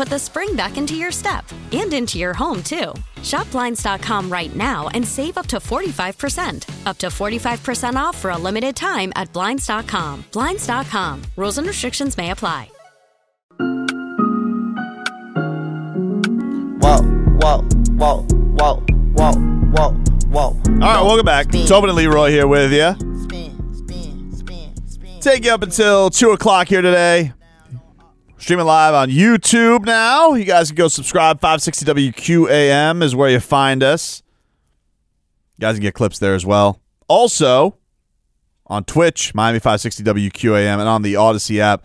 put 0.00 0.08
the 0.08 0.18
spring 0.18 0.56
back 0.56 0.78
into 0.78 0.94
your 0.94 1.12
step 1.12 1.44
and 1.72 1.92
into 1.92 2.16
your 2.18 2.32
home, 2.32 2.62
too. 2.62 2.94
Shop 3.22 3.50
Blinds.com 3.50 4.32
right 4.32 4.56
now 4.56 4.88
and 4.94 5.06
save 5.06 5.36
up 5.36 5.46
to 5.48 5.58
45%. 5.58 6.86
Up 6.86 6.96
to 6.96 7.08
45% 7.08 7.96
off 7.96 8.16
for 8.16 8.30
a 8.30 8.38
limited 8.38 8.74
time 8.74 9.12
at 9.14 9.30
Blinds.com. 9.34 10.24
Blinds.com. 10.32 11.22
Rules 11.36 11.58
and 11.58 11.66
restrictions 11.66 12.16
may 12.16 12.30
apply. 12.30 12.70
Whoa, 16.80 17.02
whoa, 17.42 17.60
whoa, 17.98 18.26
whoa, 18.56 18.82
whoa, 19.12 19.32
whoa, 19.74 19.92
whoa. 20.30 20.40
All 20.40 20.78
right, 20.78 21.02
welcome 21.02 21.26
back. 21.26 21.50
Tobin 21.66 21.90
and 21.90 21.98
Leroy 21.98 22.30
here 22.30 22.46
with 22.46 22.72
you. 22.72 22.94
Spin, 23.24 23.74
spin, 23.74 24.32
spin, 24.32 24.72
spin. 24.86 25.20
Take 25.20 25.44
you 25.44 25.52
up 25.52 25.62
until 25.62 26.08
2 26.08 26.30
o'clock 26.30 26.68
here 26.68 26.80
today. 26.80 27.34
Streaming 28.40 28.64
live 28.64 28.94
on 28.94 29.10
YouTube 29.10 29.84
now. 29.84 30.32
You 30.32 30.46
guys 30.46 30.68
can 30.68 30.76
go 30.76 30.88
subscribe. 30.88 31.42
560 31.42 31.84
WQAM 31.84 33.02
is 33.02 33.14
where 33.14 33.28
you 33.28 33.38
find 33.38 33.82
us. 33.82 34.22
You 35.58 35.60
guys 35.60 35.74
can 35.74 35.82
get 35.82 35.92
clips 35.92 36.18
there 36.18 36.34
as 36.34 36.46
well. 36.46 36.80
Also, 37.06 37.76
on 38.66 38.84
Twitch, 38.84 39.34
Miami 39.34 39.58
560 39.58 40.02
WQAM, 40.04 40.78
and 40.78 40.88
on 40.88 41.02
the 41.02 41.14
Audacy 41.14 41.58
app. 41.58 41.84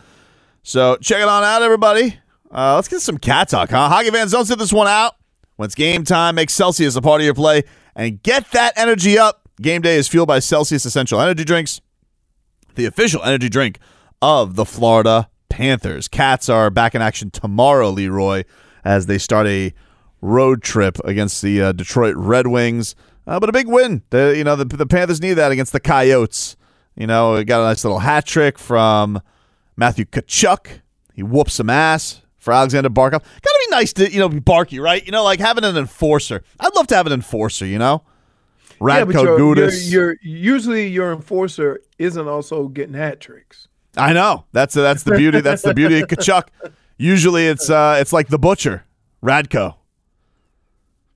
So 0.63 0.95
check 1.01 1.21
it 1.21 1.27
on 1.27 1.43
out, 1.43 1.61
everybody. 1.61 2.17
Uh, 2.49 2.75
let's 2.75 2.87
get 2.87 3.01
some 3.01 3.17
cat 3.17 3.49
talk, 3.49 3.69
huh? 3.69 3.89
Hockey 3.89 4.11
fans, 4.11 4.31
don't 4.31 4.45
sit 4.45 4.57
this 4.57 4.71
one 4.71 4.87
out. 4.87 5.15
When 5.57 5.65
it's 5.65 5.75
game 5.75 6.05
time, 6.05 6.35
make 6.35 6.49
Celsius 6.49 6.95
a 6.95 7.01
part 7.01 7.19
of 7.19 7.25
your 7.25 7.33
play 7.33 7.63
and 7.97 8.23
get 8.23 8.49
that 8.51 8.71
energy 8.77 9.19
up. 9.19 9.49
Game 9.61 9.81
day 9.81 9.97
is 9.97 10.07
fueled 10.07 10.29
by 10.29 10.39
Celsius 10.39 10.85
Essential 10.85 11.19
Energy 11.19 11.43
Drinks, 11.43 11.81
the 12.75 12.85
official 12.85 13.21
energy 13.23 13.49
drink 13.49 13.77
of 14.21 14.55
the 14.55 14.63
Florida 14.63 15.27
Panthers. 15.55 16.09
Cats 16.09 16.49
are 16.49 16.69
back 16.69 16.95
in 16.95 17.01
action 17.01 17.31
tomorrow, 17.31 17.89
Leroy, 17.89 18.43
as 18.83 19.05
they 19.05 19.17
start 19.17 19.47
a 19.47 19.73
road 20.19 20.61
trip 20.61 20.99
against 21.05 21.41
the 21.41 21.61
uh, 21.61 21.71
Detroit 21.71 22.13
Red 22.17 22.47
Wings. 22.47 22.93
Uh, 23.25 23.39
but 23.39 23.47
a 23.47 23.53
big 23.53 23.65
win. 23.65 24.01
The, 24.09 24.35
you 24.37 24.43
know, 24.43 24.57
the, 24.57 24.65
the 24.65 24.85
Panthers 24.85 25.21
need 25.21 25.35
that 25.35 25.53
against 25.53 25.71
the 25.71 25.79
Coyotes. 25.79 26.57
You 26.97 27.07
know, 27.07 27.41
got 27.45 27.61
a 27.61 27.63
nice 27.63 27.85
little 27.85 27.99
hat 27.99 28.25
trick 28.25 28.59
from 28.59 29.21
Matthew 29.77 30.03
Tkachuk. 30.03 30.81
He 31.13 31.23
whoops 31.23 31.53
some 31.53 31.69
ass 31.69 32.21
for 32.37 32.51
Aleksander 32.51 32.89
Barkov. 32.89 33.11
Got 33.11 33.21
to 33.21 33.65
be 33.69 33.71
nice 33.71 33.93
to, 33.93 34.11
you 34.11 34.19
know, 34.19 34.27
be 34.27 34.39
Barky, 34.39 34.79
right? 34.81 35.05
You 35.05 35.13
know, 35.13 35.23
like 35.23 35.39
having 35.39 35.63
an 35.63 35.77
enforcer. 35.77 36.43
I'd 36.59 36.75
love 36.75 36.87
to 36.87 36.95
have 36.95 37.07
an 37.07 37.13
enforcer, 37.13 37.65
you 37.65 37.79
know? 37.79 38.03
Radko 38.81 38.97
yeah, 38.97 39.05
but 39.05 39.13
your, 39.13 39.39
your, 39.39 39.55
Gudas. 39.55 39.89
your, 39.89 40.15
usually 40.21 40.87
your 40.87 41.13
enforcer 41.13 41.79
isn't 41.97 42.27
also 42.27 42.67
getting 42.67 42.93
hat 42.93 43.21
tricks. 43.21 43.69
I 43.97 44.13
know. 44.13 44.45
That's 44.51 44.73
that's 44.73 45.03
the 45.03 45.15
beauty. 45.15 45.41
That's 45.41 45.61
the 45.61 45.73
beauty 45.73 45.99
of 46.01 46.07
Tkachuk. 46.07 46.47
Usually 46.97 47.47
it's 47.47 47.69
uh 47.69 47.97
it's 47.99 48.13
like 48.13 48.27
the 48.27 48.39
butcher, 48.39 48.85
Radko. 49.23 49.75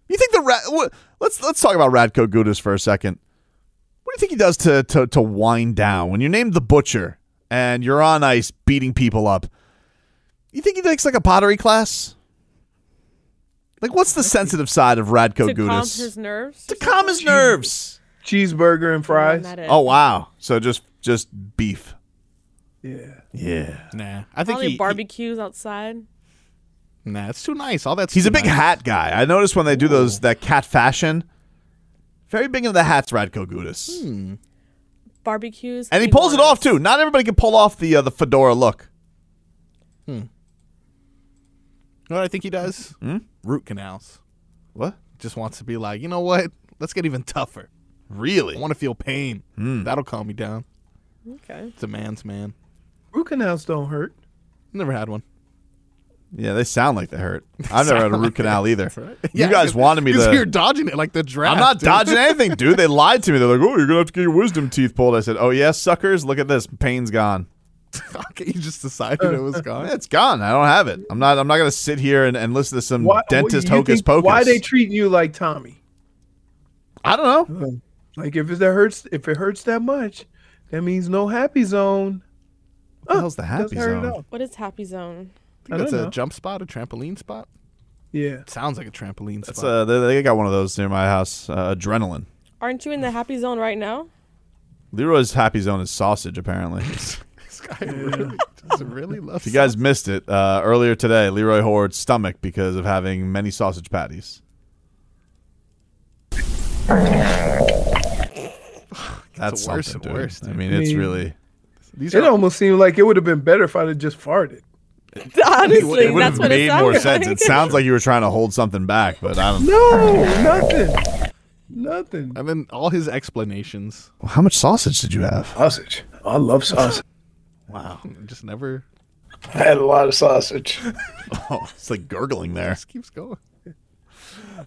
You 0.08 0.18
think 0.18 0.32
the 0.32 0.42
Ra- 0.42 0.60
what, 0.70 0.94
let's 1.20 1.42
let's 1.42 1.62
talk 1.62 1.76
about 1.76 1.92
Radko 1.92 2.28
Gudas 2.28 2.60
for 2.60 2.74
a 2.74 2.80
second. 2.80 3.20
What 4.04 4.14
do 4.14 4.18
you 4.18 4.20
think 4.20 4.32
he 4.32 4.38
does 4.38 4.58
to 4.58 4.84
to 4.84 5.08
to 5.08 5.22
wind 5.22 5.76
down 5.76 6.10
when 6.10 6.20
you're 6.22 6.30
named 6.30 6.54
the 6.54 6.62
butcher 6.62 7.20
and 7.52 7.84
you're 7.84 8.02
on 8.02 8.24
ice 8.24 8.52
beating 8.52 8.94
people 8.94 9.28
up? 9.28 9.46
You 10.52 10.62
think 10.62 10.78
he 10.78 10.82
takes 10.82 11.06
like 11.06 11.14
a 11.14 11.22
pottery 11.22 11.58
class? 11.58 12.16
Like 13.82 13.94
what's 13.94 14.14
the 14.14 14.24
sensitive 14.24 14.70
side 14.70 14.98
of 14.98 15.08
Radko 15.08 15.48
to 15.48 15.54
calm 15.54 15.80
his 15.82 16.18
nerves. 16.18 16.66
to 16.68 16.76
calm 16.76 17.08
his 17.08 17.24
nerves. 17.24 18.02
Cheeseburger 18.26 18.94
and 18.94 19.06
fries. 19.06 19.46
Oh 19.70 19.80
wow. 19.82 20.30
So 20.38 20.60
just 20.60 20.82
just 21.02 21.30
beef. 21.56 21.89
Yeah. 22.82 23.22
Yeah. 23.34 23.90
Nah, 23.94 24.24
I 24.34 24.44
think 24.44 24.56
Probably 24.58 24.70
he, 24.72 24.78
barbecues 24.78 25.40
outside. 25.40 25.98
Nah, 27.06 27.30
it's 27.30 27.44
too 27.44 27.54
nice. 27.56 27.86
All 27.86 27.96
that's 27.96 28.14
He's 28.14 28.26
a 28.26 28.32
big 28.32 28.46
nice. 28.46 28.56
hat 28.56 28.84
guy. 28.84 29.12
I 29.20 29.26
noticed 29.26 29.56
when 29.56 29.66
they 29.66 29.76
do 29.76 29.88
those 29.88 30.20
that 30.22 30.42
cat 30.42 30.66
fashion. 30.66 31.24
Very 32.30 32.48
big 32.48 32.64
into 32.66 32.74
the 32.74 32.84
hats, 32.84 33.12
Radko 33.12 33.46
Gudas, 33.48 34.38
Barbecues. 35.24 35.90
and 35.92 36.02
he 36.04 36.08
pulls 36.10 36.34
it 36.34 36.40
off 36.40 36.60
too. 36.60 36.78
Not 36.78 37.00
everybody 37.00 37.24
can 37.24 37.36
pull 37.36 37.56
off 37.56 37.78
the 37.80 37.96
uh, 37.96 38.02
the 38.02 38.12
fedora 38.12 38.54
look. 38.54 38.90
You 40.08 40.30
know 42.16 42.16
what 42.16 42.24
I 42.26 42.28
think 42.28 42.44
he 42.44 42.50
does? 42.50 42.96
Hmm? 43.02 43.18
Root 43.44 43.66
canals. 43.68 44.20
What? 44.74 44.96
Just 45.20 45.38
wants 45.38 45.60
to 45.60 45.64
be 45.64 45.78
like, 45.78 46.02
you 46.02 46.08
know 46.08 46.22
what? 46.22 46.52
Let's 46.80 46.94
get 46.94 47.06
even 47.06 47.22
tougher. 47.24 47.70
Really? 48.10 48.56
I 48.58 48.60
want 48.60 48.72
to 48.72 48.80
feel 48.80 48.96
pain. 48.96 49.44
Hmm. 49.56 49.84
That'll 49.84 50.04
calm 50.04 50.26
me 50.28 50.34
down. 50.34 50.66
Okay. 51.28 51.72
It's 51.74 51.84
a 51.84 51.88
man's 51.88 52.26
man. 52.26 52.56
Root 53.12 53.28
canals 53.28 53.66
don't 53.66 53.90
hurt. 53.90 54.14
Never 54.74 54.92
had 54.92 55.10
one. 55.10 55.24
Yeah, 56.36 56.54
they 56.54 56.64
sound 56.64 56.96
like 56.96 57.10
they 57.10 57.18
hurt. 57.18 57.44
I've 57.72 57.88
never 57.88 58.02
had 58.02 58.12
a 58.14 58.18
root 58.18 58.36
canal 58.36 58.68
either. 58.68 58.92
You 58.96 59.18
Yeah, 59.34 59.50
guys 59.50 59.74
wanted 59.74 60.04
me 60.04 60.14
to. 60.14 60.32
You're 60.32 60.46
dodging 60.46 60.88
it 60.88 60.96
like 60.96 61.12
the 61.12 61.24
draft. 61.24 61.54
I'm 61.56 61.60
not 61.60 61.80
dude. 61.80 61.86
dodging 61.88 62.18
anything, 62.20 62.52
dude. 62.52 62.78
They 62.78 62.86
lied 62.86 63.24
to 63.24 63.32
me. 63.32 63.40
They're 63.40 63.48
like, 63.48 63.60
"Oh, 63.68 63.78
you're 63.78 63.88
gonna 63.88 63.98
have 64.00 64.08
to 64.08 64.14
get 64.14 64.22
your 64.22 64.32
wisdom 64.32 64.70
teeth 64.70 64.94
pulled." 64.94 65.16
I 65.16 65.22
said, 65.22 65.38
"Oh 65.40 65.50
yes, 65.50 65.80
suckers. 65.82 66.24
Look 66.26 66.38
at 66.38 66.48
this. 66.48 66.68
Pain's 66.68 67.10
gone. 67.10 67.48
okay, 68.32 68.46
you 68.46 68.54
just 68.54 68.84
decided 68.84 69.34
it 69.34 69.40
was 69.42 69.60
gone. 69.62 69.88
It's 69.88 70.06
gone. 70.06 70.44
I 70.44 70.52
don't 70.52 70.68
have 70.68 70.88
it. 70.88 71.00
I'm 71.10 71.18
not. 71.18 71.40
I'm 71.40 71.48
not 71.48 71.58
gonna 71.58 71.72
sit 71.72 71.98
here 71.98 72.26
and, 72.26 72.38
and 72.38 72.54
listen 72.54 72.78
to 72.78 72.82
some 72.84 73.06
Why, 73.06 73.22
dentist 73.30 73.68
hocus 73.68 73.96
think- 73.96 74.06
pocus. 74.06 74.26
Why 74.26 74.44
they 74.44 74.60
treating 74.60 74.94
you 74.94 75.10
like 75.10 75.34
Tommy? 75.34 75.82
I 77.04 77.16
don't 77.16 77.50
know. 77.50 77.82
Like 78.18 78.36
if 78.36 78.52
it 78.52 78.60
that 78.60 78.66
hurts, 78.74 79.08
if 79.12 79.28
it 79.28 79.38
hurts 79.38 79.64
that 79.64 79.82
much, 79.82 80.26
that 80.70 80.84
means 80.84 81.10
no 81.10 81.28
happy 81.28 81.64
zone. 81.64 82.22
What 83.10 83.16
the 83.16 83.20
hell's 83.22 83.36
the 83.36 83.44
happy 83.46 83.76
zone? 83.76 84.26
What 84.30 84.42
is 84.42 84.56
Happy 84.56 84.86
Zone? 84.86 85.32
I 85.72 85.76
I 85.76 85.78
think 85.78 85.90
that's 85.90 85.94
a 85.94 86.04
know. 86.06 86.10
jump 86.10 86.32
spot, 86.34 86.62
a 86.62 86.66
trampoline 86.66 87.18
spot. 87.18 87.48
Yeah. 88.12 88.44
Sounds 88.48 88.78
like 88.78 88.88
a 88.88 88.92
trampoline 88.92 89.44
That's 89.46 89.60
spot. 89.60 89.70
uh, 89.72 89.86
they, 89.86 90.00
they 90.00 90.22
got 90.24 90.38
one 90.38 90.46
of 90.46 90.52
those 90.52 90.78
near 90.78 90.90
my 90.90 91.06
house. 91.06 91.50
Uh, 91.50 91.76
adrenaline. 91.76 92.26
Aren't 92.62 92.86
you 92.86 92.92
in 92.92 93.02
the 93.02 93.12
Happy 93.12 93.38
Zone 93.40 93.58
right 93.60 93.78
now? 93.78 94.08
Leroy's 94.92 95.34
happy 95.34 95.60
zone 95.60 95.82
is 95.82 95.92
sausage. 95.92 96.38
Apparently, 96.38 96.82
this 96.84 97.62
guy 97.62 97.78
really 97.86 98.38
does 98.68 98.84
really 98.84 99.20
love. 99.22 99.36
if 99.38 99.46
you 99.46 99.52
guys 99.54 99.78
missed 99.78 100.08
it 100.08 100.28
uh, 100.28 100.62
earlier 100.64 100.96
today, 100.96 101.30
Leroy 101.30 101.62
Hord's 101.62 101.96
stomach 101.98 102.38
because 102.42 102.76
of 102.76 102.86
having 102.86 103.32
many 103.32 103.52
sausage 103.52 103.90
patties. 103.92 104.42
That's 109.36 109.66
the 109.66 109.72
worst 109.72 109.92
something, 109.92 109.96
of 109.96 110.02
dude. 110.02 110.14
worst, 110.14 110.44
I 110.44 110.48
dude. 110.48 110.58
mean, 110.58 110.74
it's 110.74 110.90
mean- 110.90 110.98
really. 110.98 111.34
These 111.96 112.14
It 112.14 112.24
are 112.24 112.30
almost 112.30 112.58
seemed 112.58 112.80
like 112.80 112.98
it 112.98 113.04
would 113.04 113.16
have 113.16 113.26
been 113.26 113.42
better 113.42 113.64
if 113.64 113.76
I'd 113.76 113.88
have 113.88 113.98
just 113.98 114.20
farted. 114.20 114.62
Honestly, 115.46 116.06
It 116.06 116.14
would 116.14 116.24
have 116.24 116.38
made 116.40 116.70
more 116.70 116.94
sounds 116.94 117.02
sense. 117.04 117.28
It 117.28 117.40
sounds 117.46 117.74
like 117.74 117.84
you 117.84 117.92
were 117.92 118.00
trying 118.00 118.22
to 118.22 118.30
hold 118.30 118.54
something 118.54 118.86
back, 118.86 119.18
but 119.22 119.38
I 119.40 119.52
don't. 119.54 119.66
No, 119.66 120.24
nothing. 120.44 121.32
Nothing. 121.72 122.34
and 122.36 122.48
then 122.50 122.68
all 122.72 122.90
his 122.90 123.08
explanations. 123.08 124.12
How 124.26 124.42
much 124.42 124.58
sausage 124.58 125.02
did 125.02 125.14
you 125.14 125.22
have? 125.22 125.48
Sausage. 125.48 126.04
I 126.26 126.38
love 126.38 126.64
sausage. 126.64 127.04
Wow, 127.70 128.00
just 128.26 128.44
never. 128.44 128.84
I 129.54 129.58
had 129.60 129.78
a 129.78 129.86
lot 129.86 130.08
of 130.08 130.16
sausage. 130.16 130.80
Oh, 131.52 131.60
it's 131.76 131.92
like 131.92 132.08
gurgling 132.08 132.56
there. 132.56 132.72
It 132.72 132.76
just 132.76 132.88
keeps 132.88 133.12
going. 133.12 133.38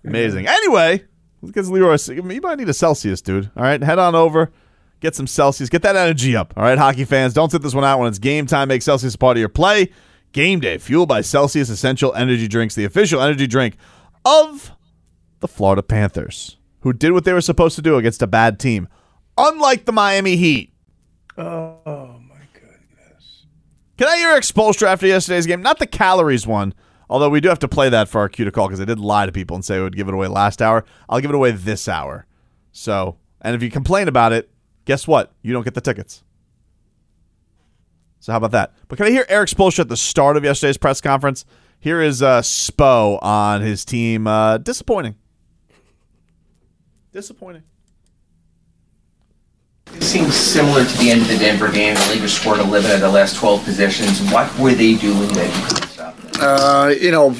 Amazing. 0.04 0.46
Anyway, 0.46 1.02
because 1.44 1.68
Leroy, 1.68 1.96
you 2.08 2.22
might 2.22 2.58
need 2.58 2.68
a 2.68 2.72
Celsius, 2.72 3.20
dude. 3.20 3.50
All 3.56 3.64
right, 3.64 3.82
head 3.82 3.98
on 3.98 4.14
over, 4.14 4.52
get 5.02 5.14
some 5.16 5.26
Celsius, 5.26 5.68
get 5.68 5.82
that 5.82 5.96
energy 5.96 6.34
up. 6.34 6.54
All 6.56 6.62
right, 6.62 6.78
hockey 6.78 7.04
fans, 7.04 7.34
don't 7.34 7.50
sit 7.50 7.60
this 7.60 7.74
one 7.74 7.84
out 7.84 7.98
when 7.98 8.08
it's 8.08 8.18
game 8.18 8.46
time. 8.46 8.68
Make 8.68 8.80
Celsius 8.80 9.14
a 9.14 9.18
part 9.18 9.36
of 9.36 9.40
your 9.40 9.50
play. 9.50 9.90
Game 10.30 10.60
day, 10.60 10.78
fueled 10.78 11.08
by 11.08 11.20
Celsius 11.20 11.68
Essential 11.68 12.14
Energy 12.14 12.48
Drinks, 12.48 12.74
the 12.74 12.86
official 12.86 13.20
energy 13.20 13.46
drink 13.46 13.76
of 14.24 14.70
the 15.40 15.48
Florida 15.48 15.82
Panthers, 15.82 16.56
who 16.80 16.94
did 16.94 17.12
what 17.12 17.24
they 17.24 17.34
were 17.34 17.42
supposed 17.42 17.76
to 17.76 17.82
do 17.82 17.96
against 17.96 18.22
a 18.22 18.26
bad 18.26 18.58
team, 18.58 18.88
unlike 19.36 19.84
the 19.84 19.92
Miami 19.92 20.36
Heat. 20.36 20.72
Oh, 21.36 22.18
my 22.28 22.40
goodness. 22.54 23.46
Can 23.98 24.08
I 24.08 24.16
hear 24.16 24.36
expulsion 24.36 24.88
after 24.88 25.06
yesterday's 25.06 25.46
game? 25.46 25.60
Not 25.60 25.78
the 25.78 25.86
calories 25.86 26.46
one, 26.46 26.72
although 27.10 27.28
we 27.28 27.42
do 27.42 27.50
have 27.50 27.58
to 27.58 27.68
play 27.68 27.90
that 27.90 28.08
for 28.08 28.20
our 28.20 28.30
cue 28.30 28.46
to 28.46 28.52
call 28.52 28.68
because 28.68 28.80
I 28.80 28.86
did 28.86 29.00
lie 29.00 29.26
to 29.26 29.32
people 29.32 29.56
and 29.56 29.64
say 29.64 29.76
I 29.76 29.82
would 29.82 29.96
give 29.96 30.08
it 30.08 30.14
away 30.14 30.28
last 30.28 30.62
hour. 30.62 30.84
I'll 31.10 31.20
give 31.20 31.30
it 31.30 31.36
away 31.36 31.50
this 31.50 31.88
hour. 31.88 32.24
So, 32.70 33.18
and 33.42 33.54
if 33.54 33.62
you 33.62 33.70
complain 33.70 34.08
about 34.08 34.32
it, 34.32 34.48
guess 34.84 35.06
what? 35.06 35.32
You 35.42 35.52
don't 35.52 35.64
get 35.64 35.74
the 35.74 35.80
tickets. 35.80 36.22
So 38.20 38.32
how 38.32 38.38
about 38.38 38.52
that? 38.52 38.72
But 38.88 38.98
can 38.98 39.06
I 39.06 39.10
hear 39.10 39.26
Erik 39.28 39.48
Spoelstra 39.48 39.80
at 39.80 39.88
the 39.88 39.96
start 39.96 40.36
of 40.36 40.44
yesterday's 40.44 40.76
press 40.78 41.00
conference? 41.00 41.44
Here 41.80 42.00
is 42.00 42.22
uh, 42.22 42.42
Spo 42.42 43.18
on 43.20 43.62
his 43.62 43.84
team. 43.84 44.28
Uh, 44.28 44.58
disappointing. 44.58 45.16
Disappointing. 47.12 47.64
It 49.92 50.02
seems 50.04 50.34
similar 50.34 50.84
to 50.84 50.98
the 50.98 51.10
end 51.10 51.22
of 51.22 51.28
the 51.28 51.36
Denver 51.36 51.70
game. 51.70 51.94
The 51.94 52.06
Lakers 52.14 52.32
scored 52.32 52.60
11 52.60 52.92
of 52.92 53.00
the 53.00 53.10
last 53.10 53.36
12 53.36 53.64
possessions. 53.64 54.20
What 54.32 54.56
were 54.58 54.72
they 54.72 54.94
doing 54.94 55.28
that 55.34 55.54
you 55.54 55.66
couldn't 55.66 55.88
stop 55.88 56.16
them? 56.16 56.30
Uh, 56.40 56.88
you 56.88 57.10
know, 57.10 57.36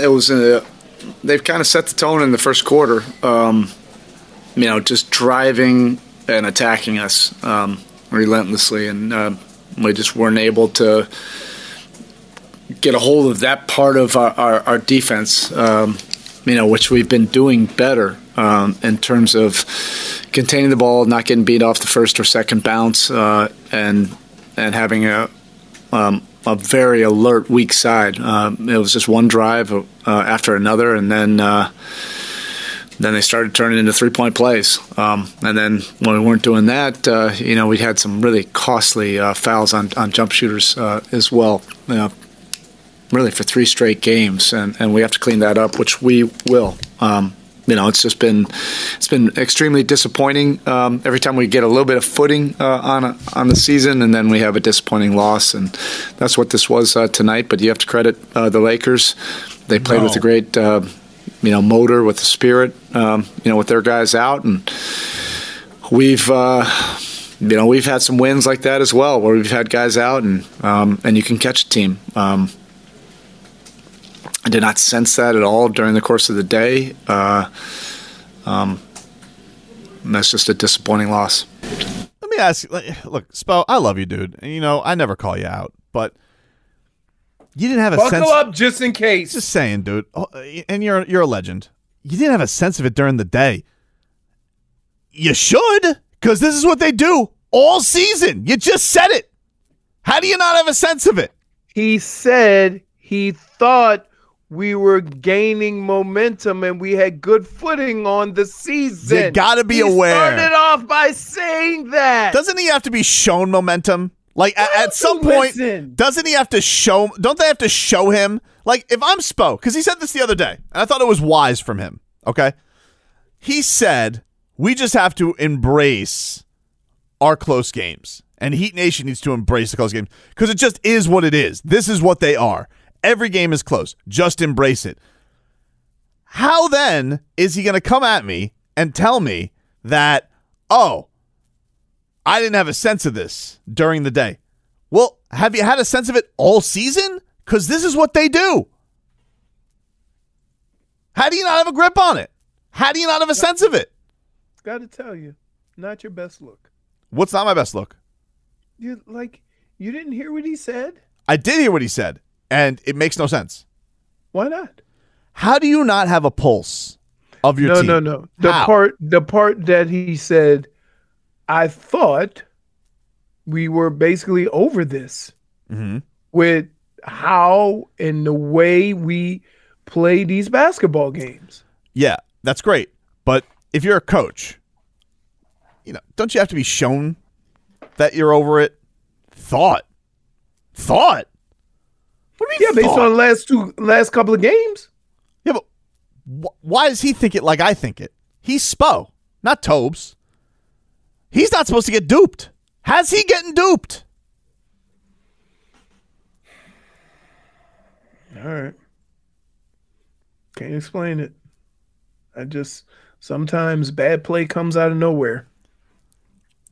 it 0.00 0.06
was 0.06 0.30
uh, 0.30 0.64
they've 1.24 1.42
kind 1.42 1.60
of 1.60 1.66
set 1.66 1.86
the 1.86 1.94
tone 1.94 2.22
in 2.22 2.32
the 2.32 2.38
first 2.38 2.64
quarter. 2.64 3.02
Um, 3.22 3.68
you 4.54 4.66
know, 4.66 4.80
just 4.80 5.10
driving 5.10 5.98
and 6.28 6.46
attacking 6.46 6.98
us 6.98 7.42
um, 7.44 7.80
relentlessly, 8.10 8.88
and 8.88 9.12
uh, 9.12 9.34
we 9.76 9.92
just 9.92 10.16
weren't 10.16 10.38
able 10.38 10.68
to 10.68 11.08
get 12.80 12.94
a 12.94 12.98
hold 12.98 13.30
of 13.30 13.40
that 13.40 13.68
part 13.68 13.96
of 13.96 14.16
our, 14.16 14.30
our, 14.30 14.60
our 14.60 14.78
defense. 14.78 15.52
Um, 15.52 15.98
you 16.44 16.54
know, 16.54 16.66
which 16.66 16.90
we've 16.90 17.08
been 17.08 17.26
doing 17.26 17.66
better 17.66 18.18
um, 18.36 18.76
in 18.82 18.98
terms 18.98 19.34
of 19.34 19.64
containing 20.32 20.70
the 20.70 20.76
ball, 20.76 21.04
not 21.06 21.24
getting 21.24 21.44
beat 21.44 21.62
off 21.62 21.80
the 21.80 21.86
first 21.86 22.20
or 22.20 22.24
second 22.24 22.62
bounce, 22.62 23.10
uh, 23.10 23.50
and 23.72 24.14
and 24.56 24.74
having 24.74 25.06
a 25.06 25.30
um, 25.92 26.26
a 26.46 26.54
very 26.56 27.02
alert 27.02 27.48
weak 27.48 27.72
side. 27.72 28.18
Um, 28.20 28.68
it 28.68 28.76
was 28.76 28.92
just 28.92 29.08
one 29.08 29.28
drive 29.28 29.72
uh, 29.72 29.82
after 30.06 30.54
another, 30.54 30.94
and 30.94 31.10
then 31.10 31.40
uh, 31.40 31.70
then 32.98 33.12
they 33.14 33.20
started 33.20 33.54
turning 33.54 33.78
into 33.78 33.92
three 33.92 34.10
point 34.10 34.34
plays. 34.34 34.78
Um, 34.98 35.28
and 35.42 35.56
then 35.56 35.80
when 36.00 36.14
we 36.18 36.24
weren't 36.24 36.42
doing 36.42 36.66
that, 36.66 37.06
uh, 37.08 37.32
you 37.36 37.54
know, 37.54 37.66
we 37.66 37.78
had 37.78 37.98
some 37.98 38.20
really 38.20 38.44
costly 38.44 39.18
uh, 39.18 39.34
fouls 39.34 39.74
on, 39.74 39.90
on 39.96 40.10
jump 40.12 40.32
shooters 40.32 40.76
uh, 40.78 41.00
as 41.12 41.30
well. 41.32 41.62
You 41.88 41.94
know, 41.94 42.12
really 43.12 43.30
for 43.30 43.44
three 43.44 43.66
straight 43.66 44.00
games, 44.00 44.52
and, 44.52 44.76
and 44.80 44.94
we 44.94 45.00
have 45.00 45.10
to 45.12 45.18
clean 45.18 45.38
that 45.40 45.58
up, 45.58 45.78
which 45.78 46.00
we 46.02 46.30
will. 46.46 46.76
Um, 47.00 47.34
you 47.66 47.74
know, 47.76 47.88
it's 47.88 48.02
just 48.02 48.18
been 48.18 48.44
it's 48.96 49.08
been 49.08 49.30
extremely 49.38 49.82
disappointing. 49.82 50.60
Um, 50.68 51.00
every 51.04 51.18
time 51.18 51.34
we 51.34 51.46
get 51.46 51.64
a 51.64 51.66
little 51.66 51.86
bit 51.86 51.96
of 51.96 52.04
footing 52.04 52.54
uh, 52.60 52.80
on 52.82 53.04
a, 53.04 53.16
on 53.34 53.48
the 53.48 53.56
season, 53.56 54.02
and 54.02 54.14
then 54.14 54.28
we 54.28 54.40
have 54.40 54.54
a 54.54 54.60
disappointing 54.60 55.16
loss, 55.16 55.54
and 55.54 55.68
that's 56.18 56.36
what 56.36 56.50
this 56.50 56.68
was 56.68 56.94
uh, 56.94 57.08
tonight. 57.08 57.48
But 57.48 57.60
you 57.60 57.68
have 57.70 57.78
to 57.78 57.86
credit 57.86 58.16
uh, 58.36 58.50
the 58.50 58.60
Lakers; 58.60 59.14
they 59.68 59.78
played 59.78 59.98
No. 59.98 60.04
with 60.04 60.16
a 60.16 60.20
great 60.20 60.54
uh, 60.58 60.82
you 61.44 61.52
know 61.52 61.62
motor, 61.62 62.02
with 62.02 62.18
the 62.18 62.24
spirit, 62.24 62.74
um, 62.94 63.26
you 63.44 63.50
know, 63.50 63.56
with 63.56 63.68
their 63.68 63.82
guys 63.82 64.14
out, 64.14 64.44
and 64.44 64.70
we've. 65.90 66.30
Uh, 66.30 66.64
you 67.40 67.56
know, 67.56 67.66
we've 67.66 67.84
had 67.84 68.00
some 68.00 68.16
wins 68.16 68.46
like 68.46 68.62
that 68.62 68.80
as 68.80 68.94
well, 68.94 69.20
where 69.20 69.34
we've 69.34 69.50
had 69.50 69.68
guys 69.68 69.98
out 69.98 70.22
and 70.22 70.46
um, 70.62 71.00
and 71.04 71.16
you 71.16 71.22
can 71.22 71.36
catch 71.36 71.64
a 71.64 71.68
team. 71.68 71.98
Um, 72.14 72.48
I 74.44 74.50
did 74.50 74.60
not 74.60 74.78
sense 74.78 75.16
that 75.16 75.36
at 75.36 75.42
all 75.42 75.68
during 75.68 75.94
the 75.94 76.00
course 76.00 76.30
of 76.30 76.36
the 76.36 76.44
day. 76.44 76.94
Uh, 77.06 77.50
um, 78.46 78.80
that's 80.04 80.30
just 80.30 80.48
a 80.48 80.54
disappointing 80.54 81.10
loss. 81.10 81.46
Let 82.20 82.30
me 82.30 82.36
ask 82.36 82.64
you, 82.64 82.68
look, 83.04 83.32
Spo, 83.32 83.64
I 83.68 83.78
love 83.78 83.98
you, 83.98 84.06
dude. 84.06 84.38
You 84.42 84.60
know, 84.60 84.82
I 84.84 84.94
never 84.94 85.16
call 85.16 85.36
you 85.38 85.46
out, 85.46 85.72
but 85.92 86.14
you 87.56 87.68
didn't 87.68 87.82
have 87.82 87.92
a 87.92 87.96
Buckle 87.96 88.10
sense. 88.10 88.28
up 88.30 88.52
just 88.52 88.80
in 88.80 88.92
case. 88.92 89.32
Just 89.32 89.48
saying, 89.50 89.82
dude. 89.82 90.06
Oh, 90.14 90.26
And 90.68 90.82
you're 90.82 91.04
you're 91.06 91.22
a 91.22 91.26
legend. 91.26 91.68
You 92.02 92.18
didn't 92.18 92.32
have 92.32 92.40
a 92.40 92.46
sense 92.46 92.78
of 92.80 92.86
it 92.86 92.94
during 92.94 93.16
the 93.16 93.24
day. 93.24 93.64
You 95.10 95.32
should, 95.34 96.00
because 96.20 96.40
this 96.40 96.54
is 96.54 96.66
what 96.66 96.78
they 96.80 96.92
do 96.92 97.30
all 97.50 97.80
season. 97.80 98.46
You 98.46 98.56
just 98.56 98.86
said 98.86 99.08
it. 99.10 99.30
How 100.02 100.20
do 100.20 100.26
you 100.26 100.36
not 100.36 100.56
have 100.56 100.68
a 100.68 100.74
sense 100.74 101.06
of 101.06 101.18
it? 101.18 101.32
He 101.72 101.98
said 101.98 102.82
he 102.98 103.30
thought 103.32 104.06
we 104.50 104.74
were 104.74 105.00
gaining 105.00 105.80
momentum 105.80 106.62
and 106.64 106.80
we 106.80 106.92
had 106.92 107.20
good 107.20 107.46
footing 107.46 108.06
on 108.06 108.34
the 108.34 108.44
season. 108.44 109.18
You 109.18 109.30
gotta 109.30 109.64
be 109.64 109.76
He 109.76 109.80
aware. 109.80 110.14
Started 110.14 110.54
off 110.54 110.86
by 110.86 111.12
saying 111.12 111.90
that. 111.90 112.32
Doesn't 112.32 112.58
he 112.58 112.66
have 112.66 112.82
to 112.82 112.90
be 112.90 113.02
shown 113.02 113.50
momentum? 113.50 114.10
Like 114.34 114.58
at, 114.58 114.70
at 114.74 114.94
some 114.94 115.20
point, 115.20 115.56
listen? 115.56 115.94
doesn't 115.94 116.26
he 116.26 116.32
have 116.32 116.48
to 116.50 116.60
show? 116.60 117.08
Don't 117.20 117.38
they 117.38 117.46
have 117.46 117.58
to 117.58 117.68
show 117.68 118.10
him? 118.10 118.40
Like 118.64 118.86
if 118.90 119.02
I'm 119.02 119.18
Spo, 119.18 119.58
because 119.58 119.74
he 119.74 119.82
said 119.82 120.00
this 120.00 120.12
the 120.12 120.22
other 120.22 120.34
day, 120.34 120.58
and 120.72 120.82
I 120.82 120.84
thought 120.84 121.00
it 121.00 121.06
was 121.06 121.20
wise 121.20 121.60
from 121.60 121.78
him. 121.78 122.00
Okay, 122.26 122.52
he 123.38 123.62
said 123.62 124.24
we 124.56 124.74
just 124.74 124.94
have 124.94 125.14
to 125.16 125.34
embrace 125.34 126.44
our 127.20 127.36
close 127.36 127.70
games, 127.70 128.22
and 128.38 128.54
Heat 128.54 128.74
Nation 128.74 129.06
needs 129.06 129.20
to 129.22 129.32
embrace 129.32 129.70
the 129.70 129.76
close 129.76 129.92
games 129.92 130.08
because 130.30 130.50
it 130.50 130.58
just 130.58 130.80
is 130.82 131.08
what 131.08 131.24
it 131.24 131.34
is. 131.34 131.60
This 131.62 131.88
is 131.88 132.02
what 132.02 132.20
they 132.20 132.34
are. 132.34 132.68
Every 133.04 133.28
game 133.28 133.52
is 133.52 133.62
close. 133.62 133.94
Just 134.08 134.40
embrace 134.40 134.84
it. 134.86 134.98
How 136.24 136.66
then 136.66 137.20
is 137.36 137.54
he 137.54 137.62
going 137.62 137.74
to 137.74 137.80
come 137.80 138.02
at 138.02 138.24
me 138.24 138.54
and 138.76 138.94
tell 138.94 139.20
me 139.20 139.52
that, 139.84 140.30
oh, 140.68 141.06
I 142.26 142.40
didn't 142.40 142.54
have 142.54 142.68
a 142.68 142.74
sense 142.74 143.06
of 143.06 143.14
this 143.14 143.60
during 143.72 144.02
the 144.02 144.10
day? 144.10 144.38
Well, 144.90 145.18
have 145.30 145.54
you 145.54 145.62
had 145.62 145.78
a 145.78 145.84
sense 145.84 146.08
of 146.08 146.16
it 146.16 146.32
all 146.36 146.60
season? 146.60 147.20
Because 147.44 147.68
this 147.68 147.84
is 147.84 147.96
what 147.96 148.14
they 148.14 148.28
do. 148.28 148.66
How 151.12 151.28
do 151.28 151.36
you 151.36 151.44
not 151.44 151.58
have 151.58 151.68
a 151.68 151.72
grip 151.72 151.98
on 151.98 152.16
it? 152.16 152.30
How 152.70 152.92
do 152.92 152.98
you 153.00 153.06
not 153.06 153.20
have 153.20 153.30
a 153.30 153.34
sense 153.34 153.62
of 153.62 153.74
it? 153.74 153.92
Got 154.62 154.78
to 154.78 154.86
tell 154.86 155.14
you, 155.14 155.34
not 155.76 156.02
your 156.02 156.10
best 156.10 156.40
look. 156.40 156.70
What's 157.10 157.32
not 157.32 157.44
my 157.44 157.54
best 157.54 157.74
look? 157.74 157.96
You 158.78 159.02
like 159.06 159.42
you 159.78 159.92
didn't 159.92 160.12
hear 160.12 160.32
what 160.32 160.44
he 160.44 160.56
said? 160.56 160.94
I 161.28 161.36
did 161.36 161.60
hear 161.60 161.70
what 161.70 161.82
he 161.82 161.88
said, 161.88 162.20
and 162.50 162.80
it 162.84 162.96
makes 162.96 163.18
no 163.18 163.26
sense. 163.26 163.66
Why 164.32 164.48
not? 164.48 164.80
How 165.32 165.58
do 165.58 165.66
you 165.66 165.84
not 165.84 166.08
have 166.08 166.24
a 166.24 166.30
pulse 166.30 166.98
of 167.44 167.58
your 167.58 167.68
no, 167.68 167.74
team? 167.76 167.86
no, 167.86 168.00
no. 168.00 168.28
The 168.38 168.52
How? 168.52 168.66
part 168.66 168.96
the 168.98 169.20
part 169.20 169.66
that 169.66 169.90
he 169.90 170.16
said, 170.16 170.66
I 171.48 171.68
thought 171.68 172.42
we 173.46 173.68
were 173.68 173.90
basically 173.90 174.48
over 174.48 174.84
this 174.84 175.32
Mm-hmm. 175.70 175.98
with 176.32 176.66
how 177.04 177.88
and 177.98 178.26
the 178.26 178.32
way 178.34 178.92
we 178.92 179.42
play 179.86 180.24
these 180.24 180.48
basketball 180.50 181.10
games. 181.10 181.64
Yeah, 181.94 182.16
that's 182.42 182.60
great. 182.62 182.90
But 183.24 183.44
if 183.72 183.82
you're 183.82 183.96
a 183.96 184.00
coach, 184.02 184.58
you 185.84 185.92
know, 185.94 186.00
don't 186.16 186.34
you 186.34 186.38
have 186.40 186.48
to 186.48 186.54
be 186.54 186.62
shown 186.62 187.16
that 187.96 188.14
you're 188.14 188.32
over 188.32 188.60
it? 188.60 188.78
Thought. 189.32 189.86
Thought. 190.74 191.28
What 192.38 192.50
do 192.50 192.56
you 192.64 192.68
Yeah, 192.70 192.74
mean? 192.76 192.84
based 192.84 192.88
thought? 192.94 193.00
on 193.06 193.10
the 193.12 193.16
last 193.16 193.48
two 193.48 193.74
last 193.78 194.10
couple 194.10 194.34
of 194.34 194.40
games. 194.42 194.88
Yeah, 195.44 195.54
but 195.54 195.64
wh- 196.26 196.64
why 196.64 196.88
does 196.90 197.00
he 197.00 197.12
think 197.14 197.34
it 197.34 197.42
like 197.42 197.60
I 197.60 197.72
think 197.74 198.00
it? 198.00 198.12
He's 198.42 198.62
Spo, 198.62 199.10
not 199.42 199.62
Tobes. 199.62 200.14
He's 201.34 201.50
not 201.50 201.66
supposed 201.66 201.86
to 201.86 201.92
get 201.92 202.06
duped. 202.06 202.50
How's 202.82 203.10
he 203.10 203.24
getting 203.24 203.54
duped? 203.54 204.04
All 208.36 208.44
right. 208.54 208.74
Can't 210.54 210.74
explain 210.74 211.18
it. 211.18 211.32
I 212.36 212.44
just 212.44 212.84
sometimes 213.18 213.90
bad 213.90 214.22
play 214.22 214.46
comes 214.46 214.76
out 214.76 214.92
of 214.92 214.96
nowhere. 214.96 215.48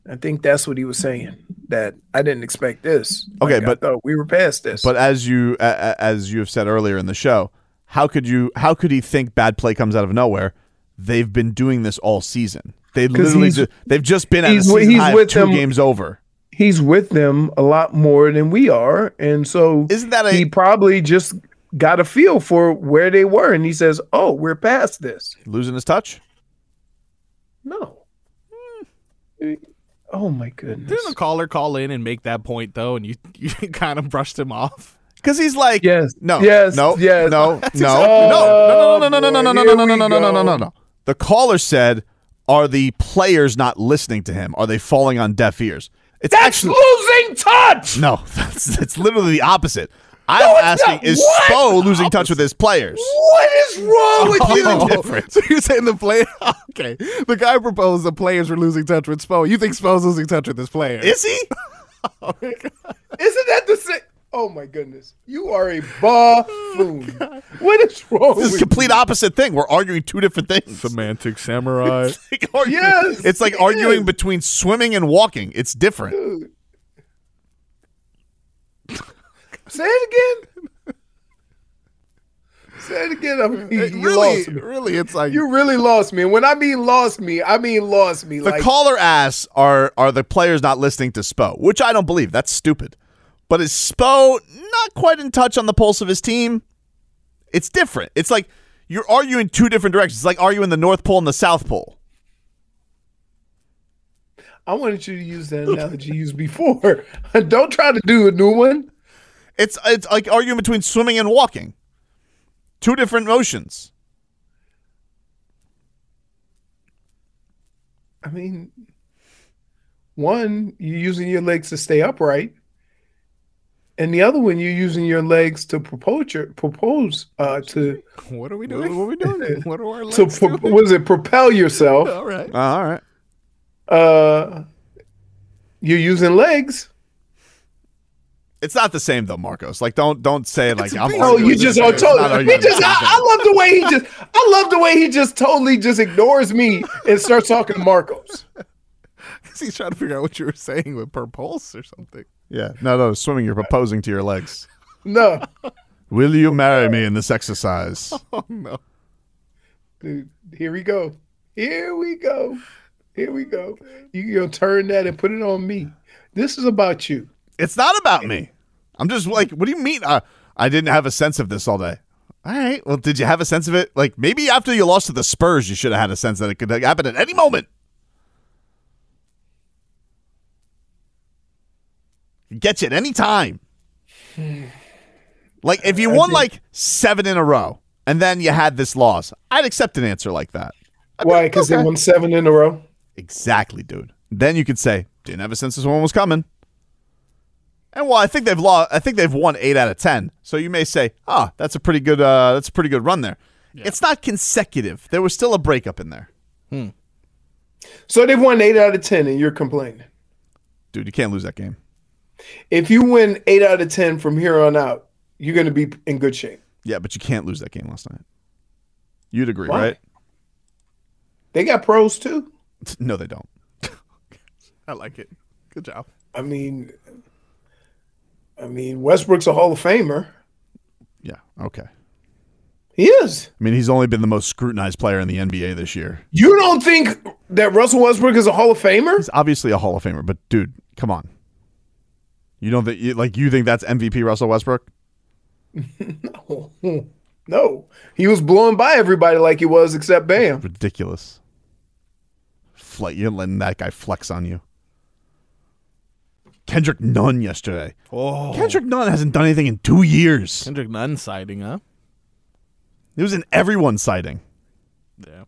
I 0.09 0.15
think 0.15 0.41
that's 0.41 0.65
what 0.65 0.77
he 0.77 0.85
was 0.85 0.97
saying. 0.97 1.35
That 1.67 1.95
I 2.13 2.21
didn't 2.21 2.43
expect 2.43 2.83
this. 2.83 3.29
Okay, 3.41 3.59
Like, 3.59 3.81
but- 3.81 4.05
we 4.05 4.15
were 4.15 4.25
past 4.25 4.63
this. 4.63 4.81
But 4.81 4.95
as 4.95 5.27
you 5.27 5.57
as 5.59 6.31
you 6.31 6.39
have 6.39 6.49
said 6.49 6.67
earlier 6.67 6.97
in 6.97 7.05
the 7.05 7.13
show, 7.13 7.51
how 7.87 8.07
could 8.07 8.29
you 8.29 8.49
how 8.55 8.75
could 8.75 8.91
he 8.91 9.01
think 9.01 9.35
bad 9.35 9.57
play 9.57 9.73
comes 9.73 9.93
out 9.93 10.05
of 10.05 10.13
nowhere? 10.13 10.53
They've 10.97 11.31
been 11.31 11.51
doing 11.51 11.83
this 11.83 11.99
all 11.99 12.21
season. 12.21 12.73
They 12.93 13.07
'Cause 13.07 13.17
literally 13.35 13.45
he's- 13.47 13.55
ju- 13.55 13.67
they've 13.87 14.01
just 14.03 14.29
been 14.29 14.45
at 14.45 14.51
a 14.51 14.53
he's 14.53 14.65
season 14.65 14.89
he's 14.91 14.99
high 14.99 15.13
with 15.15 15.29
two 15.29 15.39
them- 15.39 15.51
games 15.51 15.79
over. 15.79 16.19
he's 16.51 16.81
with 16.81 17.09
them 17.09 17.49
a 17.57 17.61
lot 17.63 17.93
more 17.95 18.31
than 18.31 18.49
we 18.51 18.69
are, 18.69 19.13
and 19.19 19.47
so 19.47 19.87
isn't 19.89 20.11
that 20.11 20.25
a- 20.25 20.31
he 20.31 20.45
probably 20.45 21.01
just 21.01 21.33
got 21.77 21.99
a 21.99 22.05
feel 22.05 22.39
for 22.39 22.71
where 22.71 23.09
they 23.09 23.25
were, 23.25 23.51
and 23.53 23.65
he 23.65 23.73
says, 23.73 23.99
"Oh, 24.13 24.31
we're 24.33 24.53
past 24.55 25.01
this." 25.01 25.35
Losing 25.47 25.73
his 25.73 25.83
touch? 25.83 26.21
No. 27.63 27.97
Oh 30.11 30.29
my 30.29 30.49
goodness. 30.49 30.89
Didn't 30.89 31.11
a 31.11 31.15
caller 31.15 31.47
call 31.47 31.75
in 31.75 31.89
and 31.91 32.03
make 32.03 32.21
that 32.23 32.43
point 32.43 32.75
though, 32.75 32.95
and 32.95 33.05
you 33.05 33.15
you 33.37 33.49
kind 33.69 33.97
of 33.99 34.09
brushed 34.09 34.37
him 34.37 34.51
off? 34.51 34.97
Because 35.15 35.37
he's 35.39 35.55
like, 35.55 35.83
yes, 35.83 36.13
no, 36.21 36.41
yes, 36.41 36.75
no, 36.75 36.97
yes. 36.97 37.31
no, 37.31 37.53
no, 37.53 37.59
That's 37.59 37.79
no, 37.79 37.87
exactly- 37.87 38.29
no, 38.29 38.99
no, 38.99 39.07
no, 39.07 39.09
no, 39.09 39.19
no, 39.19 39.29
no, 39.31 39.41
no, 39.41 39.51
no, 39.53 39.61
Here 39.63 39.75
no, 39.75 39.85
no, 39.85 39.93
we 39.93 39.97
no, 39.99 40.07
no, 40.07 40.19
no, 40.19 40.31
no, 40.31 40.43
no, 40.43 40.57
go. 40.57 40.65
no. 40.65 40.73
The 41.05 41.15
caller 41.15 41.57
said, 41.57 42.03
"Are 42.47 42.67
the 42.67 42.91
players 42.97 43.57
not 43.57 43.79
listening 43.79 44.23
to 44.23 44.33
him? 44.33 44.53
Are 44.57 44.67
they 44.67 44.77
falling 44.77 45.19
on 45.19 45.33
deaf 45.33 45.59
ears?" 45.61 45.89
It's 46.21 46.33
That's 46.33 46.45
actually 46.63 46.75
losing 46.75 47.35
touch. 47.35 47.97
no. 47.97 48.21
That's 48.35 48.77
that's 48.77 48.97
literally 48.97 49.33
the 49.33 49.41
opposite. 49.41 49.91
I'm 50.29 50.39
No, 50.39 50.57
asking, 50.57 50.93
not. 50.95 51.03
is 51.03 51.19
What? 51.19 51.51
Spo 51.51 51.83
losing 51.83 52.09
touch 52.09 52.29
with 52.29 52.39
his 52.39 52.53
players? 52.53 52.97
What 52.97 53.51
is 53.69 53.81
wrong 53.81 54.29
with 54.29 54.39
Completely 54.41 54.73
you? 54.73 54.87
different. 54.87 55.31
So 55.33 55.41
you're 55.49 55.59
saying 55.59 55.83
the 55.83 55.95
play? 55.95 56.23
Okay, 56.69 56.95
the 57.27 57.35
guy 57.37 57.57
proposed 57.59 58.05
the 58.05 58.13
players 58.13 58.49
were 58.49 58.55
losing 58.57 58.85
touch 58.85 59.09
with 59.09 59.21
Spo. 59.27 59.47
You 59.49 59.57
think 59.57 59.73
Spo's 59.73 60.05
losing 60.05 60.25
touch 60.25 60.47
with 60.47 60.57
his 60.57 60.69
players? 60.69 61.03
Is 61.03 61.23
he? 61.23 61.39
Oh 62.21 62.33
Isn't 62.41 63.47
that 63.47 63.63
the 63.67 63.77
same? 63.77 63.99
Oh 64.35 64.49
my 64.49 64.65
goodness, 64.65 65.13
you 65.27 65.49
are 65.49 65.69
a 65.69 65.79
buffoon. 66.01 67.15
Oh, 67.21 67.41
what 67.59 67.79
is 67.81 68.03
wrong 68.11 68.35
This 68.35 68.47
is 68.47 68.51
with 68.53 68.61
complete 68.61 68.89
opposite 68.89 69.35
thing. 69.35 69.53
We're 69.53 69.67
arguing 69.67 70.01
two 70.01 70.19
different 70.21 70.49
things. 70.49 70.79
Semantic 70.81 71.37
samurai. 71.39 72.05
It's 72.07 72.31
like 72.31 72.49
arguing, 72.53 72.81
Yes, 72.83 73.23
it's 73.25 73.39
like 73.39 73.53
it 73.53 73.59
arguing 73.61 73.99
is. 73.99 74.05
between 74.05 74.41
swimming 74.41 74.95
and 74.95 75.07
walking. 75.07 75.51
It's 75.53 75.73
different. 75.75 76.15
you? 76.15 76.49
Say 79.67 79.85
it 79.85 80.09
again. 80.09 80.95
Say 82.79 83.05
it 83.05 83.11
again. 83.13 83.41
I 83.41 83.47
mean, 83.47 83.79
It 83.79 83.93
you 83.93 84.01
really, 84.03 84.37
lost 84.37 84.49
me. 84.49 84.61
really, 84.61 84.97
it's 84.97 85.13
like 85.15 85.31
You 85.31 85.51
really 85.53 85.77
lost 85.77 86.11
me. 86.11 86.23
And 86.23 86.31
when 86.31 86.43
I 86.43 86.55
mean 86.55 86.85
lost 86.85 87.21
me, 87.21 87.41
I 87.41 87.57
mean 87.59 87.87
lost 87.89 88.25
me. 88.25 88.39
The 88.39 88.45
like 88.49 88.61
caller 88.63 88.97
asks, 88.97 89.47
"Are 89.55 89.93
are 89.95 90.11
the 90.11 90.23
players 90.23 90.61
not 90.63 90.79
listening 90.79 91.11
to 91.13 91.21
Spo?" 91.21 91.57
Which 91.59 91.81
I 91.81 91.93
don't 91.93 92.05
believe. 92.07 92.31
That's 92.31 92.51
stupid. 92.51 92.97
But 93.49 93.61
is 93.61 93.71
Spo 93.71 94.39
not 94.53 94.93
quite 94.95 95.19
in 95.19 95.31
touch 95.31 95.57
on 95.57 95.65
the 95.65 95.73
pulse 95.73 96.01
of 96.01 96.07
his 96.07 96.21
team? 96.21 96.63
It's 97.51 97.69
different. 97.69 98.11
It's 98.15 98.31
like 98.31 98.47
you're 98.87 99.09
arguing 99.09 99.49
two 99.49 99.69
different 99.69 99.93
directions. 99.93 100.19
It's 100.19 100.25
like 100.25 100.41
arguing 100.41 100.69
the 100.69 100.77
North 100.77 101.03
Pole 101.03 101.19
and 101.19 101.27
the 101.27 101.33
South 101.33 101.67
Pole. 101.67 101.97
I 104.65 104.73
wanted 104.75 105.05
you 105.05 105.17
to 105.17 105.23
use 105.23 105.49
that 105.49 105.67
analogy 105.67 106.09
you 106.09 106.19
used 106.19 106.37
before. 106.37 107.03
Don't 107.47 107.69
try 107.71 107.91
to 107.91 107.99
do 108.05 108.27
a 108.27 108.31
new 108.31 108.51
one. 108.51 108.91
It's 109.57 109.77
it's 109.85 110.09
like 110.09 110.31
arguing 110.31 110.57
between 110.57 110.81
swimming 110.81 111.19
and 111.19 111.29
walking. 111.29 111.73
Two 112.79 112.95
different 112.95 113.27
motions. 113.27 113.91
I 118.23 118.29
mean, 118.29 118.71
one, 120.15 120.73
you're 120.79 120.97
using 120.97 121.27
your 121.27 121.41
legs 121.41 121.69
to 121.69 121.77
stay 121.77 122.01
upright, 122.01 122.53
and 123.97 124.13
the 124.13 124.21
other 124.21 124.39
one, 124.39 124.57
you're 124.57 124.71
using 124.71 125.05
your 125.05 125.21
legs 125.21 125.65
to 125.65 125.79
propose 125.79 126.33
your, 126.33 126.47
propose 126.47 127.27
uh, 127.37 127.61
to 127.61 128.01
what 128.29 128.51
are 128.51 128.57
we 128.57 128.67
doing? 128.67 128.97
What 128.97 129.03
are 129.03 129.07
we 129.07 129.15
doing? 129.15 129.61
What 129.63 129.79
are 129.79 129.87
our 129.87 129.99
to 130.11 130.23
legs 130.23 130.39
pro- 130.39 130.57
doing? 130.57 130.73
what 130.73 130.83
is 130.85 130.91
it? 130.91 131.05
Propel 131.05 131.51
yourself. 131.51 132.09
All 132.13 132.25
right. 132.25 132.53
Uh, 132.53 132.57
all 132.57 132.83
right. 132.85 133.01
Uh, 133.87 134.63
you're 135.81 135.99
using 135.99 136.35
legs. 136.35 136.89
It's 138.61 138.75
not 138.75 138.93
the 138.93 138.99
same 138.99 139.25
though, 139.25 139.35
Marcos. 139.37 139.81
Like 139.81 139.93
don't 139.93 140.21
don't 140.21 140.47
say 140.47 140.73
like 140.73 140.95
I'm. 140.95 141.11
Oh, 141.21 141.35
you 141.35 141.57
just 141.57 141.75
same. 141.75 141.85
oh, 141.85 141.91
totally. 141.91 142.45
He 142.45 142.57
just 142.57 142.81
I, 142.81 142.95
I 142.97 143.19
love 143.19 143.43
the 143.43 143.53
way 143.57 143.81
he 143.81 143.81
just 143.81 144.05
I 144.33 144.49
love 144.51 144.71
the 144.71 144.79
way 144.79 144.93
he 144.95 145.09
just 145.09 145.35
totally 145.37 145.77
just 145.77 145.99
ignores 145.99 146.53
me 146.53 146.85
and 147.05 147.19
starts 147.19 147.49
talking 147.49 147.75
to 147.75 147.81
Marcos. 147.81 148.45
Because 149.41 149.59
he's 149.59 149.75
trying 149.75 149.91
to 149.91 149.95
figure 149.95 150.17
out 150.17 150.21
what 150.21 150.39
you 150.39 150.45
were 150.45 150.53
saying 150.53 150.95
with 150.95 151.11
per 151.11 151.27
pulse 151.27 151.75
or 151.75 151.83
something. 151.83 152.25
Yeah, 152.49 152.73
no, 152.81 152.97
no, 152.97 153.13
swimming. 153.13 153.45
You're 153.45 153.55
proposing 153.55 154.01
to 154.03 154.09
your 154.11 154.23
legs. 154.23 154.67
No, 155.05 155.41
Will 156.09 156.33
you 156.33 156.53
marry 156.53 156.87
me 156.87 157.03
in 157.03 157.13
this 157.13 157.29
exercise? 157.29 158.13
Oh 158.31 158.45
no. 158.47 158.77
dude, 159.99 160.29
here 160.55 160.71
we 160.71 160.81
go. 160.81 161.13
Here 161.57 161.93
we 161.95 162.15
go. 162.15 162.57
Here 163.13 163.29
we 163.29 163.43
go. 163.43 163.77
You 164.13 164.33
gonna 164.33 164.47
turn 164.47 164.87
that 164.87 165.05
and 165.05 165.17
put 165.17 165.31
it 165.31 165.41
on 165.41 165.67
me. 165.67 165.87
This 166.35 166.57
is 166.57 166.63
about 166.63 167.09
you. 167.09 167.27
It's 167.59 167.75
not 167.75 167.97
about 167.97 168.23
me. 168.25 168.51
I'm 168.97 169.09
just 169.09 169.27
like, 169.27 169.51
what 169.51 169.65
do 169.65 169.71
you 169.71 169.79
mean? 169.83 170.05
Uh, 170.05 170.21
I 170.55 170.69
didn't 170.69 170.93
have 170.93 171.05
a 171.05 171.11
sense 171.11 171.37
of 171.37 171.49
this 171.49 171.67
all 171.67 171.77
day. 171.77 171.97
All 172.45 172.53
right. 172.53 172.85
Well, 172.87 172.97
did 172.97 173.19
you 173.19 173.25
have 173.25 173.41
a 173.41 173.45
sense 173.45 173.67
of 173.67 173.75
it? 173.75 173.91
Like 173.95 174.17
maybe 174.17 174.49
after 174.49 174.73
you 174.73 174.85
lost 174.85 175.07
to 175.07 175.11
the 175.13 175.23
Spurs, 175.23 175.69
you 175.69 175.75
should 175.75 175.91
have 175.91 175.99
had 176.01 176.11
a 176.11 176.15
sense 176.15 176.39
that 176.39 176.49
it 176.49 176.55
could 176.55 176.69
happen 176.69 177.07
at 177.07 177.15
any 177.17 177.33
moment. 177.33 177.67
Get 182.59 182.81
you 182.81 182.87
at 182.87 182.93
any 182.93 183.13
time. 183.13 183.59
Like 185.63 185.79
if 185.83 185.99
you 185.99 186.09
won 186.09 186.31
like 186.31 186.61
seven 186.71 187.25
in 187.25 187.37
a 187.37 187.43
row 187.43 187.79
and 188.05 188.21
then 188.21 188.41
you 188.41 188.51
had 188.51 188.77
this 188.77 188.95
loss, 188.95 189.33
I'd 189.51 189.65
accept 189.65 189.97
an 189.97 190.03
answer 190.03 190.31
like 190.31 190.51
that. 190.51 190.71
I'd 191.19 191.25
be 191.25 191.29
Why? 191.29 191.41
like, 191.43 191.51
Because 191.51 191.71
okay. 191.71 191.77
they 191.79 191.85
won 191.85 191.95
seven 191.95 192.33
in 192.33 192.47
a 192.47 192.51
row. 192.51 192.81
Exactly, 193.15 193.83
dude. 193.83 194.11
Then 194.31 194.55
you 194.55 194.65
could 194.65 194.79
say, 194.79 195.05
didn't 195.23 195.41
have 195.41 195.51
a 195.51 195.55
sense 195.55 195.75
this 195.75 195.85
one 195.85 196.01
was 196.01 196.11
coming. 196.11 196.43
And 197.93 198.07
well, 198.07 198.17
I 198.17 198.25
think 198.27 198.45
they've 198.45 198.59
lost. 198.59 198.91
I 198.91 198.97
think 198.99 199.17
they've 199.17 199.31
won 199.33 199.55
eight 199.59 199.77
out 199.77 199.87
of 199.87 199.97
ten. 199.97 200.31
So 200.41 200.57
you 200.57 200.71
may 200.71 200.83
say, 200.83 201.11
"Ah, 201.27 201.51
that's 201.57 201.75
a 201.75 201.79
pretty 201.79 201.99
good. 201.99 202.19
Uh, 202.19 202.53
that's 202.55 202.67
a 202.69 202.71
pretty 202.71 202.89
good 202.89 203.05
run 203.05 203.21
there." 203.21 203.37
It's 203.75 204.01
not 204.01 204.23
consecutive. 204.23 205.07
There 205.11 205.21
was 205.21 205.31
still 205.35 205.53
a 205.53 205.59
breakup 205.59 205.99
in 205.99 206.09
there, 206.09 206.31
Hmm. 206.71 206.87
So 208.07 208.25
they've 208.25 208.39
won 208.41 208.61
eight 208.61 208.77
out 208.77 208.95
of 208.95 209.01
ten, 209.01 209.27
and 209.27 209.39
you're 209.39 209.51
complaining. 209.51 210.05
dude. 210.91 211.05
You 211.05 211.11
can't 211.11 211.31
lose 211.31 211.43
that 211.43 211.53
game. 211.53 211.77
If 212.71 212.89
you 212.89 213.03
win 213.03 213.41
eight 213.47 213.61
out 213.63 213.81
of 213.81 213.89
ten 213.89 214.19
from 214.19 214.37
here 214.37 214.59
on 214.61 214.75
out, 214.75 215.07
you're 215.37 215.55
going 215.55 215.67
to 215.67 215.71
be 215.71 215.91
in 216.05 216.19
good 216.19 216.35
shape. 216.35 216.61
Yeah, 216.83 216.99
but 216.99 217.15
you 217.15 217.19
can't 217.19 217.45
lose 217.45 217.59
that 217.59 217.71
game 217.71 217.87
last 217.89 218.09
night. 218.11 218.21
You'd 219.31 219.49
agree, 219.49 219.67
Why? 219.69 219.81
right? 219.81 219.97
They 221.53 221.63
got 221.63 221.83
pros 221.83 222.19
too. 222.19 222.51
No, 222.99 223.15
they 223.15 223.27
don't. 223.27 223.47
I 224.89 224.93
like 224.93 225.17
it. 225.17 225.29
Good 225.73 225.85
job. 225.85 226.05
I 226.35 226.41
mean, 226.41 226.91
I 228.61 228.67
mean 228.67 229.01
Westbrook's 229.01 229.47
a 229.47 229.53
Hall 229.53 229.71
of 229.71 229.81
Famer. 229.81 230.27
Yeah. 231.21 231.37
Okay. 231.61 231.85
He 232.93 233.05
is. 233.05 233.49
I 233.59 233.63
mean, 233.63 233.73
he's 233.73 233.89
only 233.89 234.05
been 234.07 234.21
the 234.21 234.27
most 234.27 234.47
scrutinized 234.49 234.99
player 234.99 235.19
in 235.19 235.27
the 235.27 235.37
NBA 235.37 235.75
this 235.77 235.95
year. 235.95 236.21
You 236.31 236.55
don't 236.57 236.83
think 236.83 237.25
that 237.51 237.73
Russell 237.73 238.01
Westbrook 238.01 238.35
is 238.35 238.45
a 238.47 238.51
Hall 238.51 238.71
of 238.71 238.77
Famer? 238.79 239.15
He's 239.17 239.29
obviously 239.33 239.71
a 239.71 239.77
Hall 239.77 239.95
of 239.95 240.03
Famer, 240.03 240.25
but 240.25 240.37
dude, 240.49 240.73
come 240.97 241.09
on. 241.09 241.29
You 242.63 242.71
don't 242.71 242.85
think 242.85 242.99
you- 243.01 243.13
like 243.13 243.35
you 243.35 243.49
think 243.49 243.65
that's 243.65 243.83
MVP 243.83 244.23
Russell 244.23 244.47
Westbrook? 244.47 244.87
No, 247.45 247.87
he 248.15 248.25
was 248.25 248.39
blowing 248.39 248.77
by 248.77 248.93
everybody 248.93 249.37
like 249.37 249.59
he 249.59 249.65
was, 249.65 249.93
except 249.95 250.27
Bam. 250.27 250.61
Ridiculous. 250.61 251.41
Flight, 252.73 253.17
you're 253.17 253.31
letting 253.31 253.59
that 253.59 253.77
guy 253.77 253.89
flex 253.89 254.31
on 254.31 254.45
you. 254.45 254.61
Kendrick 256.65 257.01
Nunn 257.01 257.41
yesterday. 257.41 257.95
Oh, 258.13 258.53
Kendrick 258.55 258.85
Nunn 258.85 259.09
hasn't 259.09 259.33
done 259.33 259.43
anything 259.43 259.67
in 259.67 259.79
two 259.79 260.03
years. 260.03 260.63
Kendrick 260.63 260.87
Nunn 260.89 261.17
sighting, 261.17 261.59
huh? 261.59 261.79
It 263.17 263.21
was 263.23 263.33
an 263.33 263.43
everyone 263.51 263.97
sighting. 263.97 264.39
Yeah. 265.17 265.43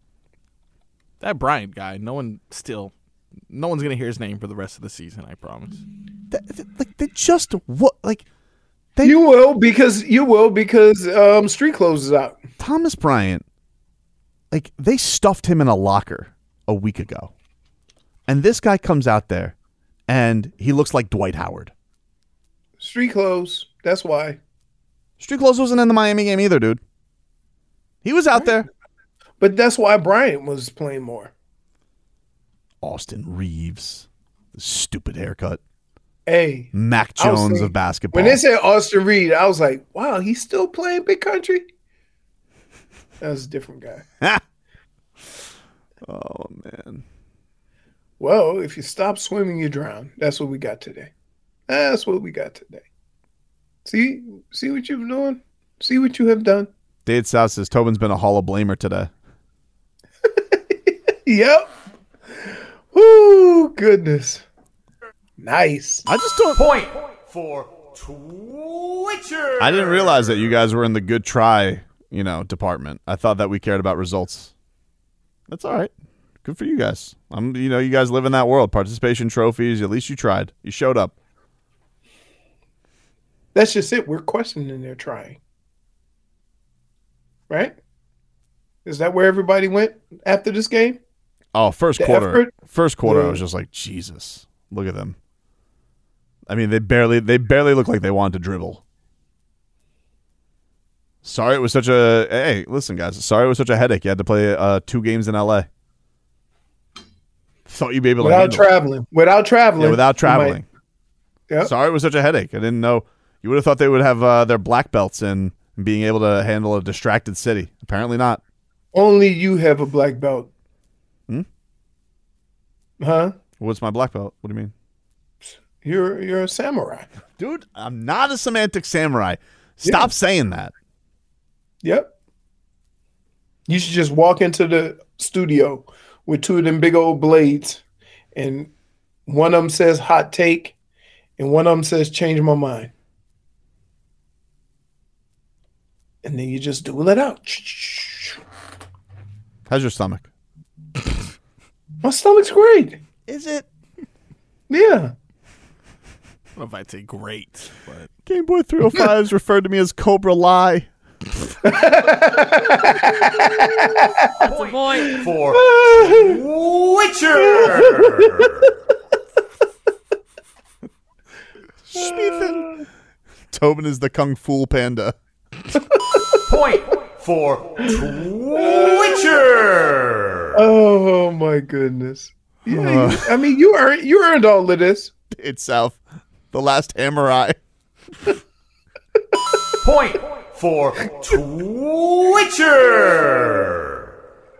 That 1.21 1.39
Bryant 1.39 1.75
guy, 1.75 1.95
no 1.95 2.13
one 2.15 2.41
still, 2.51 2.91
no 3.55 3.67
one's 3.67 3.81
gonna 3.83 3.95
hear 3.95 4.07
his 4.07 4.19
name 4.19 4.37
for 4.39 4.47
the 4.47 4.55
rest 4.55 4.75
of 4.77 4.81
the 4.83 4.89
season. 4.89 5.25
I 5.25 5.35
promise. 5.35 5.77
That- 6.29 6.47
that- 6.47 6.79
like 6.79 6.97
they 6.97 7.07
just 7.13 7.53
what 7.67 7.95
like 8.03 8.25
they 8.95 9.05
You 9.05 9.21
will 9.21 9.53
because 9.55 10.03
you 10.03 10.23
will 10.25 10.49
because 10.49 11.07
um, 11.07 11.47
Street 11.49 11.73
Clothes 11.73 12.05
is 12.05 12.13
out. 12.13 12.39
Thomas 12.57 12.95
Bryant, 12.95 13.45
like 14.51 14.71
they 14.77 14.97
stuffed 14.97 15.47
him 15.47 15.59
in 15.61 15.67
a 15.67 15.75
locker 15.75 16.27
a 16.67 16.73
week 16.73 16.99
ago, 16.99 17.33
and 18.27 18.41
this 18.43 18.59
guy 18.59 18.77
comes 18.77 19.07
out 19.07 19.27
there, 19.27 19.55
and 20.07 20.51
he 20.57 20.71
looks 20.71 20.93
like 20.93 21.09
Dwight 21.09 21.35
Howard. 21.35 21.71
Street 22.77 23.09
Clothes. 23.09 23.65
That's 23.83 24.03
why. 24.03 24.39
Street 25.19 25.39
Clothes 25.39 25.59
wasn't 25.59 25.81
in 25.81 25.87
the 25.87 25.93
Miami 25.93 26.23
game 26.25 26.39
either, 26.39 26.59
dude. 26.59 26.79
He 28.03 28.13
was 28.13 28.27
out 28.27 28.45
there. 28.45 28.69
But 29.39 29.55
that's 29.57 29.77
why 29.77 29.97
Bryant 29.97 30.43
was 30.45 30.69
playing 30.69 31.01
more. 31.01 31.31
Austin 32.85 33.23
Reaves, 33.25 34.07
stupid 34.57 35.15
haircut. 35.15 35.59
Hey, 36.27 36.69
Mac 36.71 37.13
Jones 37.15 37.49
thinking- 37.49 37.63
of 37.65 37.73
basketball. 37.73 38.21
when 38.21 38.29
they 38.29 38.37
said 38.37 38.59
Austin 38.59 39.03
Reed, 39.03 39.33
I 39.33 39.47
was 39.47 39.59
like, 39.59 39.85
wow, 39.93 40.19
he's 40.19 40.41
still 40.41 40.67
playing 40.67 41.03
Big 41.03 41.19
Country. 41.21 41.61
That 43.19 43.29
was 43.29 43.45
a 43.45 43.49
different 43.49 43.81
guy. 43.81 44.03
oh 46.07 46.45
man, 46.63 47.03
Well, 48.19 48.59
if 48.59 48.77
you 48.77 48.83
stop 48.83 49.17
swimming, 49.17 49.57
you 49.57 49.67
drown. 49.69 50.11
That's 50.17 50.39
what 50.39 50.49
we 50.49 50.57
got 50.59 50.79
today. 50.81 51.09
That's 51.67 52.05
what 52.05 52.21
we 52.21 52.29
got 52.31 52.53
today. 52.53 52.83
See, 53.85 54.21
see 54.51 54.69
what 54.71 54.87
you've 54.89 55.07
done. 55.09 55.41
See 55.81 55.97
what 55.97 56.19
you 56.19 56.27
have 56.27 56.43
done. 56.43 56.67
Dade 57.05 57.25
South 57.25 57.51
says 57.51 57.67
Tobin's 57.69 57.97
been 57.97 58.11
a 58.11 58.17
Hall 58.17 58.37
of 58.37 58.45
Blamer 58.45 58.77
today. 58.77 59.09
Yep. 61.27 61.69
Woo, 62.95 63.73
goodness. 63.75 64.41
Nice. 65.37 66.01
I 66.07 66.15
just 66.15 66.37
don't 66.37 66.57
point 66.57 66.87
for 67.27 67.65
Twitcher. 67.95 69.57
I 69.61 69.69
didn't 69.69 69.89
realize 69.89 70.27
that 70.27 70.37
you 70.37 70.49
guys 70.49 70.73
were 70.73 70.85
in 70.85 70.93
the 70.93 71.01
good 71.01 71.25
try, 71.25 71.81
you 72.09 72.23
know, 72.23 72.43
department. 72.43 73.01
I 73.05 73.17
thought 73.17 73.37
that 73.37 73.49
we 73.49 73.59
cared 73.59 73.81
about 73.81 73.97
results. 73.97 74.53
That's 75.49 75.65
all 75.65 75.73
right. 75.73 75.91
Good 76.43 76.57
for 76.57 76.65
you 76.65 76.77
guys. 76.77 77.15
I'm, 77.31 77.55
you 77.55 77.69
know, 77.69 77.79
you 77.79 77.89
guys 77.89 78.11
live 78.11 78.25
in 78.25 78.31
that 78.31 78.47
world. 78.47 78.71
Participation 78.71 79.29
trophies. 79.29 79.81
At 79.81 79.89
least 79.89 80.09
you 80.09 80.15
tried. 80.15 80.53
You 80.63 80.71
showed 80.71 80.97
up. 80.97 81.19
That's 83.53 83.73
just 83.73 83.91
it. 83.93 84.07
We're 84.07 84.21
questioning 84.21 84.81
their 84.81 84.95
trying. 84.95 85.39
Right? 87.49 87.75
Is 88.85 88.99
that 88.99 89.13
where 89.13 89.25
everybody 89.25 89.67
went 89.67 89.93
after 90.25 90.51
this 90.51 90.67
game? 90.67 90.99
Oh, 91.57 91.71
first 91.71 91.99
The 91.99 92.05
quarter. 92.05 92.29
effort? 92.29 92.53
First 92.65 92.97
quarter, 92.97 93.21
I 93.23 93.29
was 93.29 93.39
just 93.39 93.53
like, 93.53 93.71
Jesus, 93.71 94.45
look 94.71 94.87
at 94.87 94.93
them. 94.93 95.15
I 96.49 96.55
mean, 96.55 96.69
they 96.69 96.79
barely, 96.79 97.19
they 97.19 97.37
barely 97.37 97.73
look 97.73 97.87
like 97.87 98.01
they 98.01 98.11
wanted 98.11 98.33
to 98.33 98.39
dribble. 98.39 98.83
Sorry, 101.21 101.55
it 101.55 101.59
was 101.59 101.71
such 101.71 101.87
a. 101.87 102.27
Hey, 102.29 102.65
listen, 102.67 102.95
guys. 102.95 103.23
Sorry, 103.23 103.45
it 103.45 103.47
was 103.47 103.57
such 103.57 103.69
a 103.69 103.77
headache. 103.77 104.05
You 104.05 104.09
had 104.09 104.19
to 104.19 104.23
play 104.23 104.53
uh, 104.53 104.79
two 104.85 105.01
games 105.01 105.27
in 105.27 105.33
LA. 105.33 105.63
Thought 107.65 107.95
you'd 107.95 108.03
be 108.03 108.11
able 108.11 108.23
to 108.23 108.27
Without 108.29 108.53
it. 108.53 108.55
traveling. 108.55 109.07
Without 109.11 109.45
traveling. 109.45 109.83
Yeah, 109.85 109.89
without 109.89 110.17
traveling. 110.17 110.65
Yep. 111.49 111.67
Sorry, 111.67 111.87
it 111.87 111.91
was 111.91 112.03
such 112.03 112.13
a 112.15 112.21
headache. 112.21 112.53
I 112.53 112.57
didn't 112.57 112.79
know. 112.81 113.05
You 113.41 113.49
would 113.49 113.55
have 113.55 113.65
thought 113.65 113.79
they 113.79 113.87
would 113.87 114.01
have 114.01 114.21
uh, 114.21 114.45
their 114.45 114.57
black 114.59 114.91
belts 114.91 115.21
in 115.21 115.51
and 115.75 115.85
being 115.85 116.03
able 116.03 116.19
to 116.19 116.43
handle 116.43 116.75
a 116.75 116.81
distracted 116.81 117.37
city. 117.37 117.69
Apparently 117.81 118.17
not. 118.17 118.43
Only 118.93 119.27
you 119.29 119.57
have 119.57 119.79
a 119.79 119.85
black 119.85 120.19
belt. 120.19 120.51
Huh? 123.03 123.33
What's 123.59 123.81
my 123.81 123.89
black 123.89 124.13
belt? 124.13 124.33
What 124.41 124.49
do 124.49 124.55
you 124.55 124.59
mean? 124.61 124.73
You're 125.83 126.21
you're 126.21 126.43
a 126.43 126.47
samurai. 126.47 127.03
Dude, 127.37 127.65
I'm 127.75 128.03
not 128.05 128.31
a 128.31 128.37
semantic 128.37 128.85
samurai. 128.85 129.35
Stop 129.75 130.11
saying 130.11 130.49
that. 130.49 130.73
Yep. 131.83 132.11
You 133.67 133.79
should 133.79 133.93
just 133.93 134.11
walk 134.11 134.41
into 134.41 134.67
the 134.67 134.99
studio 135.17 135.85
with 136.25 136.41
two 136.41 136.57
of 136.57 136.65
them 136.65 136.79
big 136.79 136.95
old 136.95 137.21
blades, 137.21 137.83
and 138.35 138.71
one 139.25 139.53
of 139.53 139.61
them 139.61 139.69
says 139.69 139.99
hot 139.99 140.33
take, 140.33 140.75
and 141.37 141.51
one 141.51 141.67
of 141.67 141.71
them 141.71 141.83
says 141.83 142.09
change 142.09 142.39
my 142.41 142.55
mind. 142.55 142.91
And 146.23 146.39
then 146.39 146.49
you 146.49 146.57
just 146.57 146.85
duel 146.85 147.09
it 147.09 147.19
out. 147.19 147.39
How's 149.69 149.83
your 149.83 149.91
stomach? 149.91 150.31
My 152.05 152.11
stomach's 152.11 152.51
great. 152.51 152.99
Is 153.25 153.47
it? 153.47 153.65
Yeah. 154.69 154.77
I 154.77 155.15
don't 156.49 156.57
know 156.57 156.63
if 156.65 156.73
I'd 156.75 156.91
say 156.91 157.01
great, 157.01 157.71
but 157.87 158.11
Game 158.25 158.45
Boy 158.45 158.61
305 158.61 159.23
is 159.23 159.33
referred 159.33 159.63
to 159.63 159.71
me 159.71 159.79
as 159.79 159.91
Cobra 159.91 160.35
Lie. 160.35 160.87
That's 161.19 161.55
a 164.51 164.67
point. 164.69 165.23
For 165.23 165.51
Witcher. 166.95 167.81
Schmeathen. 171.87 172.85
Tobin 173.49 173.87
is 173.87 173.97
the 173.97 174.11
Kung 174.11 174.35
Fu 174.35 174.67
Panda. 174.67 175.15
point 176.51 176.83
for 177.17 177.73
Twitcher. 177.77 179.55
Oh 180.57 181.31
my 181.31 181.59
goodness. 181.59 182.31
Yeah, 182.65 183.11
you- 183.11 183.17
I 183.29 183.37
mean, 183.37 183.57
you 183.59 183.75
earned 183.77 184.03
you 184.03 184.23
earned 184.23 184.45
all 184.45 184.69
of 184.69 184.79
this. 184.79 185.11
It's 185.37 185.63
South. 185.63 185.97
The 186.51 186.61
last 186.61 186.93
Samurai. 186.97 187.51
Point 189.83 190.17
for 190.55 190.93
Twitcher. 192.75 194.11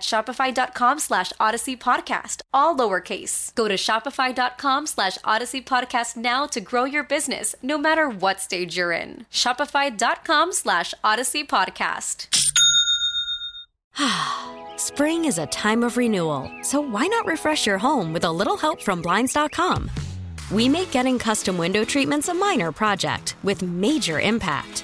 shopify.com 0.01 0.99
slash 0.99 1.31
audacy 1.39 1.77
podcast, 1.77 2.41
all 2.53 2.75
lowercase. 2.75 3.53
Go 3.55 3.67
to 3.67 3.75
shopify.com 3.75 4.87
slash 4.87 5.17
audacy 5.19 5.63
podcast 5.63 6.17
now 6.17 6.45
to 6.47 6.59
grow 6.61 6.83
your 6.83 7.03
business, 7.03 7.55
no 7.61 7.77
matter 7.77 8.09
what 8.09 8.39
stage 8.39 8.77
you're 8.77 8.91
in. 8.91 9.25
Shopify.com 9.31 10.51
slash 10.53 10.93
audacy 11.03 11.47
podcast. 11.47 12.27
Spring 14.77 15.25
is 15.25 15.37
a 15.37 15.47
time 15.47 15.83
of 15.83 15.97
renewal, 15.97 16.51
so 16.61 16.79
why 16.81 17.07
not 17.07 17.25
refresh 17.25 17.65
your 17.65 17.77
home 17.77 18.13
with 18.13 18.23
a 18.23 18.31
little 18.31 18.57
help 18.57 18.81
from 18.81 19.01
Blinds.com? 19.01 19.89
We 20.51 20.67
make 20.67 20.91
getting 20.91 21.17
custom 21.17 21.57
window 21.57 21.85
treatments 21.85 22.27
a 22.27 22.33
minor 22.33 22.71
project 22.71 23.35
with 23.43 23.61
major 23.61 24.19
impact. 24.19 24.83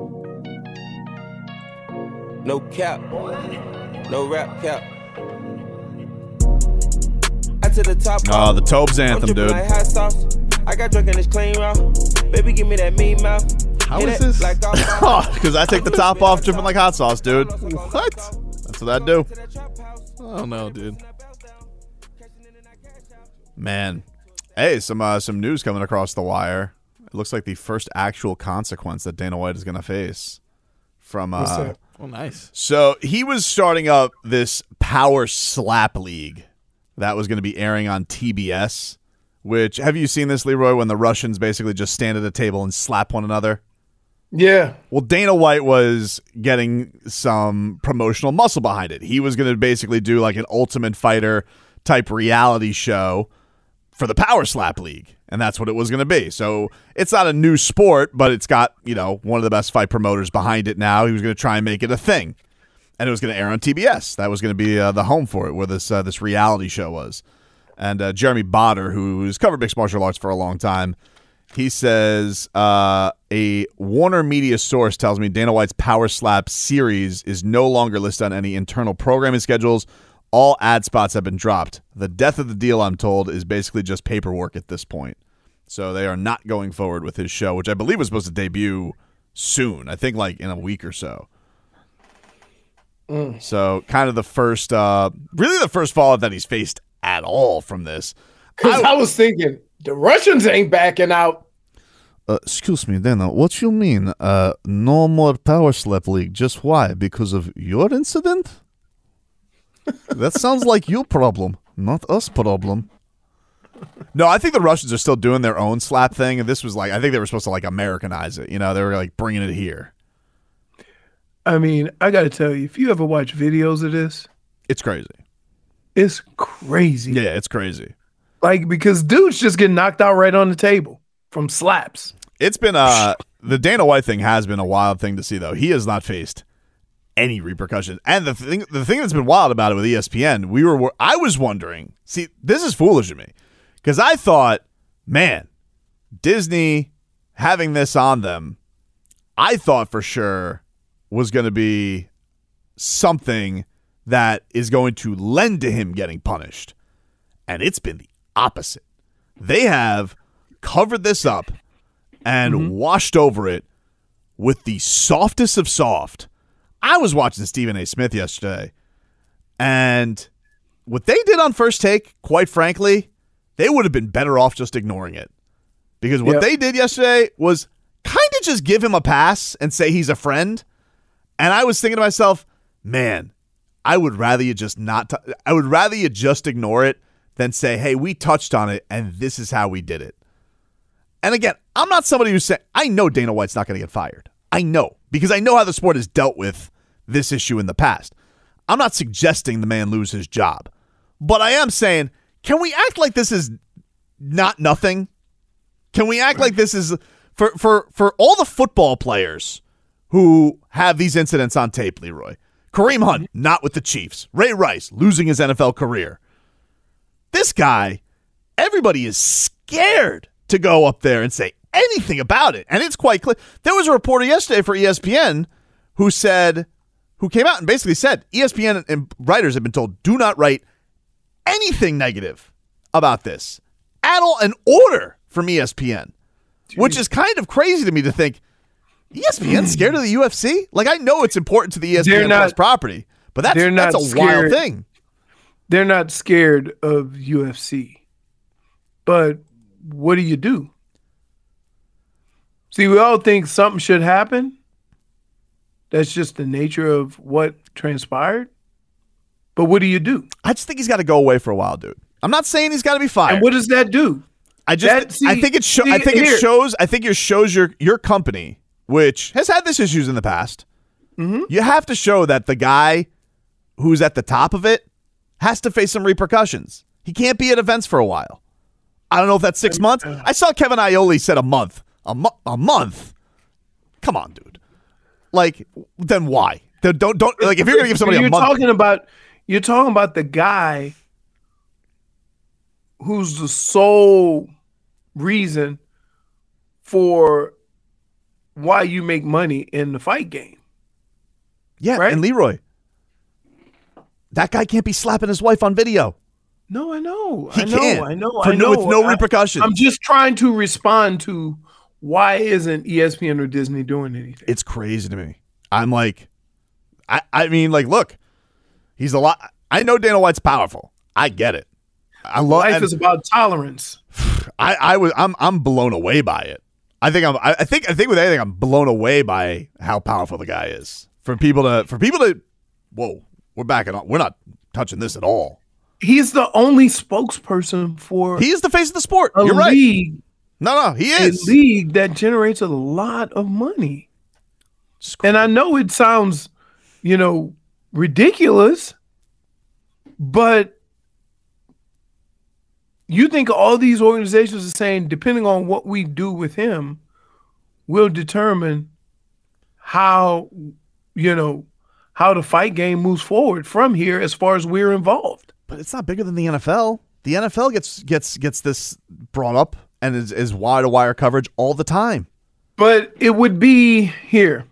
No 2.43 2.59
cap. 2.59 2.99
No 4.09 4.27
rap 4.27 4.61
cap. 4.61 4.83
I 7.63 7.69
to 7.69 7.83
the 7.83 7.95
top. 7.95 8.21
Oh, 8.29 8.53
the 8.53 8.61
Tobes 8.61 8.99
I'm 8.99 9.11
anthem, 9.11 9.33
dripping 9.33 9.35
dude. 9.35 9.51
Like 9.51 9.67
hot 9.67 9.85
sauce. 9.85 10.37
I 10.65 10.75
got 10.75 10.91
drunk 10.91 11.07
in 11.07 11.15
this 11.15 11.27
clean 11.27 11.55
route. 11.57 11.77
Baby, 12.31 12.53
give 12.53 12.67
me 12.67 12.75
that 12.77 12.97
mean 12.97 13.21
mouth. 13.21 13.43
How 13.83 13.99
Hit 13.99 14.09
is 14.09 14.19
this? 14.19 14.41
Like 14.41 14.57
I'm 14.65 15.33
because 15.33 15.55
I 15.57 15.65
take 15.65 15.83
the 15.83 15.91
top 15.91 16.21
off, 16.21 16.43
dripping 16.43 16.63
like 16.63 16.75
hot 16.75 16.95
sauce, 16.95 17.21
dude. 17.21 17.47
What? 17.73 18.15
That's 18.15 18.81
what 18.81 19.01
I 19.01 19.05
do. 19.05 19.25
Oh 20.19 20.45
no, 20.45 20.69
dude. 20.69 20.97
Man, 23.55 24.03
hey, 24.55 24.79
some 24.79 25.01
uh, 25.01 25.19
some 25.19 25.39
news 25.39 25.61
coming 25.61 25.83
across 25.83 26.15
the 26.15 26.21
wire. 26.21 26.73
It 27.05 27.13
looks 27.13 27.31
like 27.31 27.43
the 27.43 27.55
first 27.55 27.89
actual 27.93 28.35
consequence 28.35 29.03
that 29.03 29.15
Dana 29.15 29.37
White 29.37 29.55
is 29.55 29.63
going 29.63 29.75
to 29.75 29.83
face 29.83 30.39
from. 30.97 31.33
Uh, 31.33 31.45
that? 31.45 31.77
Oh, 32.01 32.07
nice. 32.07 32.49
So 32.51 32.95
he 33.01 33.23
was 33.23 33.45
starting 33.45 33.87
up 33.87 34.11
this 34.23 34.63
Power 34.79 35.27
Slap 35.27 35.95
League 35.95 36.45
that 36.97 37.15
was 37.15 37.27
going 37.27 37.37
to 37.37 37.43
be 37.43 37.55
airing 37.57 37.87
on 37.87 38.05
TBS. 38.05 38.97
Which 39.43 39.77
have 39.77 39.95
you 39.95 40.07
seen 40.07 40.27
this, 40.27 40.45
Leroy? 40.45 40.75
When 40.75 40.87
the 40.87 40.97
Russians 40.97 41.39
basically 41.39 41.73
just 41.73 41.93
stand 41.93 42.17
at 42.17 42.23
a 42.23 42.31
table 42.31 42.63
and 42.63 42.73
slap 42.73 43.13
one 43.13 43.23
another. 43.23 43.61
Yeah. 44.31 44.75
Well, 44.89 45.01
Dana 45.01 45.35
White 45.35 45.63
was 45.63 46.21
getting 46.39 46.99
some 47.07 47.79
promotional 47.83 48.31
muscle 48.31 48.61
behind 48.61 48.91
it. 48.91 49.01
He 49.03 49.19
was 49.19 49.35
going 49.35 49.51
to 49.51 49.57
basically 49.57 49.99
do 49.99 50.19
like 50.19 50.37
an 50.37 50.45
Ultimate 50.49 50.95
Fighter 50.95 51.45
type 51.83 52.09
reality 52.09 52.71
show 52.71 53.29
for 53.91 54.07
the 54.07 54.15
Power 54.15 54.45
Slap 54.45 54.79
League, 54.79 55.15
and 55.29 55.41
that's 55.41 55.59
what 55.59 55.69
it 55.69 55.75
was 55.75 55.89
going 55.89 55.99
to 55.99 56.05
be. 56.05 56.29
So 56.29 56.69
it's 56.95 57.11
not 57.11 57.27
a 57.27 57.33
new 57.33 57.57
sport, 57.57 58.11
but 58.13 58.31
it's 58.31 58.47
got 58.47 58.73
you 58.83 58.95
know 58.95 59.19
one 59.23 59.37
of 59.37 59.43
the 59.43 59.49
best 59.49 59.71
fight 59.71 59.89
promoters 59.89 60.29
behind 60.29 60.67
it 60.67 60.77
now. 60.77 61.05
He 61.05 61.11
was 61.11 61.21
going 61.21 61.35
to 61.35 61.39
try 61.39 61.57
and 61.57 61.65
make 61.65 61.83
it 61.83 61.91
a 61.91 61.97
thing, 61.97 62.35
and 62.99 63.07
it 63.07 63.11
was 63.11 63.19
going 63.19 63.33
to 63.33 63.39
air 63.39 63.49
on 63.49 63.59
TBS. 63.59 64.15
That 64.15 64.29
was 64.29 64.41
going 64.41 64.51
to 64.51 64.63
be 64.63 64.79
uh, 64.79 64.91
the 64.91 65.03
home 65.03 65.25
for 65.25 65.47
it, 65.47 65.53
where 65.53 65.67
this 65.67 65.91
uh, 65.91 66.01
this 66.01 66.21
reality 66.21 66.67
show 66.67 66.91
was. 66.91 67.23
And 67.77 68.01
uh, 68.01 68.13
Jeremy 68.13 68.43
Botter, 68.43 68.93
who's 68.93 69.37
covered 69.37 69.59
mixed 69.59 69.75
martial 69.75 70.03
arts 70.03 70.17
for 70.17 70.29
a 70.29 70.35
long 70.35 70.57
time, 70.57 70.95
he 71.55 71.67
says 71.69 72.49
uh, 72.55 73.11
a 73.31 73.65
Warner 73.77 74.23
Media 74.23 74.57
source 74.57 74.95
tells 74.97 75.19
me 75.19 75.29
Dana 75.29 75.51
White's 75.51 75.73
Power 75.73 76.07
Slap 76.07 76.49
series 76.49 77.23
is 77.23 77.43
no 77.43 77.67
longer 77.67 77.99
listed 77.99 78.25
on 78.25 78.33
any 78.33 78.55
internal 78.55 78.93
programming 78.93 79.39
schedules. 79.39 79.85
All 80.31 80.55
ad 80.61 80.85
spots 80.85 81.13
have 81.13 81.23
been 81.23 81.35
dropped. 81.35 81.81
The 81.95 82.07
death 82.07 82.39
of 82.39 82.47
the 82.47 82.55
deal, 82.55 82.81
I'm 82.81 82.95
told, 82.95 83.29
is 83.29 83.43
basically 83.43 83.83
just 83.83 84.03
paperwork 84.03 84.55
at 84.55 84.69
this 84.69 84.85
point. 84.85 85.17
So 85.67 85.93
they 85.93 86.05
are 86.05 86.17
not 86.17 86.47
going 86.47 86.71
forward 86.71 87.03
with 87.03 87.17
his 87.17 87.31
show, 87.31 87.55
which 87.55 87.69
I 87.69 87.73
believe 87.73 87.99
was 87.99 88.07
supposed 88.07 88.27
to 88.27 88.31
debut 88.31 88.93
soon. 89.33 89.87
I 89.87 89.95
think 89.95 90.15
like 90.15 90.39
in 90.39 90.49
a 90.49 90.55
week 90.55 90.83
or 90.83 90.91
so. 90.91 91.27
Mm. 93.09 93.41
So 93.41 93.83
kind 93.87 94.07
of 94.07 94.15
the 94.15 94.23
first, 94.23 94.71
uh, 94.71 95.09
really 95.33 95.59
the 95.59 95.69
first 95.69 95.93
fallout 95.93 96.21
that 96.21 96.31
he's 96.31 96.45
faced 96.45 96.81
at 97.03 97.23
all 97.23 97.61
from 97.61 97.83
this. 97.83 98.13
Because 98.55 98.81
I, 98.83 98.93
was 98.93 99.15
thinking 99.15 99.59
the 99.83 99.93
Russians 99.93 100.45
ain't 100.47 100.71
backing 100.71 101.11
out. 101.11 101.47
Uh, 102.27 102.39
excuse 102.43 102.87
me, 102.87 102.99
Dana. 102.99 103.31
What 103.31 103.61
you 103.61 103.71
mean? 103.71 104.13
Uh, 104.19 104.53
no 104.65 105.07
more 105.07 105.35
Power 105.37 105.73
Slap 105.73 106.07
League? 106.07 106.33
Just 106.33 106.63
why? 106.63 106.93
Because 106.93 107.33
of 107.33 107.51
your 107.55 107.93
incident? 107.93 108.60
That 110.09 110.33
sounds 110.33 110.65
like 110.65 110.87
your 110.89 111.03
problem, 111.05 111.57
not 111.77 112.07
us 112.09 112.29
problem. 112.29 112.89
No, 114.13 114.27
I 114.27 114.37
think 114.37 114.53
the 114.53 114.61
Russians 114.61 114.93
are 114.93 114.97
still 114.97 115.15
doing 115.15 115.41
their 115.41 115.57
own 115.57 115.79
slap 115.79 116.13
thing, 116.13 116.39
and 116.39 116.47
this 116.47 116.63
was 116.63 116.75
like 116.75 116.91
I 116.91 116.99
think 117.01 117.13
they 117.13 117.19
were 117.19 117.25
supposed 117.25 117.45
to 117.45 117.49
like 117.49 117.63
Americanize 117.63 118.37
it. 118.37 118.49
You 118.49 118.59
know, 118.59 118.73
they 118.73 118.83
were 118.83 118.95
like 118.95 119.17
bringing 119.17 119.41
it 119.41 119.53
here. 119.53 119.93
I 121.45 121.57
mean, 121.57 121.89
I 121.99 122.11
got 122.11 122.21
to 122.21 122.29
tell 122.29 122.53
you, 122.55 122.65
if 122.65 122.77
you 122.77 122.91
ever 122.91 123.03
watch 123.03 123.35
videos 123.35 123.83
of 123.83 123.91
this, 123.91 124.27
It's 124.69 124.81
crazy. 124.83 125.07
it's 125.95 126.21
crazy. 126.37 127.13
Yeah, 127.13 127.35
it's 127.35 127.47
crazy. 127.47 127.95
Like 128.43 128.67
because 128.67 129.01
dudes 129.03 129.39
just 129.39 129.57
get 129.57 129.71
knocked 129.71 130.01
out 130.01 130.13
right 130.13 130.33
on 130.35 130.49
the 130.49 130.55
table 130.55 131.01
from 131.31 131.49
slaps. 131.49 132.13
It's 132.39 132.57
been 132.57 132.75
uh 132.75 133.15
the 133.41 133.57
Dana 133.57 133.85
White 133.85 134.05
thing 134.05 134.19
has 134.19 134.45
been 134.45 134.59
a 134.59 134.65
wild 134.65 134.99
thing 134.99 135.15
to 135.17 135.23
see 135.23 135.37
though. 135.39 135.53
He 135.53 135.71
has 135.71 135.87
not 135.87 136.03
faced 136.03 136.43
any 137.17 137.41
repercussions. 137.41 137.99
And 138.05 138.25
the 138.25 138.33
thing 138.33 138.65
the 138.71 138.85
thing 138.85 138.99
that's 138.99 139.13
been 139.13 139.25
wild 139.25 139.51
about 139.51 139.71
it 139.71 139.75
with 139.75 139.85
ESPN, 139.85 140.45
we 140.47 140.63
were 140.63 140.91
I 140.99 141.15
was 141.17 141.37
wondering. 141.37 141.93
See, 142.05 142.29
this 142.41 142.63
is 142.63 142.73
foolish 142.73 143.11
of 143.11 143.17
me 143.17 143.33
cuz 143.83 143.99
I 143.99 144.15
thought, 144.15 144.61
man, 145.05 145.47
Disney 146.21 146.91
having 147.33 147.73
this 147.73 147.95
on 147.95 148.21
them, 148.21 148.57
I 149.37 149.57
thought 149.57 149.89
for 149.89 150.01
sure 150.01 150.63
was 151.09 151.31
going 151.31 151.45
to 151.45 151.51
be 151.51 152.09
something 152.75 153.65
that 154.05 154.43
is 154.53 154.69
going 154.69 154.95
to 154.95 155.13
lend 155.13 155.61
to 155.61 155.71
him 155.71 155.93
getting 155.93 156.19
punished. 156.19 156.73
And 157.47 157.61
it's 157.61 157.79
been 157.79 157.97
the 157.97 158.09
opposite. 158.35 158.83
They 159.39 159.61
have 159.61 160.15
covered 160.61 161.03
this 161.03 161.25
up 161.25 161.51
and 162.23 162.53
mm-hmm. 162.53 162.69
washed 162.69 163.17
over 163.17 163.47
it 163.47 163.65
with 164.37 164.63
the 164.63 164.79
softest 164.79 165.57
of 165.57 165.67
soft. 165.67 166.27
I 166.81 166.97
was 166.97 167.13
watching 167.13 167.45
Stephen 167.45 167.75
A. 167.75 167.85
Smith 167.85 168.13
yesterday, 168.13 168.71
and 169.59 170.27
what 170.85 171.05
they 171.05 171.17
did 171.25 171.39
on 171.39 171.53
first 171.53 171.81
take, 171.81 172.15
quite 172.21 172.49
frankly, 172.49 173.09
they 173.57 173.69
would 173.69 173.85
have 173.85 173.91
been 173.91 174.07
better 174.07 174.39
off 174.39 174.55
just 174.55 174.75
ignoring 174.75 175.15
it. 175.15 175.29
Because 175.99 176.23
what 176.23 176.33
Yep. 176.33 176.41
they 176.41 176.55
did 176.55 176.75
yesterday 176.75 177.29
was 177.37 177.67
kind 178.03 178.17
of 178.39 178.41
just 178.43 178.63
give 178.63 178.83
him 178.83 178.95
a 178.95 179.01
pass 179.01 179.53
and 179.61 179.71
say 179.71 179.91
he's 179.91 180.09
a 180.09 180.15
friend. 180.15 180.63
And 181.37 181.53
I 181.53 181.63
was 181.63 181.79
thinking 181.79 181.97
to 181.97 182.01
myself, 182.01 182.45
man, 182.83 183.31
I 183.85 183.97
would 183.97 184.15
rather 184.15 184.43
you 184.43 184.55
just 184.55 184.79
not, 184.79 185.09
t- 185.11 185.33
I 185.45 185.53
would 185.53 185.65
rather 185.65 185.95
you 185.95 186.09
just 186.09 186.47
ignore 186.47 186.83
it 186.85 186.99
than 187.35 187.51
say, 187.51 187.77
hey, 187.77 187.93
we 187.93 188.15
touched 188.15 188.55
on 188.55 188.69
it 188.69 188.85
and 188.89 189.13
this 189.13 189.37
is 189.37 189.51
how 189.51 189.67
we 189.67 189.81
did 189.81 190.01
it. 190.01 190.15
And 191.21 191.35
again, 191.35 191.53
I'm 191.75 191.89
not 191.89 192.05
somebody 192.05 192.31
who's 192.31 192.45
saying, 192.45 192.61
I 192.73 192.87
know 192.87 193.09
Dana 193.09 193.31
White's 193.31 193.55
not 193.55 193.67
going 193.67 193.79
to 193.79 193.83
get 193.83 193.91
fired. 193.91 194.29
I 194.51 194.63
know 194.63 194.97
because 195.11 195.31
I 195.31 195.39
know 195.39 195.57
how 195.57 195.63
the 195.63 195.73
sport 195.73 195.95
has 195.95 196.07
dealt 196.07 196.37
with 196.37 196.71
this 197.07 197.31
issue 197.31 197.59
in 197.59 197.65
the 197.65 197.73
past. 197.73 198.15
I'm 198.67 198.79
not 198.79 198.95
suggesting 198.95 199.59
the 199.61 199.67
man 199.67 199.89
lose 199.89 200.11
his 200.11 200.27
job, 200.27 200.69
but 201.19 201.41
I 201.41 201.51
am 201.51 201.69
saying, 201.69 202.09
can 202.43 202.59
we 202.61 202.73
act 202.73 202.97
like 202.97 203.13
this 203.13 203.31
is 203.31 203.51
not 204.19 204.59
nothing? 204.59 205.07
Can 205.93 206.07
we 206.07 206.21
act 206.21 206.39
like 206.39 206.55
this 206.55 206.73
is 206.73 206.95
for 207.35 207.51
for 207.57 207.87
for 207.91 208.15
all 208.17 208.35
the 208.35 208.45
football 208.45 208.95
players 208.97 209.61
who 210.09 210.59
have 210.69 210.97
these 210.97 211.15
incidents 211.15 211.55
on 211.55 211.71
tape, 211.71 212.01
Leroy? 212.01 212.35
Kareem 212.73 213.03
Hunt 213.03 213.29
not 213.33 213.61
with 213.63 213.73
the 213.73 213.81
Chiefs. 213.81 214.29
Ray 214.31 214.53
Rice 214.53 214.91
losing 214.91 215.27
his 215.27 215.39
NFL 215.39 215.75
career. 215.75 216.19
This 217.31 217.51
guy, 217.51 218.01
everybody 218.57 219.05
is 219.05 219.17
scared 219.17 220.29
to 220.47 220.57
go 220.57 220.85
up 220.85 221.01
there 221.01 221.21
and 221.21 221.33
say 221.33 221.53
anything 221.73 222.19
about 222.19 222.55
it. 222.55 222.65
And 222.69 222.83
it's 222.83 222.95
quite 222.95 223.21
clear. 223.21 223.35
There 223.63 223.75
was 223.75 223.87
a 223.87 223.91
reporter 223.91 224.25
yesterday 224.25 224.61
for 224.61 224.75
ESPN 224.75 225.45
who 225.95 226.09
said, 226.09 226.65
who 227.17 227.29
came 227.29 227.45
out 227.45 227.59
and 227.59 227.67
basically 227.67 227.93
said 227.93 228.25
ESPN 228.33 228.83
and 228.87 229.13
writers 229.19 229.53
have 229.53 229.63
been 229.63 229.71
told 229.71 230.01
do 230.03 230.17
not 230.17 230.37
write 230.37 230.63
anything 231.45 231.97
negative 231.97 232.51
about 232.93 233.23
this 233.23 233.61
at 234.03 234.21
all. 234.21 234.37
An 234.41 234.53
order 234.65 235.17
from 235.27 235.47
ESPN, 235.47 236.11
which 236.75 236.97
is 236.97 237.07
kind 237.07 237.37
of 237.37 237.47
crazy 237.47 237.85
to 237.85 237.91
me 237.91 238.01
to 238.01 238.11
think 238.11 238.41
ESPN 239.13 239.61
hmm. 239.61 239.65
scared 239.65 239.95
of 239.95 240.01
the 240.01 240.13
UFC. 240.13 240.65
Like 240.71 240.87
I 240.87 240.95
know 240.95 241.23
it's 241.23 241.35
important 241.35 241.73
to 241.73 241.79
the 241.79 241.95
ESPN 241.95 242.29
not- 242.29 242.55
property, 242.55 243.05
but 243.33 243.43
that's 243.43 243.59
that's 243.59 243.95
a 243.95 244.17
wild 244.17 244.51
thing. 244.51 244.85
They're 245.69 245.85
not 245.85 246.11
scared 246.11 246.73
of 246.83 247.15
UFC. 247.17 248.01
But 249.05 249.39
what 249.89 250.15
do 250.15 250.21
you 250.21 250.35
do? 250.35 250.71
See, 252.71 252.87
we 252.87 252.97
all 252.97 253.17
think 253.17 253.47
something 253.47 253.79
should 253.79 254.01
happen, 254.01 254.57
That's 255.89 256.13
just 256.13 256.37
the 256.37 256.45
nature 256.45 256.87
of 256.87 257.19
what 257.19 257.55
transpired. 257.75 258.49
But 259.55 259.65
what 259.65 259.79
do 259.79 259.85
you 259.85 259.99
do? 259.99 260.25
I 260.45 260.53
just 260.53 260.65
think 260.67 260.79
he's 260.79 260.87
got 260.87 260.97
to 260.97 261.03
go 261.03 261.17
away 261.17 261.37
for 261.37 261.51
a 261.51 261.55
while, 261.55 261.75
dude. 261.75 261.97
I'm 262.23 262.31
not 262.31 262.45
saying 262.45 262.71
he's 262.71 262.81
got 262.83 262.93
to 262.93 262.99
be 263.01 263.09
fired. 263.09 263.33
And 263.35 263.41
what 263.43 263.51
does 263.51 263.67
that 263.67 263.91
do? 263.91 264.23
I 264.67 264.75
just 264.77 264.93
That- 264.93 265.11
see- 265.11 265.27
I 265.27 265.41
think 265.41 265.55
it 265.55 265.63
sho- 265.65 265.83
I 265.85 265.97
think 265.97 266.15
it 266.17 266.23
here. 266.23 266.37
shows 266.37 266.73
I 266.79 266.85
think 266.85 267.03
it 267.03 267.15
shows 267.17 267.53
your 267.53 267.73
your 267.79 267.97
company, 267.97 268.59
which 268.85 269.31
has 269.31 269.47
had 269.49 269.65
this 269.65 269.79
issues 269.79 270.07
in 270.07 270.15
the 270.15 270.21
past. 270.21 270.65
Mm-hmm. 271.17 271.43
You 271.49 271.61
have 271.61 271.85
to 271.87 271.95
show 271.95 272.25
that 272.25 272.45
the 272.45 272.55
guy 272.55 273.07
who's 273.77 274.01
at 274.01 274.15
the 274.15 274.21
top 274.21 274.53
of 274.53 274.65
it 274.65 274.87
has 275.41 275.59
to 275.61 275.71
face 275.71 275.91
some 275.91 276.03
repercussions. 276.05 276.85
He 277.03 277.11
can't 277.11 277.37
be 277.37 277.51
at 277.51 277.57
events 277.59 277.85
for 277.87 277.99
a 277.99 278.05
while. 278.05 278.41
I 279.09 279.17
don't 279.17 279.27
know 279.27 279.35
if 279.35 279.41
that's 279.41 279.59
six 279.59 279.77
months. 279.79 280.05
I 280.05 280.31
saw 280.31 280.53
Kevin 280.53 280.79
Iole 280.79 281.19
said 281.19 281.37
a 281.37 281.43
month. 281.43 281.83
A, 282.05 282.15
mo- 282.15 282.37
a 282.45 282.57
month. 282.57 283.13
Come 284.01 284.17
on, 284.17 284.31
dude. 284.33 284.59
Like, 285.31 285.67
then 285.97 286.25
why? 286.25 286.61
Don't 286.81 286.97
don't 286.97 287.41
like 287.43 287.59
if 287.59 287.67
you're 287.67 287.77
gonna 287.77 287.87
give 287.89 287.97
somebody 287.99 288.17
you're 288.17 288.27
a 288.27 288.31
month. 288.31 288.43
talking 288.43 288.69
about 288.69 289.05
you're 289.45 289.61
talking 289.61 289.91
about 289.91 290.15
the 290.15 290.23
guy 290.23 290.95
who's 293.03 293.39
the 293.39 293.47
sole 293.47 294.49
reason 295.15 295.79
for 296.81 297.53
why 298.55 298.81
you 298.83 299.03
make 299.03 299.23
money 299.23 299.59
in 299.71 299.93
the 299.93 299.99
fight 299.99 300.29
game. 300.29 300.57
yeah, 301.79 301.97
right? 301.97 302.11
and 302.13 302.21
Leroy. 302.21 302.59
That 304.33 304.51
guy 304.51 304.65
can't 304.65 304.85
be 304.85 304.93
slapping 304.93 305.29
his 305.29 305.41
wife 305.41 305.61
on 305.61 305.75
video. 305.75 306.15
No, 306.69 306.93
I 306.93 306.99
know. 306.99 307.49
He 307.53 307.61
I 307.63 307.65
know. 307.65 307.77
can't. 307.79 308.05
I 308.05 308.13
know. 308.15 308.31
For 308.43 308.51
I 308.51 308.55
no- 308.55 308.69
with 308.71 308.85
no 308.87 309.03
I- 309.03 309.11
repercussions. 309.11 309.63
I'm 309.63 309.75
just 309.75 310.01
trying 310.01 310.35
to 310.35 310.53
respond 310.53 311.21
to 311.21 311.57
why 312.01 312.35
isn't 312.35 312.85
ESPN 312.85 313.39
or 313.39 313.47
Disney 313.47 313.83
doing 313.83 314.15
anything? 314.15 314.45
It's 314.47 314.63
crazy 314.63 315.07
to 315.07 315.15
me. 315.15 315.37
I'm 315.71 315.91
like, 315.91 316.27
I, 317.07 317.21
I 317.31 317.47
mean, 317.47 317.71
like, 317.71 317.87
look, 317.87 318.17
he's 318.95 319.13
a 319.13 319.19
lot. 319.19 319.39
I 319.69 319.83
know 319.83 319.97
Dana 319.97 320.19
White's 320.19 320.39
powerful. 320.39 320.91
I 321.15 321.29
get 321.29 321.55
it. 321.55 321.67
I 322.23 322.41
love. 322.41 322.61
Life 322.61 322.75
and 322.75 322.83
is 322.83 322.93
about 322.93 323.23
tolerance. 323.25 323.99
I, 324.59 324.75
I 324.75 324.97
was, 324.97 325.13
I'm, 325.15 325.35
I'm 325.39 325.59
blown 325.59 325.93
away 325.93 326.21
by 326.21 326.41
it. 326.41 326.61
I 327.01 327.09
think 327.09 327.25
I'm, 327.25 327.37
I 327.41 327.63
think, 327.63 327.89
I 327.89 327.93
think 327.93 328.09
with 328.09 328.19
anything, 328.19 328.39
I'm 328.39 328.51
blown 328.51 328.87
away 328.87 329.23
by 329.23 329.69
how 329.79 329.99
powerful 329.99 330.37
the 330.37 330.45
guy 330.45 330.65
is. 330.65 331.07
For 331.23 331.35
people 331.35 331.63
to, 331.63 331.87
for 331.87 331.97
people 331.97 332.19
to, 332.19 332.41
whoa, 332.93 333.23
we're 333.55 333.63
backing 333.63 333.95
up. 333.95 334.05
We're 334.07 334.19
not 334.19 334.37
touching 334.73 334.99
this 334.99 335.15
at 335.15 335.23
all. 335.23 335.61
He's 335.99 336.31
the 336.31 336.51
only 336.53 336.87
spokesperson 336.87 337.99
for 337.99 338.39
He 338.39 338.49
is 338.49 338.61
the 338.61 338.69
face 338.69 338.89
of 338.89 338.95
the 338.95 339.01
sport. 339.01 339.33
You're 339.35 339.53
right. 339.53 339.71
league, 339.71 340.21
No, 340.61 340.75
no, 340.75 340.93
he 340.93 341.09
is 341.09 341.41
a 341.41 341.51
league 341.51 341.93
that 341.93 342.13
generates 342.13 342.61
a 342.61 342.67
lot 342.67 343.33
of 343.33 343.49
money. 343.49 344.09
And 345.23 345.35
I 345.35 345.47
know 345.47 345.75
it 345.75 345.89
sounds, 345.89 346.49
you 347.01 347.17
know, 347.17 347.55
ridiculous, 347.93 348.93
but 350.19 350.79
you 353.07 353.27
think 353.27 353.49
all 353.49 353.79
these 353.79 354.03
organizations 354.03 354.63
are 354.67 354.77
saying, 354.77 355.07
depending 355.07 355.47
on 355.47 355.65
what 355.65 355.87
we 355.87 356.03
do 356.03 356.31
with 356.31 356.53
him, 356.53 356.99
will 357.87 358.07
determine 358.07 358.91
how, 359.77 360.47
you 361.15 361.33
know, 361.33 361.65
how 362.13 362.35
the 362.35 362.43
fight 362.43 362.75
game 362.75 362.99
moves 362.99 363.23
forward 363.23 363.65
from 363.65 363.95
here 363.95 364.21
as 364.21 364.35
far 364.35 364.55
as 364.55 364.67
we're 364.67 364.93
involved. 364.93 365.53
but 365.65 365.79
it's 365.79 365.91
not 365.91 366.05
bigger 366.05 366.23
than 366.23 366.35
the 366.35 366.45
NFL. 366.45 366.99
The 367.23 367.33
NFL 367.33 367.73
gets 367.73 368.03
gets 368.03 368.37
gets 368.37 368.61
this 368.61 368.95
brought 369.31 369.55
up 369.55 369.75
and 370.01 370.15
is, 370.15 370.31
is 370.31 370.53
wire 370.53 370.81
to 370.81 370.89
wire 370.89 371.13
coverage 371.13 371.49
all 371.57 371.73
the 371.73 371.83
time. 371.83 372.27
But 372.77 373.13
it 373.19 373.31
would 373.35 373.59
be 373.59 374.03
here. 374.27 374.65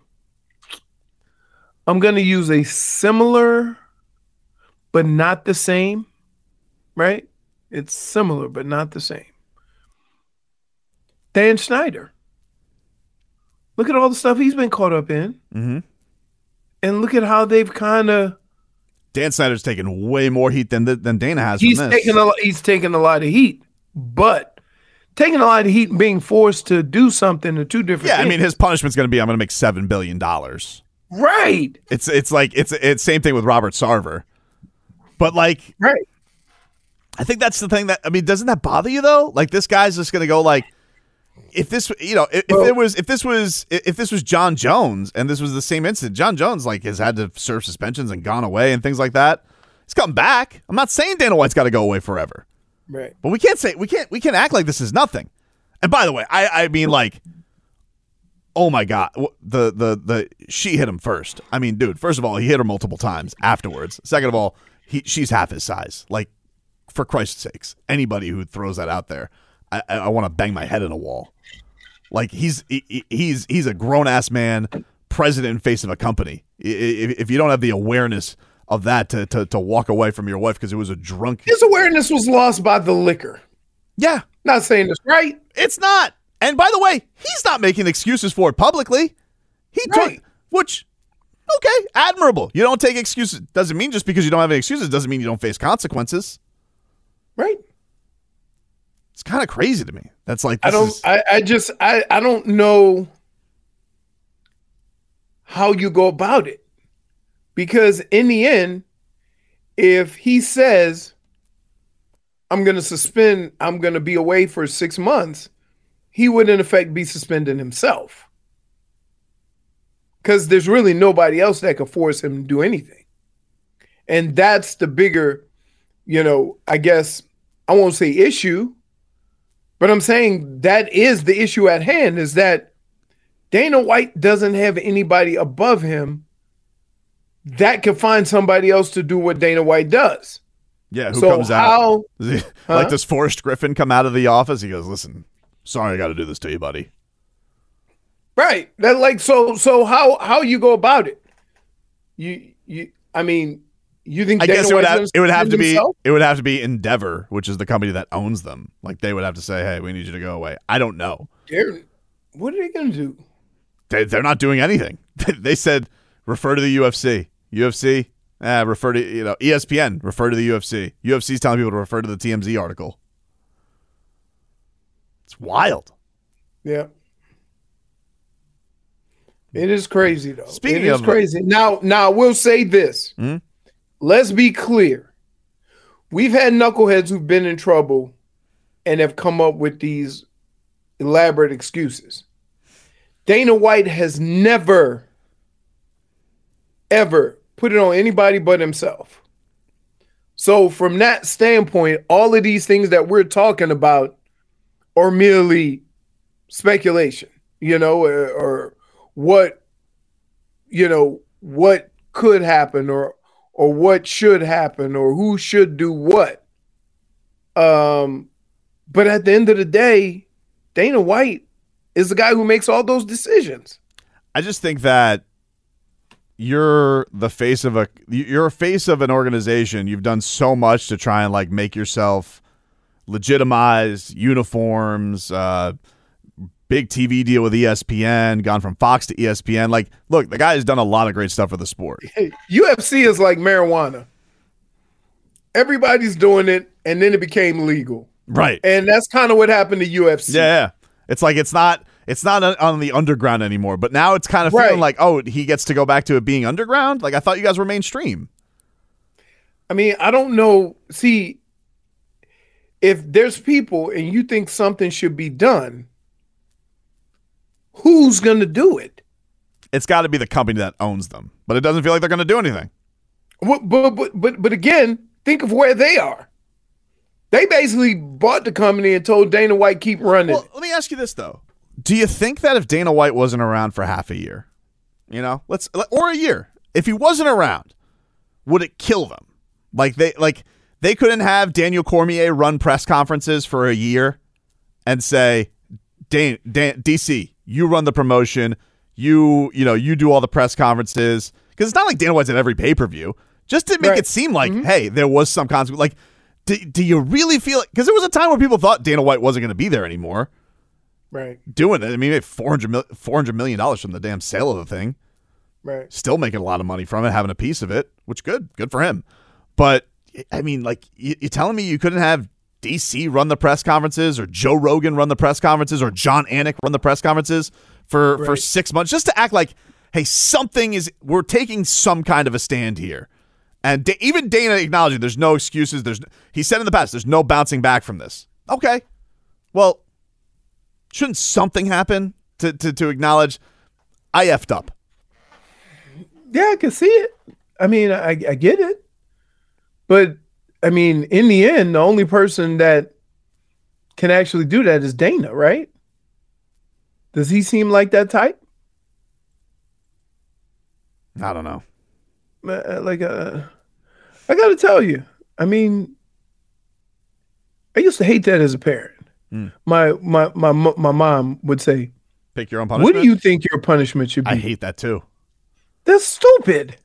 I'm 1.86 1.98
going 2.00 2.14
to 2.16 2.22
use 2.22 2.50
a 2.50 2.62
similar, 2.64 3.76
but 4.92 5.06
not 5.06 5.44
the 5.44 5.54
same, 5.54 6.06
right? 6.94 7.26
It's 7.70 7.94
similar, 7.96 8.48
but 8.48 8.66
not 8.66 8.90
the 8.92 9.00
same. 9.00 9.24
Dan 11.32 11.56
Schneider. 11.56 12.12
Look 13.76 13.88
at 13.88 13.94
all 13.96 14.08
the 14.08 14.14
stuff 14.14 14.38
he's 14.38 14.54
been 14.54 14.70
caught 14.70 14.92
up 14.92 15.10
in, 15.10 15.38
Mm-hmm. 15.54 15.78
and 16.82 17.00
look 17.00 17.14
at 17.14 17.22
how 17.22 17.44
they've 17.44 17.72
kind 17.72 18.10
of 18.10 18.36
Dan 19.12 19.32
Snyder's 19.32 19.62
taken 19.62 20.08
way 20.08 20.28
more 20.28 20.50
heat 20.50 20.70
than 20.70 20.84
than 20.84 21.18
Dana 21.18 21.40
has. 21.40 21.60
he's 21.60 21.78
taking 21.78 22.16
a 22.16 22.30
he's 22.40 22.60
taking 22.60 22.94
a 22.94 22.98
lot 22.98 23.22
of 23.22 23.28
heat, 23.28 23.62
but 23.94 24.59
taking 25.16 25.40
a 25.40 25.44
lot 25.44 25.66
of 25.66 25.72
heat 25.72 25.90
and 25.90 25.98
being 25.98 26.20
forced 26.20 26.66
to 26.68 26.82
do 26.82 27.10
something 27.10 27.58
are 27.58 27.64
two 27.64 27.82
different. 27.82 28.08
yeah, 28.08 28.20
I 28.20 28.24
mean 28.24 28.40
his 28.40 28.54
punishment's 28.54 28.96
going 28.96 29.04
to 29.04 29.08
be 29.10 29.20
I'm 29.20 29.26
going 29.26 29.34
to 29.34 29.42
make 29.42 29.50
seven 29.50 29.86
billion 29.86 30.18
dollars. 30.18 30.82
right, 31.10 31.76
It's 31.90 32.08
it's 32.08 32.32
like 32.32 32.52
it's 32.54 32.72
it's 32.72 33.02
same 33.02 33.22
thing 33.22 33.34
with 33.34 33.44
Robert 33.44 33.74
Sarver, 33.74 34.24
but 35.18 35.34
like 35.34 35.74
right. 35.78 36.08
I 37.18 37.24
think 37.24 37.40
that's 37.40 37.60
the 37.60 37.68
thing 37.68 37.88
that 37.88 38.00
I 38.04 38.10
mean 38.10 38.24
doesn't 38.24 38.46
that 38.46 38.62
bother 38.62 38.88
you 38.88 39.02
though? 39.02 39.32
Like 39.34 39.50
this 39.50 39.66
guy's 39.66 39.96
just 39.96 40.12
going 40.12 40.20
to 40.20 40.26
go 40.26 40.40
like 40.40 40.64
if 41.52 41.68
this 41.68 41.90
you 42.00 42.14
know 42.14 42.26
if, 42.32 42.44
if 42.48 42.68
it 42.68 42.76
was 42.76 42.94
if 42.94 43.06
this 43.06 43.24
was 43.24 43.66
if 43.70 43.96
this 43.96 44.12
was 44.12 44.22
Jon 44.22 44.56
Jones 44.56 45.10
and 45.14 45.28
this 45.28 45.40
was 45.40 45.52
the 45.52 45.62
same 45.62 45.84
incident, 45.84 46.16
Jon 46.16 46.36
Jones 46.36 46.64
like 46.64 46.84
has 46.84 46.98
had 46.98 47.16
to 47.16 47.30
serve 47.34 47.64
suspensions 47.64 48.10
and 48.10 48.22
gone 48.22 48.44
away 48.44 48.72
and 48.72 48.82
things 48.82 48.98
like 48.98 49.12
that. 49.12 49.44
He's 49.84 49.94
come 49.94 50.12
back. 50.12 50.62
I'm 50.68 50.76
not 50.76 50.90
saying 50.90 51.16
Dana 51.18 51.34
White's 51.34 51.54
got 51.54 51.64
to 51.64 51.70
go 51.70 51.82
away 51.82 51.98
forever. 52.00 52.46
Right. 52.90 53.14
But 53.22 53.30
we 53.30 53.38
can't 53.38 53.58
say 53.58 53.74
we 53.76 53.86
can't 53.86 54.10
we 54.10 54.20
can't 54.20 54.36
act 54.36 54.52
like 54.52 54.66
this 54.66 54.80
is 54.80 54.92
nothing. 54.92 55.30
And 55.82 55.90
by 55.90 56.04
the 56.04 56.12
way, 56.12 56.24
I 56.28 56.64
I 56.64 56.68
mean 56.68 56.88
like 56.88 57.20
oh 58.56 58.70
my 58.70 58.84
god, 58.84 59.10
the 59.42 59.72
the 59.72 60.00
the 60.04 60.28
she 60.48 60.76
hit 60.76 60.88
him 60.88 60.98
first. 60.98 61.40
I 61.52 61.58
mean, 61.58 61.76
dude, 61.76 61.98
first 61.98 62.18
of 62.18 62.24
all, 62.24 62.36
he 62.36 62.46
hit 62.48 62.58
her 62.58 62.64
multiple 62.64 62.98
times 62.98 63.34
afterwards. 63.42 64.00
Second 64.04 64.28
of 64.28 64.34
all, 64.34 64.56
he 64.86 65.02
she's 65.04 65.30
half 65.30 65.50
his 65.50 65.64
size. 65.64 66.04
Like 66.08 66.28
for 66.92 67.04
Christ's 67.04 67.40
sakes, 67.40 67.76
anybody 67.88 68.28
who 68.28 68.44
throws 68.44 68.76
that 68.76 68.88
out 68.88 69.08
there, 69.08 69.30
I 69.70 69.82
I, 69.88 70.08
want 70.08 70.24
to 70.24 70.30
bang 70.30 70.52
my 70.52 70.64
head 70.64 70.82
in 70.82 70.92
a 70.92 70.96
wall. 70.96 71.32
Like 72.10 72.32
he's 72.32 72.64
he- 72.68 72.84
he, 72.88 73.04
he's 73.08 73.46
he's 73.48 73.66
a 73.66 73.74
grown 73.74 74.08
ass 74.08 74.30
man, 74.30 74.68
president 75.08 75.52
and 75.52 75.62
face 75.62 75.84
of 75.84 75.90
a 75.90 75.96
company. 75.96 76.44
If, 76.58 77.18
if 77.18 77.30
you 77.30 77.38
don't 77.38 77.50
have 77.50 77.60
the 77.60 77.70
awareness 77.70 78.36
of 78.70 78.84
that 78.84 79.08
to 79.10 79.26
to, 79.26 79.44
to 79.46 79.60
walk 79.60 79.88
away 79.88 80.10
from 80.10 80.28
your 80.28 80.38
wife 80.38 80.54
because 80.54 80.72
it 80.72 80.76
was 80.76 80.88
a 80.88 80.96
drunk 80.96 81.42
His 81.44 81.62
awareness 81.62 82.08
was 82.10 82.26
lost 82.26 82.62
by 82.62 82.78
the 82.78 82.92
liquor. 82.92 83.40
Yeah. 83.96 84.22
Not 84.44 84.62
saying 84.62 84.86
this 84.88 84.96
right. 85.04 85.38
It's 85.54 85.78
not. 85.78 86.14
And 86.40 86.56
by 86.56 86.70
the 86.72 86.78
way, 86.78 87.02
he's 87.16 87.44
not 87.44 87.60
making 87.60 87.86
excuses 87.86 88.32
for 88.32 88.48
it 88.48 88.54
publicly. 88.54 89.14
He 89.72 89.82
took 89.92 90.22
which 90.48 90.86
okay, 91.56 91.86
admirable. 91.94 92.50
You 92.54 92.62
don't 92.62 92.80
take 92.80 92.96
excuses. 92.96 93.40
Doesn't 93.40 93.76
mean 93.76 93.90
just 93.90 94.06
because 94.06 94.24
you 94.24 94.30
don't 94.30 94.40
have 94.40 94.50
any 94.50 94.58
excuses 94.58 94.88
doesn't 94.88 95.10
mean 95.10 95.20
you 95.20 95.26
don't 95.26 95.40
face 95.40 95.58
consequences. 95.58 96.38
Right. 97.36 97.58
It's 99.12 99.22
kind 99.22 99.42
of 99.42 99.48
crazy 99.48 99.84
to 99.84 99.92
me. 99.92 100.10
That's 100.24 100.44
like 100.44 100.60
I 100.62 100.70
don't 100.70 100.88
is- 100.88 101.02
I, 101.04 101.22
I 101.30 101.40
just 101.42 101.70
I, 101.80 102.04
I 102.10 102.20
don't 102.20 102.46
know 102.46 103.06
how 105.42 105.72
you 105.72 105.90
go 105.90 106.06
about 106.06 106.46
it. 106.48 106.64
Because 107.60 108.00
in 108.10 108.28
the 108.28 108.46
end, 108.46 108.84
if 109.76 110.16
he 110.16 110.40
says 110.40 111.12
I'm 112.50 112.64
gonna 112.64 112.80
suspend, 112.80 113.52
I'm 113.60 113.80
gonna 113.80 114.00
be 114.00 114.14
away 114.14 114.46
for 114.46 114.66
six 114.66 114.98
months, 114.98 115.50
he 116.08 116.26
would 116.26 116.48
in 116.48 116.58
effect 116.58 116.94
be 116.94 117.04
suspending 117.04 117.58
himself. 117.58 118.26
Because 120.22 120.48
there's 120.48 120.68
really 120.68 120.94
nobody 120.94 121.38
else 121.38 121.60
that 121.60 121.76
could 121.76 121.90
force 121.90 122.24
him 122.24 122.44
to 122.44 122.48
do 122.48 122.62
anything. 122.62 123.04
And 124.08 124.34
that's 124.34 124.76
the 124.76 124.86
bigger, 124.86 125.46
you 126.06 126.24
know, 126.24 126.56
I 126.66 126.78
guess 126.78 127.22
I 127.68 127.74
won't 127.74 127.92
say 127.92 128.10
issue, 128.10 128.72
but 129.78 129.90
I'm 129.90 130.00
saying 130.00 130.62
that 130.62 130.90
is 130.94 131.24
the 131.24 131.38
issue 131.38 131.68
at 131.68 131.82
hand 131.82 132.18
is 132.18 132.32
that 132.32 132.72
Dana 133.50 133.80
White 133.80 134.18
doesn't 134.18 134.54
have 134.54 134.78
anybody 134.78 135.36
above 135.36 135.82
him 135.82 136.24
that 137.58 137.82
can 137.82 137.94
find 137.94 138.26
somebody 138.26 138.70
else 138.70 138.90
to 138.90 139.02
do 139.02 139.18
what 139.18 139.38
Dana 139.38 139.62
White 139.62 139.88
does. 139.90 140.40
yeah, 140.90 141.10
who 141.12 141.20
so 141.20 141.30
comes 141.36 141.50
out? 141.50 141.64
how- 141.64 142.04
like 142.18 142.44
Huh? 142.66 142.84
does 142.88 143.04
Forrest 143.04 143.42
Griffin 143.42 143.74
come 143.74 143.90
out 143.92 144.06
of 144.06 144.12
the 144.14 144.26
office? 144.26 144.60
He 144.60 144.68
goes, 144.68 144.86
"Listen, 144.86 145.24
sorry, 145.64 145.94
I 145.94 145.96
got 145.96 146.08
to 146.08 146.14
do 146.14 146.24
this 146.24 146.38
to 146.40 146.50
you, 146.50 146.58
buddy." 146.58 146.90
Right. 148.36 148.72
That 148.78 148.98
like 148.98 149.20
so 149.20 149.54
so 149.56 149.84
how 149.84 150.18
how 150.18 150.42
you 150.42 150.58
go 150.58 150.72
about 150.72 151.06
it? 151.08 151.22
You 152.16 152.52
you 152.66 152.90
I 153.14 153.22
mean, 153.22 153.62
you 154.04 154.24
think 154.24 154.42
I 154.42 154.46
Dana 154.46 154.58
guess 154.62 154.70
it 154.70 154.74
would 154.74 154.84
have 154.84 155.08
it 155.12 155.20
would 155.20 155.30
have 155.30 155.48
to 155.50 155.56
suspend 155.56 155.94
be 155.94 156.08
it 156.08 156.10
would 156.10 156.22
have 156.22 156.36
to 156.38 156.42
be 156.42 156.62
Endeavor, 156.62 157.26
which 157.28 157.48
is 157.48 157.58
the 157.58 157.66
company 157.66 157.92
that 157.92 158.08
owns 158.12 158.42
them. 158.42 158.70
Like 158.82 159.00
they 159.00 159.12
would 159.12 159.24
have 159.24 159.34
to 159.34 159.42
say, 159.42 159.62
"Hey, 159.62 159.80
we 159.80 159.92
need 159.92 160.06
you 160.06 160.12
to 160.12 160.20
go 160.20 160.34
away." 160.36 160.56
I 160.68 160.78
don't 160.78 160.96
know. 160.96 161.28
They're- 161.48 161.84
what 162.34 162.54
are 162.54 162.58
they 162.58 162.68
gonna 162.68 162.90
do? 162.92 163.16
They, 163.88 164.04
they're 164.04 164.22
not 164.22 164.38
doing 164.38 164.60
anything. 164.60 164.98
they 165.38 165.56
said 165.56 165.88
refer 166.24 166.54
to 166.54 166.62
the 166.62 166.76
UFC. 166.76 167.26
UFC, 167.52 168.10
eh, 168.40 168.62
refer 168.62 168.92
to 168.92 169.00
you 169.00 169.24
know 169.24 169.36
ESPN. 169.40 170.02
Refer 170.02 170.30
to 170.30 170.36
the 170.36 170.48
UFC. 170.48 170.92
UFC's 171.04 171.40
telling 171.40 171.58
people 171.58 171.72
to 171.72 171.76
refer 171.76 172.02
to 172.02 172.08
the 172.08 172.16
TMZ 172.16 172.60
article. 172.60 172.98
It's 175.24 175.38
wild. 175.40 175.92
Yeah. 176.64 176.86
It 179.52 179.70
is 179.70 179.86
crazy 179.86 180.32
though. 180.32 180.46
Speaking 180.46 180.82
it 180.82 180.86
is 180.86 181.00
of- 181.00 181.04
crazy. 181.04 181.40
Now, 181.42 181.80
now 181.82 182.10
we'll 182.10 182.34
say 182.34 182.64
this. 182.64 183.12
Hmm? 183.16 183.36
Let's 184.00 184.32
be 184.32 184.52
clear. 184.52 185.12
We've 186.12 186.32
had 186.32 186.52
knuckleheads 186.52 187.08
who've 187.08 187.26
been 187.26 187.44
in 187.46 187.56
trouble 187.56 188.14
and 188.86 189.00
have 189.00 189.16
come 189.16 189.40
up 189.40 189.56
with 189.56 189.80
these 189.80 190.24
elaborate 190.98 191.52
excuses. 191.52 192.24
Dana 193.26 193.54
White 193.54 193.86
has 193.86 194.18
never, 194.18 195.06
ever 196.90 197.38
put 197.60 197.72
it 197.72 197.78
on 197.78 197.94
anybody 197.94 198.38
but 198.38 198.58
himself. 198.58 199.22
So, 200.34 200.70
from 200.70 200.98
that 200.98 201.26
standpoint, 201.26 202.00
all 202.08 202.34
of 202.34 202.42
these 202.42 202.66
things 202.66 202.88
that 202.88 203.08
we're 203.08 203.24
talking 203.24 203.70
about 203.70 204.16
are 204.96 205.10
merely 205.10 205.82
speculation, 206.48 207.28
you 207.60 207.78
know, 207.78 208.04
or, 208.04 208.28
or 208.30 208.76
what, 209.12 209.62
you 210.68 210.88
know, 210.88 211.20
what 211.40 211.92
could 212.12 212.40
happen 212.42 212.88
or 212.88 213.14
or 213.52 213.74
what 213.74 214.06
should 214.06 214.40
happen 214.40 214.96
or 214.96 215.14
who 215.14 215.36
should 215.36 215.76
do 215.76 215.92
what. 215.92 216.46
Um, 217.54 218.30
but 218.90 219.06
at 219.06 219.26
the 219.26 219.32
end 219.32 219.50
of 219.50 219.58
the 219.58 219.66
day, 219.66 220.26
Dana 220.72 221.00
White 221.00 221.44
is 221.94 222.08
the 222.08 222.14
guy 222.14 222.30
who 222.30 222.44
makes 222.44 222.70
all 222.70 222.82
those 222.82 223.04
decisions. 223.04 223.78
I 224.34 224.40
just 224.40 224.62
think 224.62 224.80
that 224.80 225.24
you're 226.40 227.06
the 227.12 227.28
face 227.28 227.66
of 227.66 227.76
a 227.76 227.86
you're 228.08 228.46
a 228.46 228.50
face 228.50 228.88
of 228.88 229.02
an 229.02 229.10
organization. 229.10 229.86
You've 229.86 230.02
done 230.02 230.22
so 230.22 230.56
much 230.56 230.88
to 230.88 230.96
try 230.96 231.22
and 231.22 231.32
like 231.34 231.50
make 231.50 231.76
yourself 231.76 232.40
legitimized, 233.06 234.16
uniforms, 234.16 235.30
uh, 235.30 235.74
big 236.68 236.88
TV 236.88 237.22
deal 237.22 237.42
with 237.42 237.52
ESPN, 237.52 238.42
gone 238.42 238.62
from 238.62 238.74
Fox 238.76 239.06
to 239.08 239.14
ESPN. 239.16 239.68
Like, 239.68 239.90
look, 240.08 240.30
the 240.30 240.38
guy 240.38 240.54
has 240.54 240.64
done 240.64 240.78
a 240.78 240.82
lot 240.82 241.08
of 241.08 241.14
great 241.14 241.30
stuff 241.30 241.50
for 241.50 241.58
the 241.58 241.66
sport. 241.66 242.00
UFC 242.50 243.06
is 243.06 243.18
like 243.18 243.36
marijuana. 243.36 244.06
Everybody's 245.54 246.16
doing 246.16 246.48
it, 246.48 246.70
and 246.86 247.02
then 247.02 247.12
it 247.12 247.20
became 247.20 247.66
legal. 247.66 248.08
Right. 248.26 248.60
And 248.64 248.88
that's 248.88 249.08
kind 249.08 249.30
of 249.30 249.36
what 249.36 249.50
happened 249.50 249.82
to 249.82 249.88
UFC. 249.88 250.36
Yeah, 250.36 250.42
yeah. 250.42 250.70
It's 251.06 251.20
like 251.20 251.36
it's 251.36 251.52
not 251.52 251.84
it's 252.06 252.24
not 252.24 252.42
on 252.42 252.80
the 252.80 252.92
underground 252.92 253.42
anymore, 253.42 253.76
but 253.76 253.92
now 253.92 254.14
it's 254.14 254.26
kind 254.26 254.46
of 254.46 254.52
feeling 254.52 254.80
like, 254.80 254.96
oh, 254.98 255.22
he 255.24 255.44
gets 255.44 255.64
to 255.66 255.74
go 255.74 255.86
back 255.86 256.04
to 256.04 256.16
it 256.16 256.24
being 256.24 256.44
underground. 256.44 257.02
Like 257.02 257.14
I 257.14 257.20
thought 257.20 257.36
you 257.36 257.42
guys 257.42 257.58
were 257.58 257.64
mainstream. 257.64 258.28
I 259.68 259.74
mean, 259.74 259.94
I 260.00 260.10
don't 260.10 260.34
know. 260.34 260.76
See, 260.90 261.40
if 262.80 263.02
there's 263.06 263.38
people 263.38 263.90
and 263.90 264.12
you 264.12 264.22
think 264.22 264.48
something 264.48 264.90
should 264.90 265.16
be 265.16 265.28
done, 265.28 265.86
who's 267.74 268.20
going 268.20 268.40
to 268.40 268.46
do 268.46 268.78
it? 268.78 269.02
It's 269.72 269.86
got 269.86 270.02
to 270.02 270.08
be 270.08 270.18
the 270.18 270.26
company 270.26 270.58
that 270.58 270.74
owns 270.80 271.08
them, 271.08 271.30
but 271.46 271.56
it 271.56 271.60
doesn't 271.60 271.84
feel 271.84 271.92
like 271.92 272.00
they're 272.00 272.08
going 272.08 272.18
to 272.18 272.24
do 272.24 272.38
anything. 272.38 272.70
What, 273.38 273.68
but, 273.68 273.90
but 273.90 274.10
but 274.14 274.42
but 274.42 274.52
again, 274.52 274.98
think 275.24 275.42
of 275.42 275.52
where 275.52 275.74
they 275.74 275.96
are. 275.96 276.28
They 277.30 277.46
basically 277.46 277.94
bought 277.94 278.44
the 278.44 278.52
company 278.52 278.94
and 278.94 279.06
told 279.06 279.30
Dana 279.30 279.54
White 279.54 279.80
keep 279.80 280.00
running. 280.00 280.34
Well, 280.34 280.48
let 280.52 280.62
me 280.62 280.72
ask 280.72 280.90
you 280.90 280.96
this 280.96 281.14
though: 281.14 281.40
Do 281.80 281.94
you 281.96 282.06
think 282.06 282.40
that 282.40 282.56
if 282.56 282.66
Dana 282.66 282.92
White 282.92 283.14
wasn't 283.14 283.42
around 283.42 283.72
for 283.72 283.84
half 283.84 284.10
a 284.10 284.16
year, 284.16 284.46
you 285.08 285.22
know, 285.22 285.42
let's 285.48 285.68
or 285.90 286.10
a 286.10 286.16
year, 286.16 286.50
if 286.74 286.86
he 286.86 286.92
wasn't 286.92 287.28
around, 287.28 287.74
would 288.46 288.62
it 288.62 288.78
kill 288.78 289.06
them? 289.06 289.26
Like 289.72 289.96
they 289.96 290.12
like 290.18 290.44
they 290.80 290.94
couldn't 290.94 291.20
have 291.20 291.52
Daniel 291.52 291.82
Cormier 291.84 292.32
run 292.34 292.58
press 292.58 292.84
conferences 292.84 293.46
for 293.46 293.68
a 293.68 293.74
year 293.74 294.18
and 294.86 295.02
say, 295.02 295.50
Dan, 296.08 296.38
Dan, 296.50 296.82
DC, 296.82 297.32
you 297.44 297.66
run 297.66 297.84
the 297.84 297.92
promotion, 297.92 298.56
you 298.94 299.50
you 299.54 299.64
know 299.64 299.74
you 299.74 299.94
do 299.96 300.10
all 300.10 300.20
the 300.20 300.28
press 300.28 300.54
conferences 300.54 301.32
because 301.50 301.68
it's 301.68 301.76
not 301.76 301.86
like 301.86 301.98
Dana 301.98 302.14
White's 302.14 302.30
at 302.30 302.36
every 302.36 302.54
pay 302.54 302.74
per 302.74 302.86
view. 302.86 303.14
Just 303.46 303.66
to 303.66 303.78
make 303.80 303.90
Right. 303.90 303.98
it 303.98 304.06
seem 304.06 304.32
like, 304.32 304.52
mm-hmm. 304.52 304.62
hey, 304.62 304.88
there 304.88 305.08
was 305.08 305.28
some 305.28 305.48
consequence. 305.48 305.80
Like, 305.80 305.94
do, 306.46 306.56
do 306.56 306.84
you 306.84 307.00
really 307.00 307.40
feel? 307.40 307.60
it? 307.60 307.68
Because 307.72 307.86
there 307.86 307.94
was 307.94 308.04
a 308.04 308.08
time 308.08 308.28
where 308.28 308.38
people 308.38 308.58
thought 308.58 308.84
Dana 308.84 309.02
White 309.02 309.20
wasn't 309.20 309.42
going 309.42 309.48
to 309.48 309.56
be 309.56 309.68
there 309.68 309.84
anymore 309.84 310.30
right, 311.10 311.38
doing 311.52 311.82
it. 311.82 311.86
I 311.86 311.90
mean, 311.96 312.02
he 312.02 312.10
made 312.10 312.24
400 312.24 312.70
mil- 312.70 312.82
$400 312.84 313.34
million 313.34 313.76
from 313.76 313.92
the 313.92 314.00
damn 314.00 314.20
sale 314.20 314.50
of 314.50 314.58
the 314.58 314.66
thing. 314.66 314.94
right. 315.62 315.92
Still 315.92 316.18
making 316.18 316.40
a 316.40 316.44
lot 316.44 316.60
of 316.60 316.66
money 316.66 316.84
from 316.84 317.04
it, 317.04 317.10
having 317.10 317.30
a 317.30 317.34
piece 317.34 317.62
of 317.62 317.70
it, 317.70 317.90
which 318.06 318.24
good, 318.24 318.48
good 318.56 318.70
for 318.70 318.82
him. 318.82 319.04
But 319.56 319.86
I 320.32 320.42
mean, 320.42 320.62
like, 320.62 320.84
you, 320.96 321.14
you 321.20 321.28
telling 321.28 321.56
me 321.56 321.62
you 321.62 321.78
couldn't 321.78 321.98
have 322.00 322.28
DC 322.62 323.12
run 323.12 323.28
the 323.28 323.36
press 323.36 323.62
conferences 323.62 324.18
or 324.18 324.26
Joe 324.26 324.54
Rogan 324.54 324.94
run 324.96 325.08
the 325.08 325.16
press 325.16 325.40
conferences 325.40 325.80
or 325.82 325.90
John 325.90 326.26
Anik 326.26 326.54
run 326.62 326.72
the 326.72 326.78
press 326.78 327.00
conferences 327.00 327.50
for 327.86 328.18
for 328.24 328.36
six 328.36 328.72
months 328.72 328.90
just 328.90 329.06
to 329.06 329.18
act 329.18 329.32
like, 329.32 329.54
hey, 329.92 330.04
something 330.04 330.74
is 330.74 330.90
we're 331.02 331.22
taking 331.22 331.64
some 331.64 332.02
kind 332.04 332.28
of 332.28 332.34
a 332.34 332.38
stand 332.38 332.78
here. 332.78 333.08
And 333.64 333.84
Da- 333.84 333.96
even 334.00 334.28
Dana 334.28 334.54
acknowledging 334.56 335.00
there's 335.00 335.16
no 335.18 335.34
excuses. 335.34 335.82
There's 335.84 336.00
he 336.32 336.42
said 336.42 336.60
in 336.60 336.64
the 336.66 336.70
past 336.72 336.92
there's 336.92 337.06
no 337.06 337.22
bouncing 337.22 337.60
back 337.62 337.82
from 337.82 337.98
this. 337.98 338.26
Okay, 338.50 338.82
well, 339.52 339.80
shouldn't 340.92 341.16
something 341.16 341.66
happen 341.66 342.14
to 342.38 342.52
to, 342.52 342.72
to 342.72 342.88
acknowledge 342.88 343.38
I 344.12 344.26
effed 344.26 344.54
up? 344.54 344.70
Yeah, 346.32 346.50
I 346.52 346.56
can 346.56 346.70
see 346.70 346.86
it. 346.86 347.14
I 347.58 347.66
mean, 347.66 347.90
I, 347.90 348.10
I 348.10 348.34
get 348.34 348.58
it. 348.58 348.84
But 349.88 350.16
I 350.62 350.70
mean, 350.70 351.04
in 351.04 351.28
the 351.28 351.48
end, 351.48 351.74
the 351.74 351.80
only 351.80 352.04
person 352.04 352.58
that 352.58 352.92
can 353.96 354.10
actually 354.10 354.44
do 354.44 354.62
that 354.62 354.82
is 354.82 354.94
Dana, 354.94 355.34
right? 355.34 355.68
Does 357.12 357.28
he 357.28 357.42
seem 357.42 357.70
like 357.70 357.90
that 357.90 358.08
type? 358.08 358.40
I 361.20 361.32
don't 361.32 361.44
know. 361.44 361.62
Uh, 362.46 362.80
Like, 362.82 363.02
uh, 363.02 363.42
I 364.28 364.34
got 364.34 364.48
to 364.48 364.56
tell 364.56 364.80
you, 364.80 365.04
I 365.38 365.44
mean, 365.44 365.96
I 367.76 367.80
used 367.80 367.98
to 367.98 368.04
hate 368.04 368.24
that 368.24 368.40
as 368.40 368.54
a 368.54 368.58
parent. 368.58 368.94
Hmm. 369.30 369.48
My, 369.64 369.92
my 370.02 370.30
my 370.34 370.52
my 370.52 370.92
mom 370.92 371.38
would 371.42 371.60
say, 371.60 371.92
Pick 372.34 372.50
your 372.50 372.60
own 372.60 372.68
punishment." 372.68 372.94
"What 372.94 373.00
do 373.00 373.06
you 373.08 373.16
think 373.16 373.44
your 373.50 373.60
punishment 373.60 374.10
should 374.10 374.24
be?" 374.24 374.30
I 374.30 374.36
hate 374.36 374.60
that 374.60 374.76
too. 374.76 375.02
That's 375.84 376.04
stupid. 376.04 376.76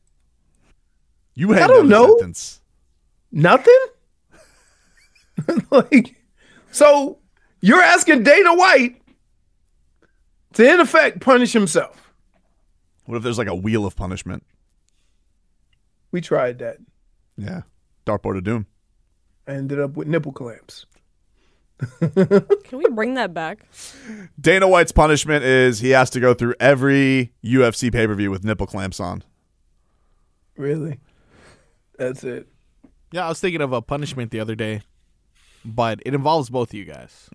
You 1.33 1.51
had 1.51 1.63
I 1.63 1.67
don't 1.67 1.89
no 1.89 2.05
know. 2.05 2.17
sentence. 2.17 2.61
Nothing. 3.31 3.73
like, 5.71 6.15
so 6.71 7.17
you're 7.61 7.81
asking 7.81 8.23
Dana 8.23 8.55
White 8.55 9.01
to, 10.53 10.73
in 10.73 10.79
effect, 10.79 11.19
punish 11.19 11.51
himself. 11.51 12.13
What 13.05 13.17
if 13.17 13.23
there's 13.23 13.37
like 13.37 13.47
a 13.47 13.55
wheel 13.55 13.85
of 13.85 13.95
punishment? 13.95 14.43
We 16.11 16.21
tried 16.21 16.59
that. 16.59 16.77
Yeah, 17.37 17.63
dartboard 18.05 18.37
of 18.37 18.45
doom. 18.45 18.67
I 19.47 19.51
ended 19.51 19.79
up 19.79 19.95
with 19.97 20.07
nipple 20.07 20.31
clamps. 20.31 20.85
Can 21.99 22.77
we 22.79 22.85
bring 22.91 23.15
that 23.15 23.33
back? 23.33 23.65
Dana 24.39 24.67
White's 24.67 24.91
punishment 24.91 25.43
is 25.43 25.79
he 25.79 25.89
has 25.89 26.09
to 26.11 26.19
go 26.19 26.33
through 26.33 26.55
every 26.59 27.33
UFC 27.43 27.91
pay 27.91 28.07
per 28.07 28.15
view 28.15 28.31
with 28.31 28.43
nipple 28.43 28.67
clamps 28.67 28.99
on. 28.99 29.23
Really? 30.57 30.99
That's 31.97 32.23
it. 32.23 32.47
Yeah, 33.11 33.25
I 33.25 33.29
was 33.29 33.39
thinking 33.39 33.61
of 33.61 33.71
a 33.73 33.81
punishment 33.81 34.31
the 34.31 34.39
other 34.39 34.55
day, 34.55 34.81
but 35.63 36.01
it 36.05 36.13
involves 36.13 36.49
both 36.49 36.69
of 36.69 36.73
you 36.73 36.85
guys. 36.85 37.29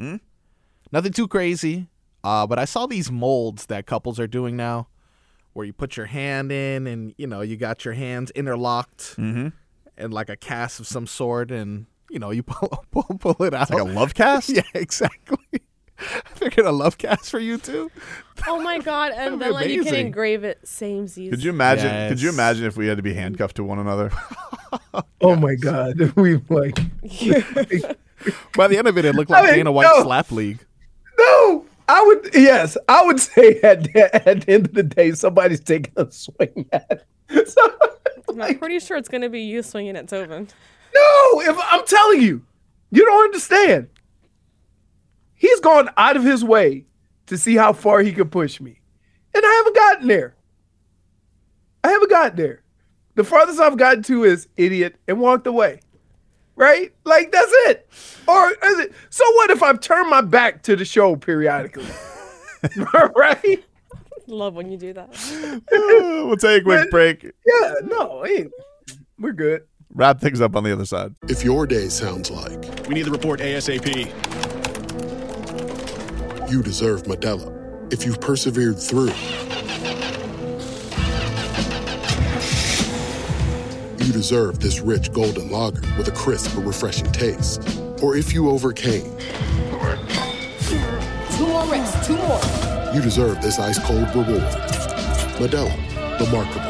Nothing 0.92 1.12
too 1.12 1.28
crazy, 1.28 1.86
uh, 2.24 2.46
but 2.46 2.58
I 2.58 2.64
saw 2.64 2.86
these 2.86 3.10
molds 3.10 3.66
that 3.66 3.86
couples 3.86 4.18
are 4.18 4.26
doing 4.26 4.56
now, 4.56 4.88
where 5.52 5.64
you 5.66 5.72
put 5.72 5.96
your 5.96 6.06
hand 6.06 6.50
in 6.50 6.86
and 6.86 7.14
you 7.18 7.26
know 7.26 7.40
you 7.42 7.56
got 7.56 7.84
your 7.84 7.94
hands 7.94 8.30
interlocked 8.32 9.16
Mm-hmm. 9.16 9.48
and 9.96 10.12
like 10.14 10.28
a 10.28 10.36
cast 10.36 10.80
of 10.80 10.86
some 10.86 11.06
sort, 11.06 11.50
and 11.50 11.86
you 12.10 12.18
know 12.18 12.30
you 12.30 12.42
pull 12.42 12.84
pull, 12.90 13.04
pull 13.18 13.46
it 13.46 13.54
out 13.54 13.70
Like 13.70 13.80
a 13.80 13.84
love 13.84 14.14
cast? 14.14 14.48
yeah, 14.54 14.62
exactly. 14.74 15.38
I 15.98 16.20
figured 16.34 16.64
a 16.64 16.72
love 16.72 16.96
cast 16.96 17.30
for 17.30 17.38
you 17.38 17.58
too. 17.58 17.90
Oh 18.48 18.60
my 18.62 18.78
god! 18.78 19.12
And 19.14 19.40
then 19.40 19.52
like 19.52 19.68
you 19.68 19.84
can 19.84 19.94
engrave 19.94 20.44
it 20.44 20.62
samesies. 20.64 21.28
Could 21.28 21.44
you 21.44 21.50
imagine? 21.50 22.08
Could 22.08 22.22
you 22.22 22.30
imagine 22.30 22.64
if 22.64 22.76
we 22.76 22.86
had 22.86 22.96
to 22.96 23.02
be 23.02 23.12
handcuffed 23.12 23.56
to 23.56 23.64
one 23.64 23.78
another? 23.78 24.10
Oh 25.20 25.36
my 25.36 25.54
God. 25.56 25.98
We 26.16 26.36
like, 26.48 26.78
By 28.56 28.68
the 28.68 28.76
end 28.78 28.88
of 28.88 28.96
it, 28.96 29.04
it 29.04 29.14
looked 29.14 29.30
I 29.30 29.40
like 29.40 29.44
mean, 29.46 29.54
Dana 29.56 29.72
White's 29.72 29.98
no. 29.98 30.02
slap 30.04 30.30
league. 30.30 30.64
no, 31.18 31.66
I 31.88 32.02
would, 32.02 32.30
yes, 32.34 32.76
I 32.88 33.04
would 33.04 33.20
say 33.20 33.60
at 33.62 33.84
the, 33.84 34.28
at 34.28 34.42
the 34.42 34.52
end 34.52 34.66
of 34.66 34.74
the 34.74 34.82
day, 34.82 35.12
somebody's 35.12 35.60
taking 35.60 35.92
a 35.96 36.10
swing 36.10 36.66
at 36.72 37.04
it. 37.28 37.48
So, 37.48 37.72
I'm 38.40 38.58
pretty 38.58 38.78
sure 38.80 38.96
it's 38.96 39.08
gonna 39.08 39.28
be 39.28 39.40
you 39.40 39.62
swinging 39.62 39.96
at 39.96 40.08
Tobin. 40.08 40.48
No, 40.94 41.40
if 41.42 41.56
I'm 41.70 41.86
telling 41.86 42.22
you, 42.22 42.42
you 42.90 43.04
don't 43.04 43.24
understand. 43.24 43.88
He's 45.34 45.60
gone 45.60 45.88
out 45.96 46.16
of 46.16 46.24
his 46.24 46.44
way 46.44 46.86
to 47.26 47.38
see 47.38 47.56
how 47.56 47.72
far 47.72 48.00
he 48.00 48.12
could 48.12 48.30
push 48.30 48.60
me. 48.60 48.80
And 49.34 49.44
I 49.44 49.48
haven't 49.48 49.76
gotten 49.76 50.08
there. 50.08 50.34
I 51.84 51.90
haven't 51.90 52.10
gotten 52.10 52.36
there. 52.36 52.62
The 53.14 53.24
farthest 53.24 53.60
I've 53.60 53.76
gotten 53.76 54.02
to 54.04 54.24
is 54.24 54.48
idiot 54.56 54.96
and 55.08 55.20
walked 55.20 55.46
away. 55.46 55.80
Right? 56.56 56.92
Like 57.04 57.32
that's 57.32 57.50
it. 57.68 57.88
Or 58.26 58.50
is 58.50 58.78
it 58.80 58.92
so 59.08 59.24
what 59.36 59.50
if 59.50 59.62
I've 59.62 59.80
turned 59.80 60.10
my 60.10 60.20
back 60.20 60.62
to 60.64 60.76
the 60.76 60.84
show 60.84 61.16
periodically? 61.16 61.86
right? 63.16 63.64
Love 64.26 64.54
when 64.54 64.70
you 64.70 64.76
do 64.76 64.92
that. 64.92 65.08
we'll 65.70 66.36
take 66.36 66.62
a 66.62 66.64
quick 66.64 66.90
break. 66.90 67.24
Yeah, 67.24 67.74
no, 67.84 68.26
we're 69.18 69.32
good. 69.32 69.62
Wrap 69.92 70.20
things 70.20 70.40
up 70.40 70.54
on 70.56 70.64
the 70.64 70.72
other 70.72 70.86
side. 70.86 71.14
If 71.28 71.44
your 71.44 71.66
day 71.66 71.88
sounds 71.88 72.30
like 72.30 72.86
We 72.88 72.94
need 72.94 73.02
the 73.06 73.10
report 73.10 73.40
ASAP. 73.40 74.06
you 76.50 76.62
deserve 76.62 77.04
Modelo, 77.04 77.92
if 77.92 78.04
you've 78.06 78.20
persevered 78.20 78.78
through, 78.78 79.12
you 84.04 84.12
deserve 84.12 84.58
this 84.60 84.80
rich 84.80 85.12
golden 85.12 85.50
lager 85.50 85.82
with 85.96 86.08
a 86.08 86.12
crisp 86.12 86.54
but 86.54 86.64
refreshing 86.64 87.10
taste. 87.12 87.62
Or 88.02 88.16
if 88.16 88.32
you 88.32 88.48
overcame, 88.48 89.16
Two 91.36 91.46
more 91.46 91.64
reps, 91.66 92.06
two 92.06 92.16
more. 92.16 92.40
you 92.94 93.00
deserve 93.00 93.40
this 93.42 93.58
ice 93.58 93.78
cold 93.84 94.08
reward. 94.14 94.42
Modelo, 95.38 95.72
the 96.18 96.26
Markable 96.30 96.69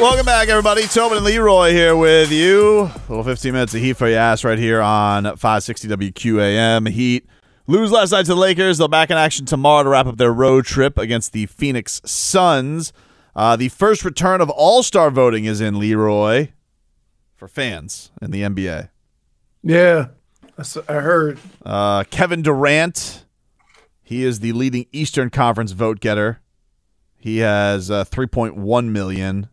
Welcome 0.00 0.26
back, 0.26 0.48
everybody. 0.48 0.82
Tobin 0.82 1.16
and 1.18 1.26
Leroy 1.26 1.70
here 1.70 1.96
with 1.96 2.30
you. 2.30 2.82
A 2.82 3.02
little 3.08 3.24
15 3.24 3.52
minutes 3.52 3.74
of 3.74 3.80
heat 3.80 3.94
for 3.94 4.08
your 4.08 4.18
ass 4.18 4.44
right 4.44 4.58
here 4.58 4.80
on 4.82 5.24
560 5.24 5.88
WQAM. 5.88 6.88
Heat 6.88 7.26
lose 7.66 7.90
last 7.90 8.12
night 8.12 8.26
to 8.26 8.34
the 8.34 8.40
Lakers. 8.40 8.78
They'll 8.78 8.88
back 8.88 9.10
in 9.10 9.16
action 9.16 9.46
tomorrow 9.46 9.84
to 9.84 9.88
wrap 9.88 10.06
up 10.06 10.18
their 10.18 10.32
road 10.32 10.66
trip 10.66 10.98
against 10.98 11.32
the 11.32 11.46
Phoenix 11.46 12.02
Suns. 12.04 12.92
Uh, 13.34 13.56
the 13.56 13.70
first 13.70 14.04
return 14.04 14.40
of 14.40 14.50
All 14.50 14.82
Star 14.82 15.10
voting 15.10 15.46
is 15.46 15.60
in 15.60 15.78
Leroy 15.78 16.48
for 17.34 17.48
fans 17.48 18.10
in 18.20 18.30
the 18.30 18.42
NBA. 18.42 18.90
Yeah, 19.62 20.08
I 20.88 20.92
heard. 20.94 21.38
Uh, 21.64 22.04
Kevin 22.04 22.42
Durant, 22.42 23.24
he 24.02 24.24
is 24.24 24.40
the 24.40 24.52
leading 24.52 24.86
Eastern 24.92 25.30
Conference 25.30 25.72
vote 25.72 26.00
getter. 26.00 26.40
He 27.18 27.38
has 27.38 27.90
uh, 27.90 28.04
3.1 28.04 28.88
million 28.90 29.48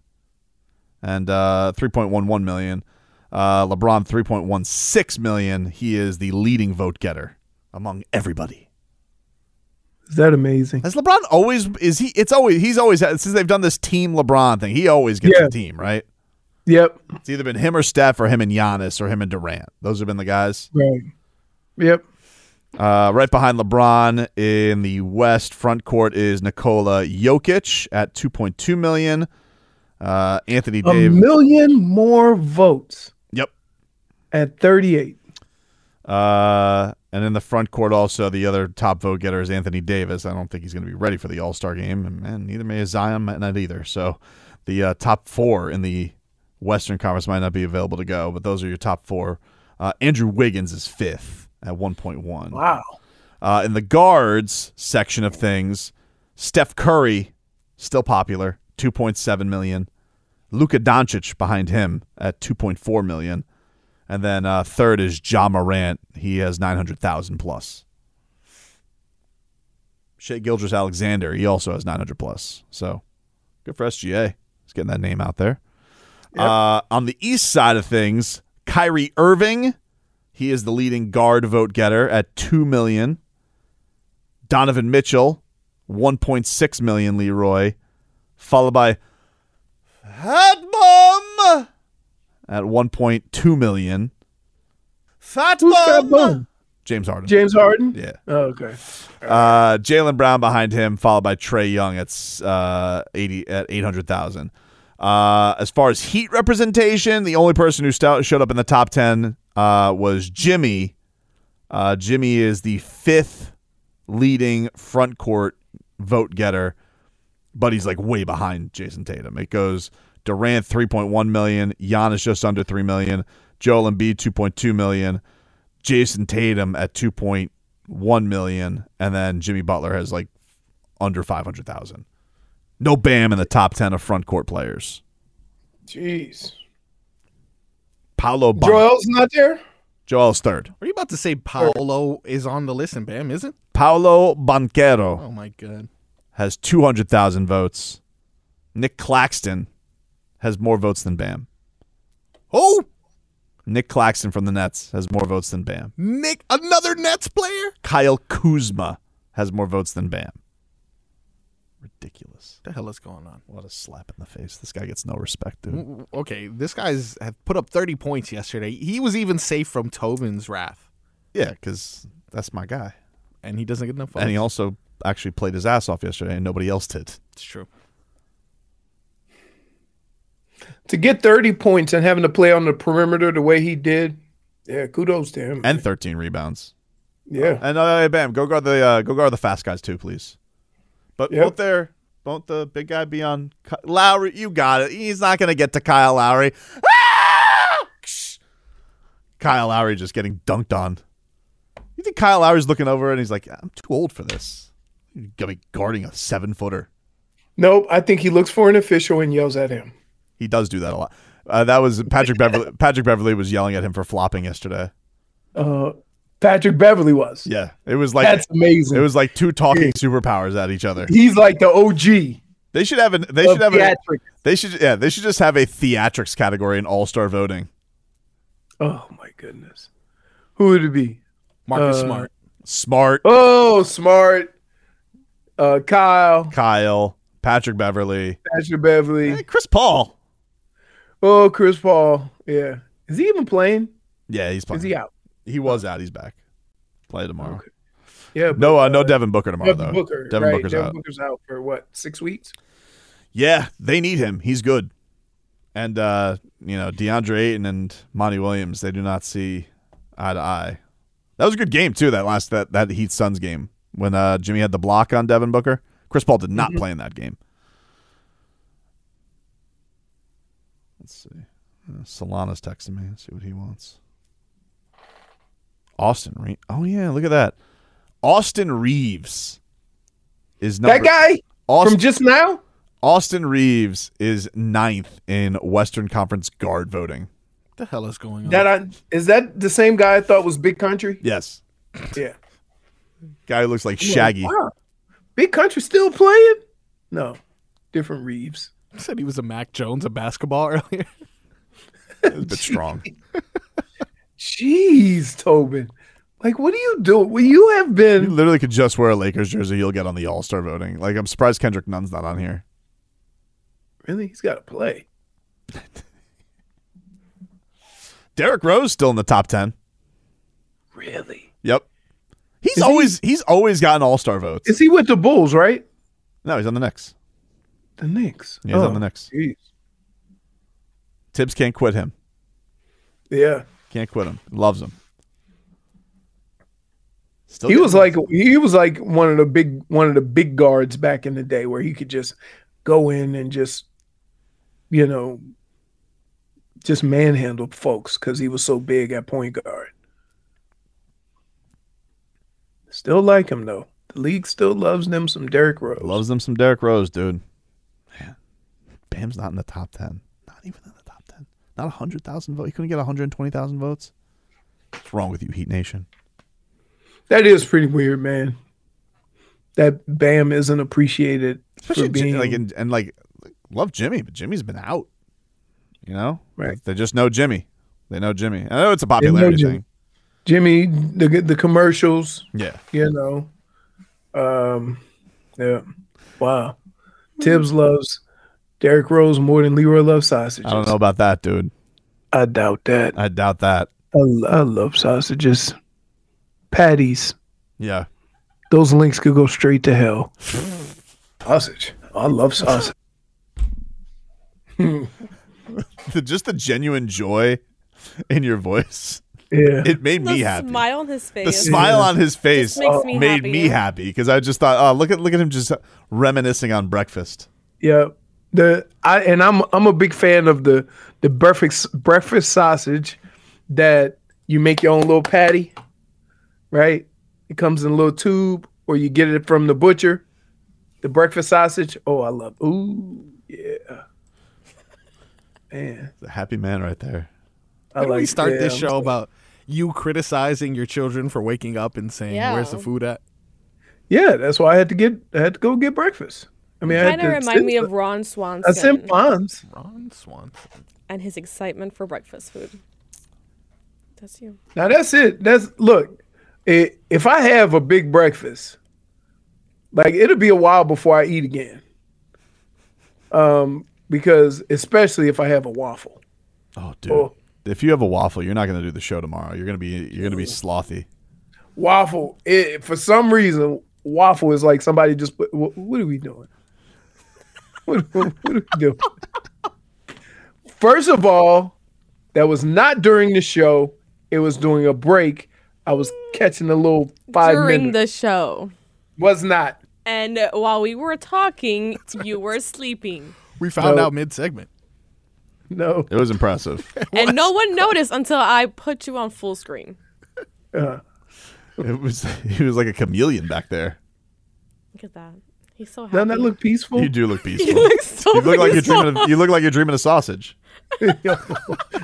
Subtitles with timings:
[1.04, 2.84] and uh, 3.11 million.
[3.32, 5.66] Uh, LeBron 3.16 million.
[5.68, 7.38] He is the leading vote getter
[7.74, 8.70] among everybody.
[10.10, 10.82] Is that amazing?
[10.84, 12.10] Has LeBron always is he?
[12.10, 14.76] It's always he's always since they've done this team LeBron thing.
[14.76, 15.46] He always gets Yeah.
[15.46, 16.06] the team right.
[16.66, 17.00] Yep.
[17.16, 19.68] It's either been him or Steph or him and Giannis or him and Durant.
[19.82, 20.70] Those have been the guys.
[20.74, 21.02] Right.
[21.78, 22.06] Yep.
[22.78, 29.28] Uh, right behind LeBron in the West front court is Nikola Jokic at 2.2 million.
[30.04, 31.20] Uh, Anthony A Davis.
[31.20, 33.12] million more votes.
[33.32, 33.50] Yep.
[34.32, 35.18] At 38.
[36.06, 40.26] Uh, and in the front court, also the other top vote getter is Anthony Davis.
[40.26, 42.48] I don't think he's going to be ready for the All Star game, and, and
[42.48, 43.84] neither may Zion, might not either.
[43.84, 44.20] So
[44.66, 46.12] the uh, top four in the
[46.60, 49.40] Western Conference might not be available to go, but those are your top four.
[49.80, 52.52] Uh, Andrew Wiggins is fifth at 1.1.
[52.52, 52.82] Wow.
[53.42, 55.92] Uh, in the guards section of things,
[56.36, 57.34] Steph Curry
[57.78, 59.90] still popular, 2.7 million.
[60.54, 63.44] Luka Doncic behind him at 2.4 million.
[64.08, 66.00] And then uh, third is Ja Morant.
[66.16, 67.86] He has 900,000 plus.
[70.18, 72.64] Shai Gilgeous-Alexander, he also has 900 plus.
[72.70, 73.02] So
[73.64, 74.36] good for SGA.
[74.64, 75.60] He's getting that name out there.
[76.38, 79.74] Uh, on the east side of things, Kyrie Irving,
[80.32, 83.20] he is the leading guard vote getter at 2 million.
[84.48, 85.44] Donovan Mitchell,
[85.90, 87.74] 1.6 million, Leroy,
[88.36, 88.98] followed by
[90.04, 91.68] Fat Bum
[92.50, 94.12] at 1.2 million.
[95.20, 96.48] Fat Who's Fat Bum?
[96.86, 97.28] James Harden.
[97.28, 97.94] James Harden?
[97.96, 98.12] Yeah.
[98.28, 98.76] Oh, okay.
[99.22, 104.06] Uh, Jaylen Brown behind him, followed by Trae Young at uh, eighty at eight hundred
[104.06, 104.52] thousand.
[105.00, 108.66] Uh, as far as Heat representation, the only person who st- showed up in the
[108.66, 110.96] top ten uh, was Jimmy.
[111.72, 113.54] Uh, Jimmy is the fifth
[114.08, 115.58] leading front court
[116.00, 116.76] vote getter,
[117.56, 119.38] but he's like way behind Jayson Tatum.
[119.38, 119.92] It goes
[120.26, 123.26] Durant three point one million, Giannis just under three million,
[123.60, 125.22] Joel Embiid two point two million,
[125.84, 127.52] Jayson Tatum at two point
[127.88, 130.28] one million, and then Jimmy Butler has like
[131.02, 132.06] under five hundred thousand.
[132.80, 135.02] No Bam in the top ten of front court players.
[135.86, 136.54] Jeez.
[138.18, 139.60] Paolo Ban- Joel's not there?
[140.06, 140.74] Joel's third.
[140.82, 143.50] Are you about to say Paolo is on the list and Bam isn't?
[143.50, 143.56] It?
[143.74, 145.90] Paolo Banchero Oh my god.
[146.34, 148.02] Has two hundred thousand votes.
[148.76, 149.68] Nick Claxton
[150.40, 151.48] has more votes than Bam.
[152.52, 152.84] Oh,
[153.66, 155.94] Nick Claxton from the Nets has more votes than Bam.
[155.96, 157.72] Nick, another Nets player?
[157.84, 159.00] Kyle Kuzma
[159.34, 160.32] has more votes than Bam.
[161.82, 162.60] Ridiculous.
[162.64, 163.42] What the hell is going on?
[163.46, 164.56] What a slap in the face.
[164.58, 166.06] This guy gets no respect, dude.
[166.14, 168.72] Okay, this guy's have put up 30 points yesterday.
[168.72, 170.90] He was even safe from Tobin's wrath,
[171.34, 172.94] Yeah, because that's my guy.
[173.44, 174.16] and he doesn't get enough.
[174.16, 177.14] And he also actually played his ass off yesterday, and nobody else did.
[177.34, 177.68] It's true.
[180.88, 184.18] To get 30 points and having to play on the perimeter the way he did,
[184.66, 185.62] yeah, kudos to him.
[185.64, 186.74] And 13 rebounds.
[187.30, 187.58] Yeah.
[187.62, 190.38] And uh, hey, bam, go guard the uh, go guard the fast guys too, please.
[191.18, 191.42] But Yep.
[191.42, 191.92] won't there
[192.26, 194.38] won't the big guy be on Ky- Lowry?
[194.38, 194.92] You got it.
[194.92, 196.52] He's not gonna get to Kyle Lowry.
[196.86, 197.88] Ah!
[199.40, 200.98] Kyle Lowry just getting dunked on.
[201.98, 204.63] You think Kyle Lowry's looking over and he's like, I'm too old for this.
[205.14, 206.90] You're gonna be guarding a seven footer.
[207.58, 209.94] Nope, I think he looks for an official and yells at him.
[210.40, 211.14] He does do that a lot.
[211.46, 212.72] Uh, that was Patrick Beverley.
[212.80, 214.90] Patrick Beverley was yelling at him for flopping yesterday.
[215.56, 215.92] Uh,
[216.40, 217.46] Patrick Beverley was.
[217.46, 218.98] Yeah, it was like That's amazing.
[218.98, 221.06] It was like two talking superpowers at each other.
[221.10, 222.40] He's like the OG.
[222.72, 223.26] They should have an.
[223.30, 223.96] They should have a.
[224.44, 224.82] They should.
[224.82, 227.70] Yeah, they should just have a theatrics category in All Star voting.
[228.80, 229.90] Oh my goodness.
[230.56, 231.20] Who would it be?
[231.68, 232.32] Marcus Uh, Smart.
[232.66, 233.22] Smart.
[233.26, 234.53] Oh, smart.
[235.58, 239.32] Uh, Kyle, Kyle, Patrick Beverley, Patrick Beverley.
[239.32, 240.18] Hey, Chris Paul.
[241.22, 242.30] Oh, Chris Paul.
[242.46, 242.80] Yeah.
[243.08, 243.90] Is he even playing?
[244.30, 244.80] Yeah, he's playing.
[244.80, 245.14] Is he out?
[245.46, 246.00] He was out.
[246.00, 246.36] He's back.
[247.10, 247.62] Play tomorrow.
[248.34, 248.52] Yeah.
[248.52, 250.02] but, No, uh, no Devin Booker tomorrow Devin though.
[250.02, 250.28] Booker.
[250.28, 250.56] Devin right.
[250.56, 250.94] Booker's Devin out.
[250.94, 251.88] Booker's out for what?
[251.94, 252.52] Six weeks?
[253.32, 254.40] Yeah, they need him.
[254.40, 254.92] He's good.
[255.76, 259.68] And uh, you know, DeAndre Ayton and Monty Williams, they do not see
[260.18, 260.80] eye to eye.
[261.38, 264.38] That was a good game too, that last that that Heat Suns game when uh
[264.38, 265.82] Jimmy had the block on Devin Booker.
[266.10, 266.78] Chris Paul did not Mhm.
[266.78, 267.38] play in that game.
[271.00, 271.30] Let's see.
[271.90, 273.04] Uh, Solana's texting me.
[273.10, 273.98] Let's see what he wants.
[276.00, 276.60] Austin Reaves.
[276.70, 277.56] Oh yeah, look at that.
[278.22, 279.60] Austin Reaves
[280.60, 282.62] is number That guy Austin, from just now?
[283.02, 287.24] Austin Reaves is ninth in Western Conference guard voting.
[287.70, 288.50] What the hell is going on?
[288.52, 291.20] That I, is that the same guy I thought was Big Country?
[291.22, 291.62] Yes.
[292.16, 292.34] Yeah.
[293.48, 294.44] Guy who looks like I'm like, Shaggy.
[294.44, 294.72] wow.
[295.36, 296.56] Big Country still playing?
[297.12, 297.36] No.
[297.92, 298.72] Different Reeves.
[298.98, 301.06] said he was a Mac Jones of basketball earlier.
[302.24, 303.04] a bit strong.
[304.38, 305.90] Jeez, Tobin.
[306.44, 307.30] Like, what are you doing?
[307.30, 308.36] Well, you have You been.
[308.36, 309.78] literally could just wear a Lakers jersey.
[309.78, 311.00] You'll get on the All Star voting.
[311.00, 312.66] Like I'm surprised Kendrick Nunn's not on here.
[314.08, 314.28] Really?
[314.28, 315.08] He's got to play.
[318.36, 319.74] Derrick Rose still in the top ten.
[320.94, 321.53] Really?
[322.74, 324.70] He's Is he- always he's always gotten All Star votes.
[324.70, 325.86] Is he with the Bulls, right?
[326.46, 327.14] No, he's on the Knicks.
[327.98, 328.60] The Knicks.
[328.64, 329.30] Yeah, he's Oh, on the oh, Knicks.
[329.34, 329.56] jeez.
[331.34, 332.12] Thibs can't quit him.
[333.30, 333.64] Yeah.
[333.90, 334.40] Can't quit him.
[334.52, 334.92] Loves him.
[337.48, 340.56] Still he was like he was like one of the big one of the big
[340.56, 342.34] guards back in the day where he could just
[342.84, 343.86] go in and just
[344.90, 345.40] you know
[346.84, 349.90] just manhandle folks because he was so big at point guard.
[352.94, 353.88] Still like him though.
[354.10, 356.04] The league still loves them some Derrick Rose.
[356.04, 357.42] loves them some Derrick Rose, dude.
[358.20, 358.36] Man,
[359.10, 360.22] Bam's not in the top ten.
[360.48, 361.48] Not even in the top ten.
[361.76, 362.68] Not hundred thousand votes.
[362.68, 364.12] He couldn't get hundred twenty thousand votes.
[364.92, 366.06] What's wrong with you, Heat Nation?
[367.30, 368.58] That is pretty weird, man.
[369.74, 373.16] That Bam isn't appreciated Especially for being like and, and like
[373.72, 375.08] love Jimmy, but Jimmy's been out.
[376.06, 376.78] You know, Right.
[376.84, 377.66] They just know Jimmy.
[378.12, 378.68] They know Jimmy.
[378.70, 379.86] I know it's a popularity thing.
[380.46, 382.46] Jimmy, the the commercials.
[382.54, 382.76] Yeah.
[382.92, 383.50] You know.
[384.40, 384.98] Um
[385.58, 385.82] yeah.
[386.40, 386.78] Wow.
[387.42, 388.20] Thibs loves
[388.80, 390.66] Derrick Rose more than Leroy loves sausages.
[390.66, 391.72] I don't know about that, dude.
[392.34, 393.18] I doubt that.
[393.18, 393.90] I doubt that.
[394.16, 395.74] I, I love sausages.
[396.72, 397.34] Patties.
[397.80, 398.06] Yeah.
[398.72, 400.34] Those links could go straight to hell.
[401.44, 401.94] Sausage.
[402.16, 402.96] I love sausage.
[404.78, 405.08] The-
[406.24, 407.60] just the genuine joy
[408.30, 409.22] in your voice.
[409.54, 409.84] Yeah.
[409.86, 410.68] It made me the happy.
[410.68, 411.46] smile on his face.
[411.46, 413.52] The smile on his face makes me made happy.
[413.52, 415.72] me happy because I just thought, oh, look at look at him just
[416.10, 417.50] reminiscing on breakfast.
[417.80, 418.08] Yeah.
[418.52, 420.88] The I and I'm I'm a big fan of the
[421.22, 423.20] the breakfast breakfast sausage
[423.70, 425.72] that you make your own little patty,
[426.72, 427.08] right?
[427.50, 430.26] It comes in a little tube, or you get it from the butcher.
[431.02, 431.96] The breakfast sausage.
[432.08, 432.56] Oh, I love.
[432.64, 434.04] Ooh, yeah.
[435.72, 437.30] Man, The happy man right there.
[437.96, 439.02] I Why don't we start yeah, this show sorry.
[439.02, 439.30] about
[439.66, 442.54] you criticizing your children for waking up and saying, Yeah.
[442.54, 443.22] "Where's the food at?"
[444.10, 445.14] Yeah, that's why I had to get.
[445.34, 446.48] I had to go get breakfast.
[446.82, 448.70] I mean, I had Kind of to remind sit- me of Ron Swanson.
[448.70, 449.64] I sent Fonz.
[449.74, 450.84] Ron Swanson.
[451.10, 452.70] and his excitement for breakfast food.
[454.20, 454.58] That's you.
[454.76, 455.44] Now that's it.
[455.44, 456.22] That's look.
[456.68, 458.78] i if I have a big breakfast,
[459.92, 461.82] Like it'll be a while before I eat again.
[463.32, 466.22] Um, because especially if I have a waffle.
[466.78, 467.32] Oh, dude.
[467.66, 469.54] If you have a waffle, you're not going to do the show tomorrow.
[469.56, 471.06] You're going to be you're going to be slothy.
[471.76, 475.54] Waffle, it, for some reason, waffle is like somebody just put.
[475.54, 476.48] What, what are we doing?
[477.86, 478.98] What, what, what are we doing?
[480.68, 481.76] First of all,
[482.34, 483.94] that was not during the show.
[484.32, 485.50] It was during a break.
[485.86, 488.14] I was catching a little five During minutes.
[488.14, 488.72] the show.
[489.20, 489.82] was not.
[490.06, 493.36] And while we were talking, you were sleeping.
[493.60, 494.06] We found No.
[494.06, 494.70] out mid segment.
[495.78, 496.06] No.
[496.10, 496.86] It was impressive.
[497.14, 499.98] And no one noticed until I put you on full screen.
[500.74, 501.00] Uh,
[501.78, 503.98] it was he was like a chameleon back there.
[504.94, 505.34] Look at that.
[505.76, 506.14] He's so happy.
[506.18, 507.02] doesn't that look peaceful?
[507.02, 507.68] You do look peaceful.
[507.68, 509.18] You look so you look like you're dreaming.
[509.18, 510.58] Of, you look like you're dreaming of sausage.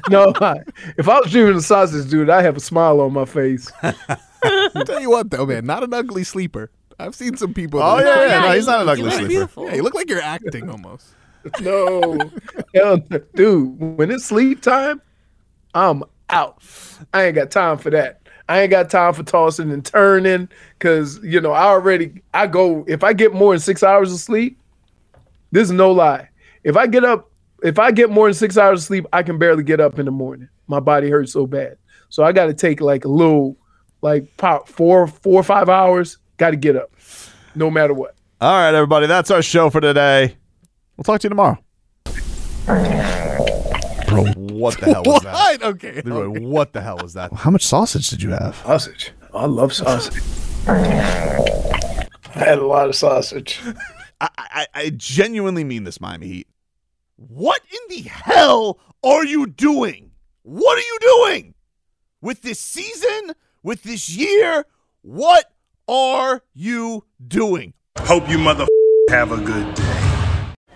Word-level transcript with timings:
no, 0.10 0.34
I- 0.42 0.62
if 0.98 1.08
I 1.08 1.20
was 1.20 1.32
dreaming 1.32 1.56
of 1.56 1.64
sausage, 1.64 2.10
dude, 2.10 2.30
I 2.30 2.42
have 2.42 2.58
a 2.58 2.60
smile 2.60 3.00
on 3.02 3.14
my 3.14 3.26
face. 3.26 3.72
Tell 4.86 5.00
you 5.02 5.10
what, 5.12 5.30
though, 5.30 5.46
man, 5.46 5.66
not 5.66 5.84
an 5.84 5.94
ugly 5.94 6.24
sleeper. 6.24 6.72
I've 6.98 7.16
seen 7.16 7.38
some 7.38 7.54
people. 7.54 7.82
Oh, 7.82 7.98
that- 7.98 8.06
yeah, 8.06 8.28
yeah, 8.42 8.48
no, 8.50 8.56
he's 8.56 8.66
not 8.68 8.82
an 8.82 8.90
ugly 8.90 9.12
sleeper. 9.12 9.28
beautiful. 9.28 9.66
Yeah, 9.68 9.76
you 9.76 9.84
look 9.84 9.94
like 9.94 10.10
you're 10.10 10.22
acting 10.22 10.70
almost. 10.70 11.08
No, 11.62 12.18
Hell, 12.74 12.98
dude, 13.34 13.80
when 13.80 14.12
it's 14.12 14.26
sleep 14.26 14.62
time, 14.62 15.02
I'm 15.74 16.04
out. 16.30 16.62
I 17.14 17.26
ain't 17.26 17.36
got 17.36 17.52
time 17.52 17.78
for 17.78 17.90
that. 17.92 18.20
I 18.50 18.62
ain't 18.62 18.72
got 18.72 18.90
time 18.90 19.14
for 19.14 19.24
tossing 19.24 19.72
and 19.72 19.86
turning 19.86 20.50
because 20.78 21.24
you 21.24 21.40
know 21.40 21.52
I 21.52 21.66
already 21.66 22.22
I 22.34 22.48
go 22.48 22.84
if 22.88 23.04
I 23.04 23.14
get 23.14 23.34
more 23.34 23.54
than 23.54 23.60
six 23.60 23.84
hours 23.84 24.12
of 24.12 24.20
sleep. 24.20 24.60
This 25.52 25.64
is 25.64 25.72
no 25.72 25.92
lie. 25.92 26.30
If 26.64 26.76
I 26.76 26.88
get 26.88 27.06
up, 27.06 27.32
if 27.64 27.78
I 27.78 27.92
get 27.92 28.10
more 28.10 28.28
than 28.28 28.34
six 28.34 28.58
hours 28.58 28.82
of 28.82 28.86
sleep, 28.86 29.06
I 29.14 29.24
can 29.24 29.38
barely 29.38 29.64
get 29.64 29.80
up 29.80 30.00
in 30.00 30.06
the 30.06 30.12
morning. 30.12 30.50
My 30.68 30.80
body 30.80 31.10
hurts 31.10 31.32
so 31.32 31.46
bad, 31.46 31.78
so 32.10 32.24
I 32.24 32.32
got 32.32 32.48
to 32.48 32.54
take 32.54 32.82
like 32.82 33.06
a 33.06 33.08
little, 33.08 33.56
like 34.02 34.36
pop 34.38 34.68
four, 34.68 35.08
four 35.08 35.40
or 35.40 35.44
five 35.44 35.70
hours. 35.70 36.18
Got 36.38 36.52
to 36.52 36.56
get 36.56 36.76
up, 36.76 36.92
no 37.54 37.70
matter 37.70 37.94
what. 37.94 38.16
All 38.42 38.52
right, 38.52 38.74
everybody, 38.74 39.06
that's 39.06 39.30
our 39.30 39.42
show 39.42 39.70
for 39.70 39.82
today. 39.82 40.38
We'll 41.00 41.06
talk 41.06 41.22
to 41.22 41.26
you 41.28 41.30
tomorrow. 41.30 41.58
Bro, 44.06 44.34
what 44.36 44.78
the 44.82 44.88
hell 44.88 45.04
was 45.06 45.22
that? 45.24 45.34
What? 45.34 45.64
Okay. 45.64 46.02
Leroy, 46.04 46.28
what 46.28 46.74
the 46.74 46.82
hell 46.82 46.98
was 47.02 47.14
that? 47.14 47.32
How 47.32 47.50
much 47.52 47.66
sausage 47.66 48.10
did 48.10 48.22
you 48.22 48.32
have? 48.32 48.58
Sausage. 48.66 49.14
I 49.34 49.46
love 49.46 49.72
sausage. 49.72 50.22
I 50.68 52.06
had 52.34 52.58
a 52.58 52.68
lot 52.68 52.90
of 52.90 52.98
sausage. 52.98 53.62
I, 54.20 54.28
I, 54.38 54.68
I 54.74 54.90
genuinely 54.90 55.64
mean 55.64 55.86
this, 55.86 56.02
Miami 56.02 56.28
Heat. 56.28 56.48
What 57.16 57.62
in 57.72 57.96
the 57.96 58.02
hell 58.10 58.82
are 59.02 59.24
you 59.24 59.48
doing? 59.48 60.12
What 60.42 60.78
are 60.78 60.82
you 60.82 60.98
doing 61.00 61.54
with 62.20 62.42
this 62.42 62.60
season? 62.60 63.36
With 63.64 63.84
this 63.84 64.10
year? 64.10 64.66
What 65.04 65.46
are 65.88 66.44
you 66.54 67.06
doing? 67.26 67.74
Hope 68.00 68.30
you 68.30 68.38
mother 68.38 68.68
have 69.10 69.32
a 69.32 69.38
good 69.38 69.76
day. 69.76 69.99